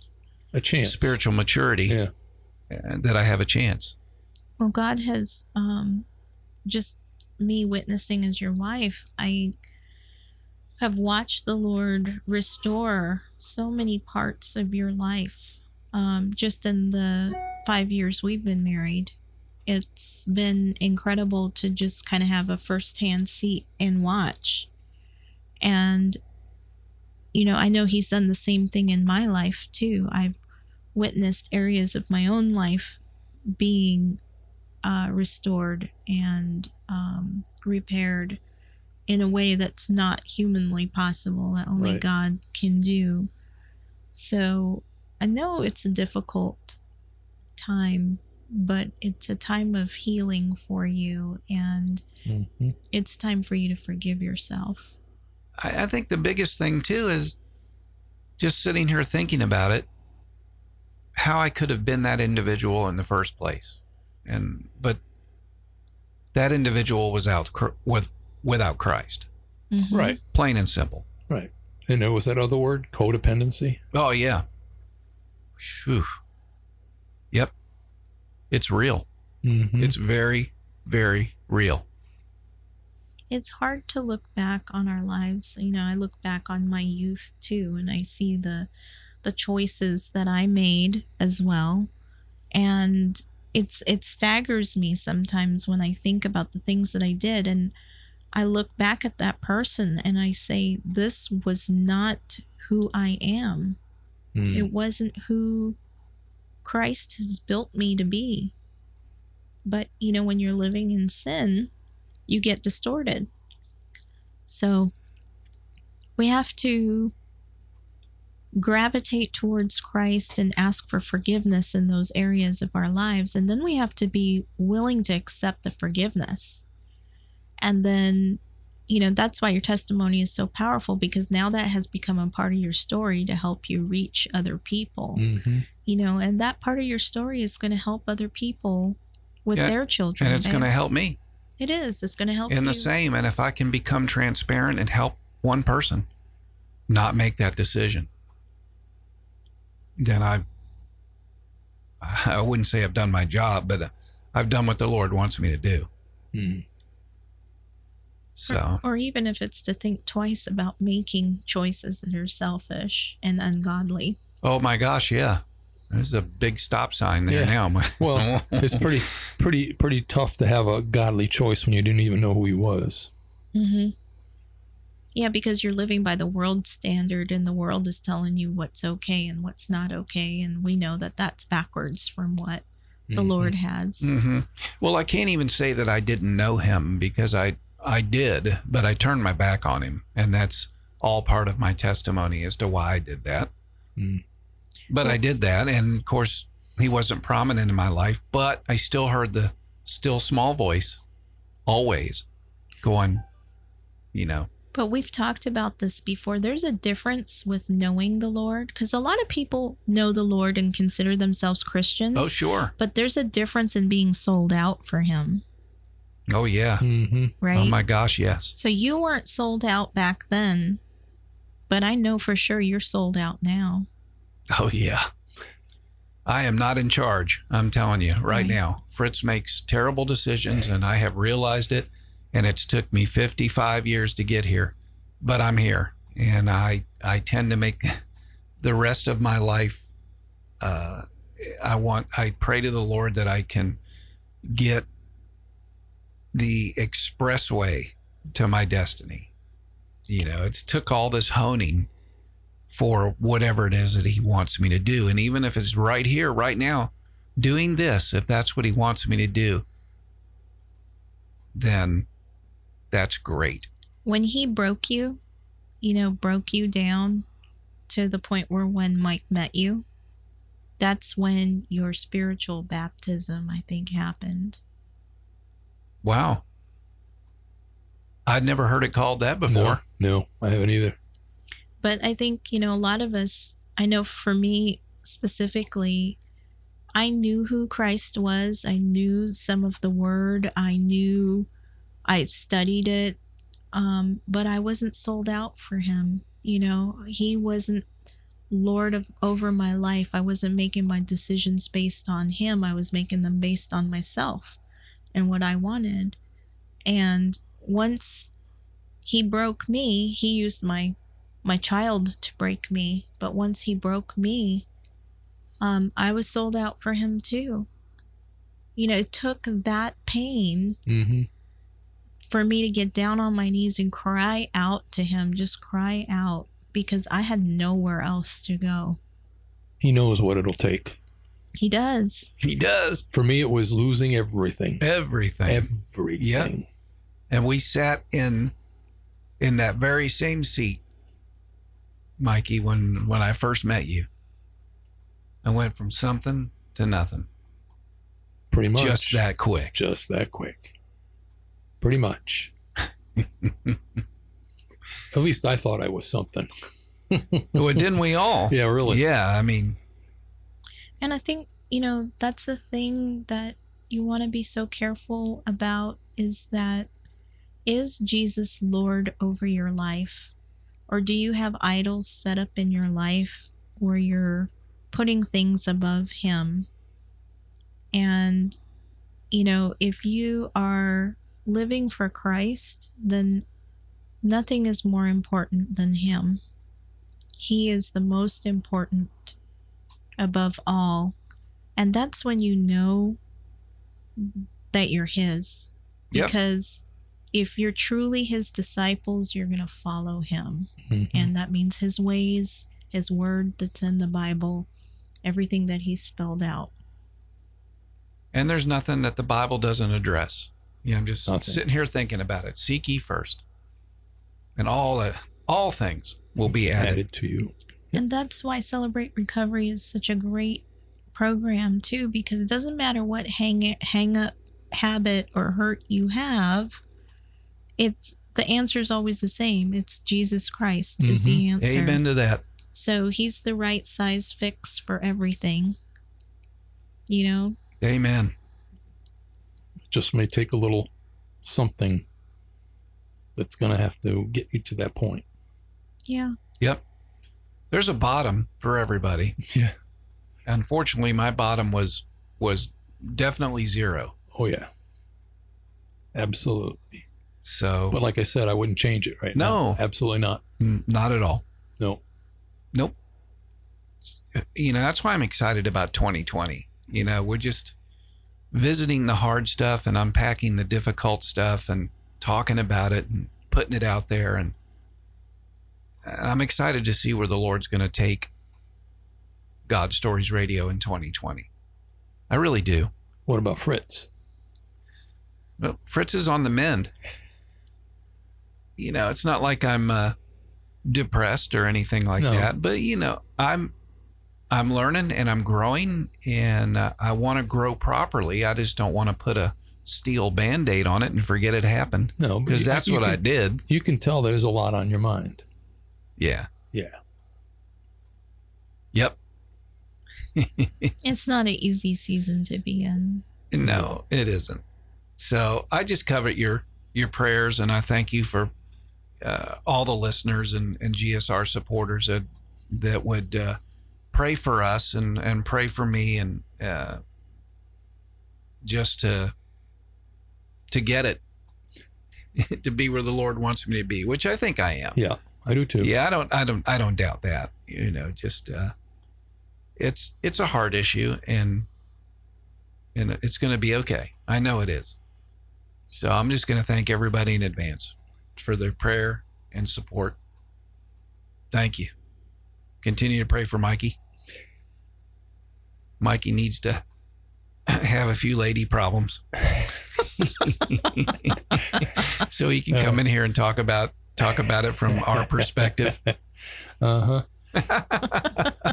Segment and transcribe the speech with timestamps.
[0.53, 0.91] A chance.
[0.93, 2.09] spiritual maturity Yeah.
[2.71, 3.97] that I have a chance.
[4.59, 6.05] Well, God has um,
[6.67, 6.97] just
[7.39, 9.05] me witnessing as your wife.
[9.19, 9.55] I
[10.81, 15.59] have watched the Lord restore so many parts of your life
[15.93, 17.33] um, just in the
[17.67, 19.13] five years we've been married.
[19.67, 24.69] It's been incredible to just kind of have a firsthand seat and watch.
[25.63, 26.17] And,
[27.33, 30.09] you know, I know He's done the same thing in my life too.
[30.13, 30.35] I've
[30.95, 32.99] witnessed areas of my own life
[33.59, 34.21] being
[34.83, 38.39] uh, restored and um, repaired
[39.07, 42.01] in a way that's not humanly possible, that only Right.
[42.01, 43.29] God can do.
[44.13, 44.83] So
[45.21, 46.77] I know it's a difficult
[47.57, 48.19] time,
[48.57, 53.81] but it's a time of healing for you, and hmm it's time for you to
[53.81, 54.95] forgive yourself.
[55.59, 57.35] I, I think the biggest thing too is
[58.39, 59.87] just sitting here thinking about it,
[61.13, 63.83] how I could have been that individual in the first place,
[64.25, 64.99] and but
[66.33, 67.51] that individual was out
[67.85, 68.09] with
[68.43, 69.27] without Christ,
[69.73, 69.93] Mhm.
[69.93, 70.19] Right.
[70.33, 71.05] plain and simple.
[71.29, 71.51] Right.
[71.89, 73.81] And there was that other word, codependency.
[73.93, 74.43] Oh yeah,
[75.59, 76.05] Phew.
[77.31, 77.53] Yep,
[78.51, 79.07] it's real.
[79.45, 79.83] Mm-hmm.
[79.83, 80.53] It's very,
[80.87, 81.87] very real.
[83.31, 86.81] it's hard to look back on our lives you know i look back on my
[86.81, 88.69] youth too and i see the
[89.23, 91.89] the choices that i made as well
[92.53, 93.23] and
[93.55, 97.73] it's it staggers me sometimes when i think about the things that i did and
[98.35, 102.39] i look back at that person and i say this was not
[102.69, 103.77] who i am
[104.37, 104.57] Mm.
[104.57, 105.77] it wasn't who
[106.65, 108.55] Christ has built me to be.
[109.65, 111.71] But, you know, when you're living in sin,
[112.27, 113.29] you get distorted.
[114.45, 114.93] So
[116.17, 117.13] we have to
[118.61, 123.35] gravitate towards Christ and ask for forgiveness in those areas of our lives.
[123.35, 126.63] And then we have to be willing to accept the forgiveness.
[127.59, 128.39] And then,
[128.87, 132.29] you know, that's why your testimony is so powerful because now that has become a
[132.29, 136.61] part of your story to help you reach other people hmm you know and that
[136.61, 138.97] part of your story is going to help other people
[139.45, 141.19] with Yeah, their children And it's going to help me
[141.59, 143.15] it is it's going to help in you the same.
[143.15, 146.07] And if I can become transparent and help one person
[146.89, 148.09] not make that decision,
[149.97, 150.45] then I
[152.27, 153.91] I wouldn't say I've done my job, but
[154.35, 155.89] I've done what the Lord wants me to do.
[156.35, 156.65] Mm.
[158.35, 163.41] So or even if it's to think twice about making choices that are selfish and
[163.41, 165.39] ungodly Oh my gosh, yeah.
[165.91, 167.69] There's a big stop sign there Yeah.
[167.69, 167.83] now.
[168.01, 169.01] Well, it's pretty,
[169.39, 172.55] pretty, pretty tough to have a godly choice when you didn't even know who he
[172.55, 173.11] was.
[173.55, 173.91] mm-hmm.
[175.15, 178.83] yeah because you're living by the world standard and the world is telling you what's
[178.85, 182.65] okay and what's not okay and we know that that's backwards from what
[183.09, 183.29] the Mhm.
[183.29, 184.01] Lord has.
[184.01, 184.41] hmm
[184.81, 187.57] Well, I can't even say that I didn't know him because I
[187.87, 190.69] I did, but I turned my back on him, and that's
[191.03, 193.51] all part of my testimony as to why I did that.
[193.97, 194.25] Mm.
[194.91, 196.47] But I did that, and of course,
[196.79, 199.53] he wasn't prominent in my life, but I still heard the
[199.85, 201.01] still small voice,
[201.67, 202.25] always,
[202.83, 203.23] going,
[204.13, 206.39] you know, But we've talked about this before.
[206.41, 210.59] There's a difference with knowing the Lord because a lot of people know the Lord
[210.59, 212.17] and consider themselves Christians.
[212.19, 215.43] oh sure, But there's a difference in being sold out for Him,
[216.33, 217.35] oh yeah, Mhm.
[217.41, 217.59] right?
[217.59, 220.81] oh my gosh, yes, So you weren't sold out back then,
[221.69, 223.87] but I know for sure you're sold out now.
[224.61, 225.01] oh yeah.
[226.27, 227.45] I am not in charge.
[227.51, 228.47] I'm telling you right Right.
[228.47, 228.85] now.
[228.89, 231.89] Fritz makes terrible decisions, and I have realized it.
[232.33, 234.75] And it's took me 55 years to get here,
[235.23, 237.83] but I'm here, and I I tend to make
[238.63, 239.85] the rest of my life.
[240.61, 241.03] Uh,
[241.63, 242.07] I want.
[242.17, 243.79] I pray to the Lord that I can
[244.55, 244.85] get
[246.33, 247.93] the expressway
[248.33, 249.31] to my destiny.
[250.07, 251.89] You know, it's took all this honing
[252.75, 255.07] for whatever it is that he wants me to do.
[255.07, 256.91] And even if it's right here, right now,
[257.39, 259.65] doing this, if that's what he wants me to do,
[261.55, 262.09] then
[262.91, 263.69] that's great.
[264.03, 265.19] When He broke you,
[265.81, 267.25] you know, broke you down
[267.89, 269.85] to the point where when Mike met you,
[270.81, 274.59] that's when your spiritual baptism, I think, happened.
[276.03, 276.43] Wow.
[278.27, 279.81] I'd never heard it called that before.
[280.01, 280.99] No, no, I haven't either.
[281.85, 286.17] But I think, you know, a lot of us, I know for me specifically,
[286.95, 288.65] I knew who Christ was.
[288.67, 290.51] I knew some of the word.
[290.57, 291.45] I knew
[292.07, 293.19] I studied it.
[293.75, 296.23] Um, but I wasn't sold out for him.
[296.43, 297.85] You know, he wasn't
[298.51, 300.09] Lord of over my life.
[300.15, 302.65] I wasn't making my decisions based on him.
[302.65, 304.57] I was making them based on myself
[305.15, 306.17] and what I wanted.
[306.87, 308.31] And once
[309.05, 310.97] he broke me, he used my
[311.45, 313.07] my child to break me.
[313.19, 314.67] But once he broke me,
[315.61, 317.67] um, I was sold out for him too.
[318.75, 321.23] You know, it took that pain hmm
[322.31, 326.05] for me to get down on my knees and cry out to him, just cry
[326.09, 328.97] out because I had nowhere else to go.
[329.79, 331.01] He knows what it'll take.
[331.55, 332.33] He does.
[332.37, 334.79] He does For me, it was losing everything.
[334.83, 335.49] everything.
[335.51, 336.67] Everything.
[337.31, 338.51] and we sat in
[339.39, 340.81] in that very same seat,
[342.19, 344.07] Mikey, when when I first met you.
[345.45, 347.27] I went from something to nothing.
[348.51, 348.83] Pretty much.
[348.83, 349.75] Just that quick.
[349.75, 350.75] Just that quick.
[351.81, 352.53] Pretty much.
[355.17, 356.49] At least I thought I was something.
[357.53, 358.49] well, didn't we all?
[358.53, 358.99] Yeah, really.
[358.99, 359.77] Yeah, I mean,
[361.01, 363.57] And I think, you know, that's the thing that
[363.91, 366.89] you want to be so careful about is that
[367.67, 370.34] is Jesus Lord over your life?
[370.89, 374.51] Or do you have idols set up in your life where you're
[374.91, 376.67] putting things above Him?
[377.93, 378.57] And,
[379.31, 381.17] you know, if you are
[381.47, 383.45] living for Christ, then
[384.23, 386.41] nothing is more important than Him.
[387.39, 389.35] He is the most important
[390.19, 391.15] above all.
[391.77, 393.17] And that's when you know
[394.73, 395.71] that you're His.
[396.27, 396.81] Because
[397.35, 400.69] if you're truly His disciples, you're going to follow Him.
[400.91, 401.11] Mhm.
[401.13, 404.67] And that means His ways, His word that's in the Bible,
[405.23, 406.71] everything that He spelled out.
[408.33, 410.51] and there's nothing that the Bible doesn't address.
[410.83, 411.43] You know, I'm just Nothing.
[411.55, 412.57] sitting here thinking about it.
[412.59, 413.43] Seek ye first,
[414.57, 415.15] and all uh,
[415.49, 416.93] all things will be added.
[416.93, 417.55] added to you.
[417.93, 418.03] Yep.
[418.03, 420.65] And that's why Celebrate Recovery is such a great
[421.13, 424.35] program too, because it doesn't matter what hang hang up
[424.73, 426.83] habit or hurt you have,
[427.79, 429.75] it's the answer is always the same.
[429.75, 431.63] It's Jesus Christ is the mm-hmm.
[431.63, 431.79] answer.
[431.79, 432.43] Amen to that.
[432.73, 435.77] So he's the right size fix for everything.
[437.07, 437.57] You know?
[437.83, 438.35] Amen.
[439.77, 440.89] It Just may take a little
[441.43, 442.05] something
[443.37, 445.25] that's going to have to get you to that point.
[446.05, 446.33] Yeah.
[446.61, 446.83] Yep.
[447.71, 449.37] There's a bottom for everybody.
[449.55, 449.73] Yeah.
[450.47, 452.05] Unfortunately, my bottom was
[452.39, 452.71] was
[453.15, 454.15] definitely zero.
[454.39, 454.67] Oh, yeah.
[456.15, 457.07] Absolutely.
[457.47, 459.49] So But like I said, I wouldn't change it right now.
[459.49, 459.73] No.
[459.73, 459.77] now.
[459.79, 460.43] Absolutely not.
[460.61, 461.45] Mm, not at all.
[461.79, 462.01] No.
[462.73, 462.95] Nope.
[464.55, 466.67] You know, that's why I'm excited about 2020.
[466.89, 467.75] You know, we're just
[468.51, 473.75] visiting the hard stuff and unpacking the difficult stuff and talking about it and putting
[473.75, 474.37] it out there.
[474.37, 474.55] And,
[476.05, 478.31] and I'm excited to see where the Lord's going to take
[479.69, 481.51] God Stories Radio in 2020.
[482.31, 482.91] I really do.
[483.27, 484.09] What about Fritz?
[485.61, 486.91] Well, Fritz is on the mend.
[488.77, 490.15] You know, it's not like I'm uh,
[490.91, 492.33] depressed or anything like No.
[492.33, 493.73] that, but you know, I'm
[494.51, 498.45] I'm learning and I'm growing, and uh, I want to grow properly.
[498.45, 499.55] I just don't want to put a
[499.85, 503.61] steel band-aid on it and forget it happened No, because that's you what I did.
[503.69, 505.43] You can tell there's a lot on your mind.
[506.17, 506.47] Yeah.
[506.73, 506.89] Yeah.
[508.93, 509.17] Yep.
[511.05, 513.23] It's not an easy season to be in.
[513.53, 514.63] No, it isn't.
[515.17, 518.51] So I just covet your your prayers, and I thank you for
[519.25, 522.23] uh, all the listeners and, and GSR supporters that
[522.71, 523.57] that would uh,
[524.13, 526.99] pray for us and and pray for me, and uh,
[528.65, 529.35] just to
[530.71, 531.21] to get it
[532.63, 534.93] to be where the Lord wants me to be, which I think I am.
[534.95, 535.17] Yeah,
[535.47, 535.85] I do too.
[535.85, 537.51] Yeah, I don't, I don't, I don't doubt that.
[537.67, 538.71] You know, just uh,
[539.77, 541.65] it's it's a hard issue, and
[542.95, 544.13] and it's going to be okay.
[544.29, 544.97] I know it is.
[545.89, 547.95] So I'm just going to thank everybody in advance
[548.41, 550.17] for their prayer and support.
[551.51, 551.89] Thank you.
[552.83, 553.97] Continue to pray for Mikey.
[556.01, 556.83] Mikey needs to
[557.67, 559.21] have a few lady problems.
[562.31, 566.01] so he can come in here and talk about talk about it from our perspective.
[566.81, 567.23] Uh
[567.55, 568.73] huh.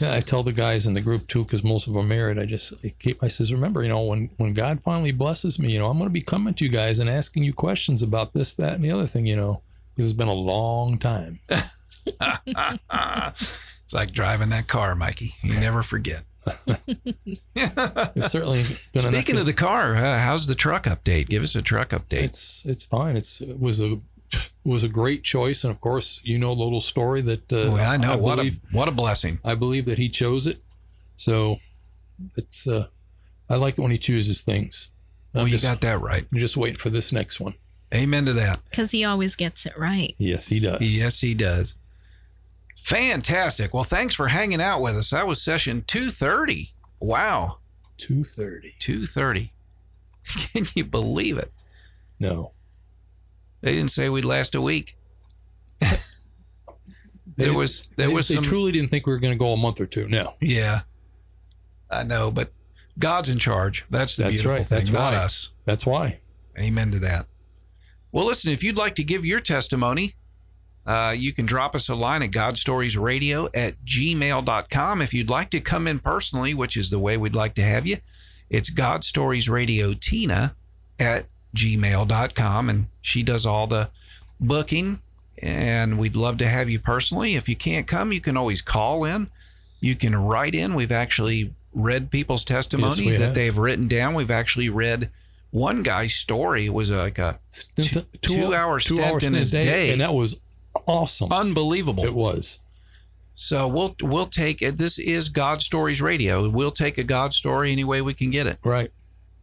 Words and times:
Yeah, 0.00 0.14
I 0.14 0.20
tell 0.20 0.42
the 0.42 0.52
guys 0.52 0.86
in 0.86 0.94
the 0.94 1.00
group 1.02 1.28
too, 1.28 1.44
because 1.44 1.62
most 1.62 1.86
of 1.86 1.92
them 1.92 2.02
are 2.02 2.06
married. 2.06 2.38
I 2.38 2.46
just 2.46 2.72
I 2.82 2.94
keep. 2.98 3.22
I 3.22 3.28
says, 3.28 3.52
remember, 3.52 3.82
you 3.82 3.90
know, 3.90 4.02
when 4.02 4.30
when 4.38 4.54
God 4.54 4.80
finally 4.82 5.12
blesses 5.12 5.58
me, 5.58 5.72
you 5.72 5.78
know, 5.78 5.88
I'm 5.88 5.98
going 5.98 6.08
to 6.08 6.12
be 6.12 6.22
coming 6.22 6.54
to 6.54 6.64
you 6.64 6.70
guys 6.70 6.98
and 6.98 7.10
asking 7.10 7.44
you 7.44 7.52
questions 7.52 8.00
about 8.02 8.32
this, 8.32 8.54
that, 8.54 8.72
and 8.72 8.82
the 8.84 8.90
other 8.90 9.06
thing, 9.06 9.26
you 9.26 9.36
know, 9.36 9.62
because 9.94 10.10
it's 10.10 10.16
been 10.16 10.28
a 10.28 10.32
long 10.32 10.96
time. 10.98 11.40
it's 12.06 13.92
like 13.92 14.12
driving 14.12 14.48
that 14.48 14.68
car, 14.68 14.94
Mikey. 14.96 15.34
You 15.42 15.60
never 15.60 15.82
forget. 15.82 16.24
It's 17.54 18.30
certainly 18.30 18.62
going 18.62 18.78
to. 18.92 19.00
Speaking 19.00 19.38
of 19.38 19.44
the 19.44 19.52
car, 19.52 19.96
uh, 19.96 20.18
how's 20.18 20.46
the 20.46 20.54
truck 20.54 20.84
update? 20.84 21.28
Give 21.28 21.42
us 21.42 21.54
a 21.54 21.60
truck 21.62 21.90
update. 21.90 22.22
it's 22.22 22.64
it's 22.64 22.84
fine. 22.84 23.16
It's 23.16 23.42
it 23.42 23.60
was 23.60 23.80
a 23.80 24.00
was 24.64 24.84
a 24.84 24.88
great 24.88 25.22
choice, 25.24 25.64
and 25.64 25.70
of 25.70 25.80
course, 25.80 26.20
you 26.22 26.38
know 26.38 26.54
the 26.54 26.62
little 26.62 26.80
story 26.80 27.20
that 27.22 27.52
uh, 27.52 27.72
Well, 27.72 27.90
I 27.90 27.96
know 27.96 28.16
what 28.16 28.36
believe 28.36 28.60
a 28.72 28.76
what 28.76 28.88
a 28.88 28.92
blessing. 28.92 29.38
I 29.44 29.54
believe 29.54 29.86
that 29.86 29.98
he 29.98 30.08
chose 30.08 30.46
it. 30.46 30.62
So 31.16 31.56
it's 32.36 32.66
uh, 32.66 32.86
I 33.48 33.56
like 33.56 33.78
it 33.78 33.82
when 33.82 33.90
he 33.90 33.98
chooses 33.98 34.42
things. 34.42 34.88
I'm 35.34 35.46
you 35.46 35.52
just, 35.52 35.64
got 35.64 35.80
that 35.82 36.00
right. 36.00 36.26
I'm 36.32 36.38
just 36.38 36.56
waiting 36.56 36.78
for 36.78 36.90
this 36.90 37.12
next 37.12 37.40
one. 37.40 37.54
Amen 37.94 38.24
to 38.26 38.32
that. 38.34 38.60
Because 38.70 38.90
he 38.90 39.04
always 39.04 39.36
gets 39.36 39.66
it 39.66 39.76
right. 39.76 40.14
Yes, 40.18 40.46
he 40.48 40.60
does. 40.60 40.80
Yes, 40.80 41.20
he 41.20 41.34
does. 41.34 41.74
Fantastic. 42.76 43.74
Well, 43.74 43.84
thanks 43.84 44.14
for 44.14 44.28
hanging 44.28 44.60
out 44.60 44.80
with 44.80 44.96
us. 44.96 45.10
That 45.10 45.26
was 45.26 45.42
session 45.42 45.84
230. 45.86 46.70
Wow. 47.00 47.58
Two 47.98 48.24
thirty. 48.24 48.74
230. 48.78 49.52
Can 50.24 50.66
you 50.74 50.84
believe 50.84 51.36
it? 51.36 51.52
No. 52.18 52.52
They 53.60 53.72
didn't 53.74 53.90
say 53.90 54.08
we'd 54.08 54.24
last 54.24 54.54
a 54.54 54.60
week. 54.60 54.96
They 55.80 55.88
There 57.36 57.54
was 57.54 57.84
there 57.96 58.08
they, 58.08 58.14
was 58.14 58.28
they 58.28 58.34
some 58.34 58.42
truly 58.42 58.72
didn't 58.72 58.90
think 58.90 59.06
we 59.06 59.12
were 59.12 59.18
going 59.18 59.32
to 59.32 59.38
go 59.38 59.52
a 59.52 59.56
month 59.56 59.80
or 59.80 59.86
two. 59.86 60.06
No. 60.08 60.34
Yeah. 60.40 60.82
I 61.90 62.02
know, 62.02 62.30
but 62.30 62.52
God's 62.98 63.28
in 63.28 63.38
charge. 63.38 63.84
That's 63.90 64.16
the 64.16 64.24
That's 64.24 64.34
beautiful 64.34 64.52
right. 64.52 64.66
thing, 64.66 64.78
That's 64.78 64.90
not 64.90 65.12
why. 65.12 65.18
us. 65.18 65.50
That's 65.64 65.86
why. 65.86 66.20
Amen 66.58 66.90
to 66.90 66.98
that. 67.00 67.26
Well, 68.12 68.26
listen, 68.26 68.50
if 68.50 68.62
you'd 68.62 68.76
like 68.76 68.94
to 68.96 69.04
give 69.04 69.24
your 69.24 69.40
testimony, 69.40 70.14
uh, 70.86 71.14
you 71.16 71.32
can 71.32 71.46
drop 71.46 71.74
us 71.74 71.88
a 71.88 71.94
line 71.94 72.22
at 72.22 72.30
godstoriesradio 72.30 73.48
at 73.54 73.82
gmail.com. 73.84 75.02
If 75.02 75.14
you'd 75.14 75.30
like 75.30 75.50
to 75.50 75.60
come 75.60 75.86
in 75.86 75.98
personally, 76.00 76.52
which 76.54 76.76
is 76.76 76.90
the 76.90 76.98
way 76.98 77.16
we'd 77.16 77.34
like 77.34 77.54
to 77.54 77.62
have 77.62 77.86
you, 77.86 77.98
it's 78.48 78.70
godstoriesradiotina 78.70 80.54
at 80.98 81.26
gmail.com. 81.54 82.68
And 82.70 82.86
she 83.02 83.22
does 83.22 83.46
all 83.46 83.66
the 83.66 83.90
booking, 84.38 85.00
and 85.42 85.98
we'd 85.98 86.16
love 86.16 86.38
to 86.38 86.46
have 86.46 86.68
you 86.68 86.78
personally. 86.78 87.34
If 87.36 87.48
you 87.48 87.56
can't 87.56 87.86
come, 87.86 88.12
you 88.12 88.20
can 88.20 88.36
always 88.36 88.62
call 88.62 89.04
in. 89.04 89.30
You 89.80 89.96
can 89.96 90.14
write 90.14 90.54
in. 90.54 90.74
We've 90.74 90.92
actually 90.92 91.54
read 91.72 92.10
people's 92.10 92.44
testimony 92.44 93.06
we 93.06 93.12
that 93.12 93.20
have. 93.20 93.34
they've 93.34 93.56
written 93.56 93.88
down. 93.88 94.14
We've 94.14 94.30
actually 94.30 94.68
read 94.68 95.10
one 95.50 95.82
guy's 95.82 96.14
story. 96.14 96.66
It 96.66 96.74
was 96.74 96.90
like 96.90 97.18
a 97.18 97.38
Stint, 97.50 98.06
two 98.22 98.54
hour 98.54 98.78
two 98.78 98.96
stint 98.96 99.00
hours 99.08 99.22
in 99.24 99.34
a 99.34 99.38
his 99.38 99.50
day, 99.50 99.62
day. 99.64 99.90
and 99.92 100.00
that 100.00 100.14
was 100.14 100.38
awesome. 100.86 101.32
unbelievable. 101.32 102.04
it 102.04 102.14
was. 102.14 102.60
So 103.34 103.66
we'll 103.66 103.96
we'll 104.02 104.26
take 104.26 104.60
it. 104.60 104.76
This 104.76 104.98
is 104.98 105.28
God 105.28 105.62
Stories 105.62 106.02
Radio. 106.02 106.48
We'll 106.48 106.70
take 106.70 106.98
a 106.98 107.04
God 107.04 107.32
story 107.32 107.72
any 107.72 107.84
way 107.84 108.02
we 108.02 108.12
can 108.14 108.30
get 108.30 108.46
it. 108.46 108.58
Right. 108.62 108.92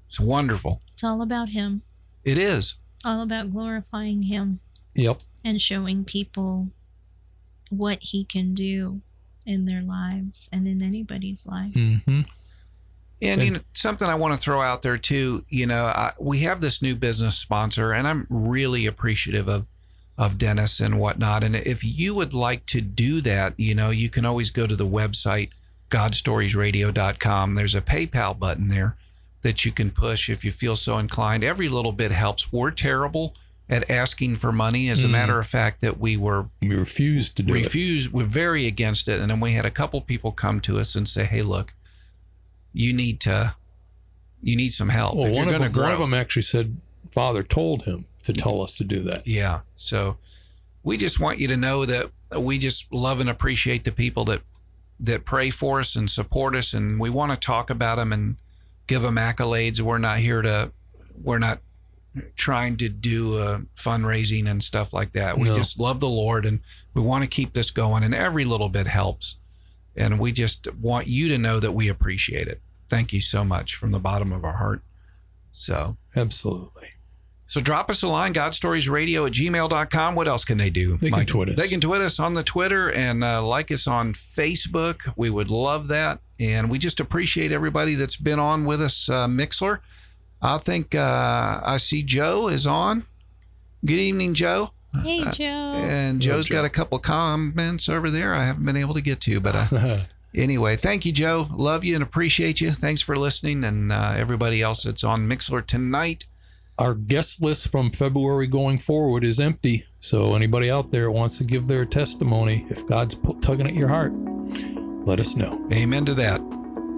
It's 0.08 0.20
wonderful. 0.20 0.82
It's 0.94 1.04
all 1.04 1.22
about 1.22 1.50
him, 1.50 1.82
It 2.28 2.38
is. 2.38 2.76
all 3.06 3.22
about 3.22 3.52
glorifying 3.52 4.24
him 4.24 4.60
Yep. 4.96 5.22
and 5.46 5.62
showing 5.62 6.04
people 6.04 6.68
what 7.70 8.00
he 8.02 8.24
can 8.26 8.54
do 8.54 9.02
in 9.46 9.66
their 9.66 9.82
lives 9.82 10.50
and 10.52 10.68
in 10.68 10.82
anybody's 10.84 11.46
life. 11.46 11.74
Mm-hmm. 11.74 12.22
And, 13.22 13.42
you 13.42 13.52
know, 13.52 13.60
something 13.74 14.08
I 14.08 14.16
want 14.16 14.34
to 14.34 14.40
throw 14.40 14.62
out 14.62 14.82
there 14.82 14.98
too. 14.98 15.46
You 15.50 15.66
know, 15.68 15.86
I, 15.86 16.12
we 16.20 16.40
have 16.40 16.60
this 16.60 16.82
new 16.82 16.96
business 16.96 17.36
sponsor, 17.36 17.94
and 17.94 18.08
I'm 18.08 18.28
really 18.30 18.86
appreciative 18.86 19.48
of 19.48 19.66
of 20.18 20.38
Dennis 20.40 20.80
and 20.80 21.00
whatnot. 21.00 21.44
And 21.44 21.56
if 21.56 21.84
you 21.84 22.16
would 22.16 22.34
like 22.34 22.66
to 22.68 22.82
do 22.82 23.22
that, 23.22 23.54
you 23.58 23.76
know, 23.76 23.92
you 23.92 24.10
can 24.10 24.26
always 24.26 24.50
go 24.50 24.66
to 24.66 24.76
the 24.76 24.86
website 24.86 25.50
godstoriesradio.com. 25.92 27.56
There's 27.56 27.76
a 27.76 27.82
PayPal 27.82 28.38
button 28.38 28.68
there 28.68 28.98
that 29.42 29.66
you 29.66 29.72
can 29.72 29.92
push 29.92 30.30
if 30.30 30.44
you 30.44 30.52
feel 30.52 30.76
so 30.76 30.98
inclined. 30.98 31.44
Every 31.44 31.68
little 31.70 31.92
bit 31.92 32.12
helps. 32.12 32.52
We're 32.52 32.72
terrible 32.72 33.36
at 33.70 33.90
asking 33.90 34.36
for 34.38 34.52
money. 34.52 34.90
As 34.90 35.04
a 35.04 35.08
Mm. 35.08 35.12
matter 35.12 35.40
of 35.40 35.46
fact, 35.48 35.82
that 35.82 36.00
we 36.00 36.18
were 36.18 36.50
We 36.62 36.70
refused 36.76 37.36
to 37.38 37.44
do 37.44 37.54
it. 37.54 37.58
refused 37.64 38.12
we're 38.12 38.24
very 38.26 38.66
against 38.66 39.08
it 39.08 39.20
and 39.20 39.30
then 39.30 39.40
we 39.40 39.54
had 39.54 39.66
a 39.66 39.72
couple 39.72 40.00
people 40.02 40.32
come 40.32 40.60
to 40.62 40.80
us 40.80 40.96
and 40.96 41.08
say 41.08 41.26
hey 41.26 41.42
look 41.42 41.74
you 42.74 42.94
need 42.94 43.20
to 43.22 43.56
you 44.42 44.56
need 44.56 44.72
some 44.74 44.90
help 44.90 45.16
Well, 45.16 45.32
one 45.34 45.48
of, 45.50 45.60
them, 45.60 45.72
grow 45.72 45.84
one 45.84 45.92
of 45.94 46.00
them 46.00 46.14
actually 46.14 46.44
said, 46.44 46.78
Father 47.10 47.42
told 47.44 47.84
him 47.84 48.06
to 48.24 48.34
tell 48.34 48.62
us 48.62 48.78
to 48.78 48.84
do 48.84 49.02
that. 49.04 49.26
yeah 49.28 49.62
so 49.76 50.18
we 50.84 50.96
just 50.98 51.20
want 51.20 51.40
you 51.40 51.48
to 51.50 51.58
know 51.58 51.86
that 51.86 52.12
we 52.38 52.58
just 52.58 52.92
love 52.92 53.20
and 53.20 53.30
appreciate 53.30 53.84
the 53.84 53.92
people 53.92 54.24
that 54.26 54.42
that 55.00 55.26
pray 55.26 55.50
for 55.50 55.80
us 55.80 55.96
and 55.96 56.10
support 56.10 56.56
us 56.56 56.74
and 56.74 57.00
we 57.00 57.10
want 57.10 57.32
to 57.32 57.38
talk 57.38 57.70
about 57.70 57.96
them 57.98 58.12
and 58.14 58.38
give 58.88 59.02
them 59.02 59.16
accolades 59.16 59.80
we're 59.82 59.98
not 59.98 60.18
here 60.18 60.42
to 60.42 60.72
we're 61.24 61.40
not 61.40 61.60
trying 62.36 62.76
to 62.78 62.90
do 62.90 63.36
uh, 63.38 63.60
fundraising 63.76 64.50
and 64.50 64.64
stuff 64.64 64.92
like 64.94 65.12
that 65.14 65.38
we 65.38 65.44
No. 65.50 65.56
just 65.56 65.80
love 65.80 66.00
the 66.00 66.10
lord 66.10 66.46
and 66.46 66.60
we 66.94 67.02
want 67.02 67.24
to 67.24 67.28
keep 67.30 67.54
this 67.54 67.70
going 67.70 68.04
and 68.04 68.16
every 68.16 68.44
little 68.46 68.70
bit 68.70 68.88
helps 68.88 69.38
and 69.96 70.20
we 70.20 70.32
just 70.32 70.68
want 70.76 71.08
you 71.08 71.28
to 71.30 71.38
know 71.38 71.60
that 71.60 71.74
we 71.74 71.90
appreciate 71.90 72.48
it 72.48 72.62
thank 72.90 73.14
you 73.14 73.22
so 73.22 73.44
much 73.44 73.76
from 73.76 73.92
the 73.92 74.00
bottom 74.00 74.32
of 74.32 74.44
our 74.44 74.54
heart 74.54 74.82
so 75.52 75.98
Absolutely. 76.16 76.90
so 77.48 77.60
drop 77.62 77.90
us 77.90 78.04
a 78.04 78.08
line, 78.08 78.32
godstoriesradio 78.34 79.26
at 79.26 79.34
gmail.com. 79.34 80.14
What 80.16 80.28
else 80.28 80.46
can 80.46 80.58
they 80.60 80.70
do? 80.70 80.98
They 80.98 81.10
can 81.10 81.26
tweet 81.26 81.50
us. 81.50 81.56
They 81.58 81.68
can 81.68 81.80
tweet 81.82 82.02
us 82.02 82.20
on 82.20 82.34
the 82.34 82.44
Twitter 82.44 82.92
and 82.92 83.24
uh, 83.24 83.44
like 83.44 83.72
us 83.72 83.88
on 83.88 84.14
Facebook. 84.14 85.12
We 85.16 85.30
would 85.32 85.50
love 85.50 85.88
that. 85.88 86.20
And 86.40 86.70
we 86.70 86.78
just 86.78 87.00
appreciate 87.00 87.52
everybody 87.52 87.96
that's 87.96 88.16
been 88.16 88.40
on 88.40 88.66
with 88.66 88.82
us, 88.82 89.10
uh, 89.10 89.28
Mixlr. 89.28 89.80
I 90.42 90.58
think 90.60 90.94
uh, 90.94 91.62
I 91.64 91.78
see 91.78 92.04
Joe 92.04 92.48
is 92.48 92.68
on. 92.68 93.04
Good 93.86 94.00
evening, 94.00 94.34
Joe. 94.36 94.72
Hey, 95.04 95.22
Uh, 95.24 95.32
Joe. 95.32 95.44
And 95.46 96.24
Hello, 96.24 96.36
Joe's 96.38 96.48
Joe. 96.48 96.56
got 96.56 96.66
a 96.66 96.70
couple 96.70 96.98
comments 97.00 97.90
over 97.90 98.10
there 98.12 98.34
I 98.34 98.46
haven't 98.46 98.66
been 98.66 98.78
able 98.78 98.94
to 98.94 99.02
get 99.02 99.20
to, 99.22 99.40
but 99.40 99.56
uh, 99.74 100.00
Anyway, 100.36 100.76
thank 100.76 101.06
you, 101.06 101.12
Joe. 101.12 101.48
Love 101.52 101.84
you 101.84 101.96
and 101.96 102.04
appreciate 102.04 102.62
you. 102.62 102.72
Thanks 102.72 103.02
for 103.02 103.16
listening, 103.16 103.64
and 103.64 103.92
uh, 103.92 104.14
everybody 104.16 104.62
else 104.62 104.84
that's 104.84 105.04
on 105.04 105.28
Mixlr 105.28 105.66
tonight. 105.66 106.26
Our 106.78 106.94
guest 106.94 107.42
list 107.42 107.72
from 107.72 107.90
February 107.90 108.46
going 108.46 108.78
forward 108.78 109.24
is 109.24 109.40
empty. 109.40 109.86
So 110.00 110.36
anybody 110.36 110.70
out 110.70 110.92
there 110.92 111.10
wants 111.10 111.40
to 111.40 111.44
give 111.44 111.66
their 111.68 111.86
testimony, 111.86 112.68
if 112.70 112.86
God's 112.86 113.18
tugging 113.42 113.66
at 113.66 113.74
your 113.74 113.88
heart, 113.88 114.14
let 115.08 115.20
us 115.20 115.36
know. 115.36 115.66
Amen 115.72 116.06
to 116.06 116.14
that. 116.16 116.42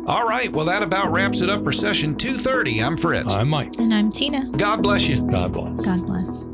All 0.08 0.28
right. 0.28 0.52
Well, 0.52 0.66
that 0.66 0.82
about 0.82 1.12
wraps 1.12 1.42
it 1.42 1.50
up 1.50 1.64
for 1.64 1.72
session 1.72 2.16
230. 2.16 2.82
I'm 2.82 2.98
Fritz. 2.98 3.32
I'm 3.32 3.48
Mike. 3.50 3.76
And 3.78 3.94
I'm 3.94 4.10
Tina. 4.10 4.50
God 4.58 4.82
bless 4.82 5.08
you. 5.08 5.22
God 5.30 5.54
bless. 5.54 5.86
God 5.86 6.06
bless. 6.06 6.46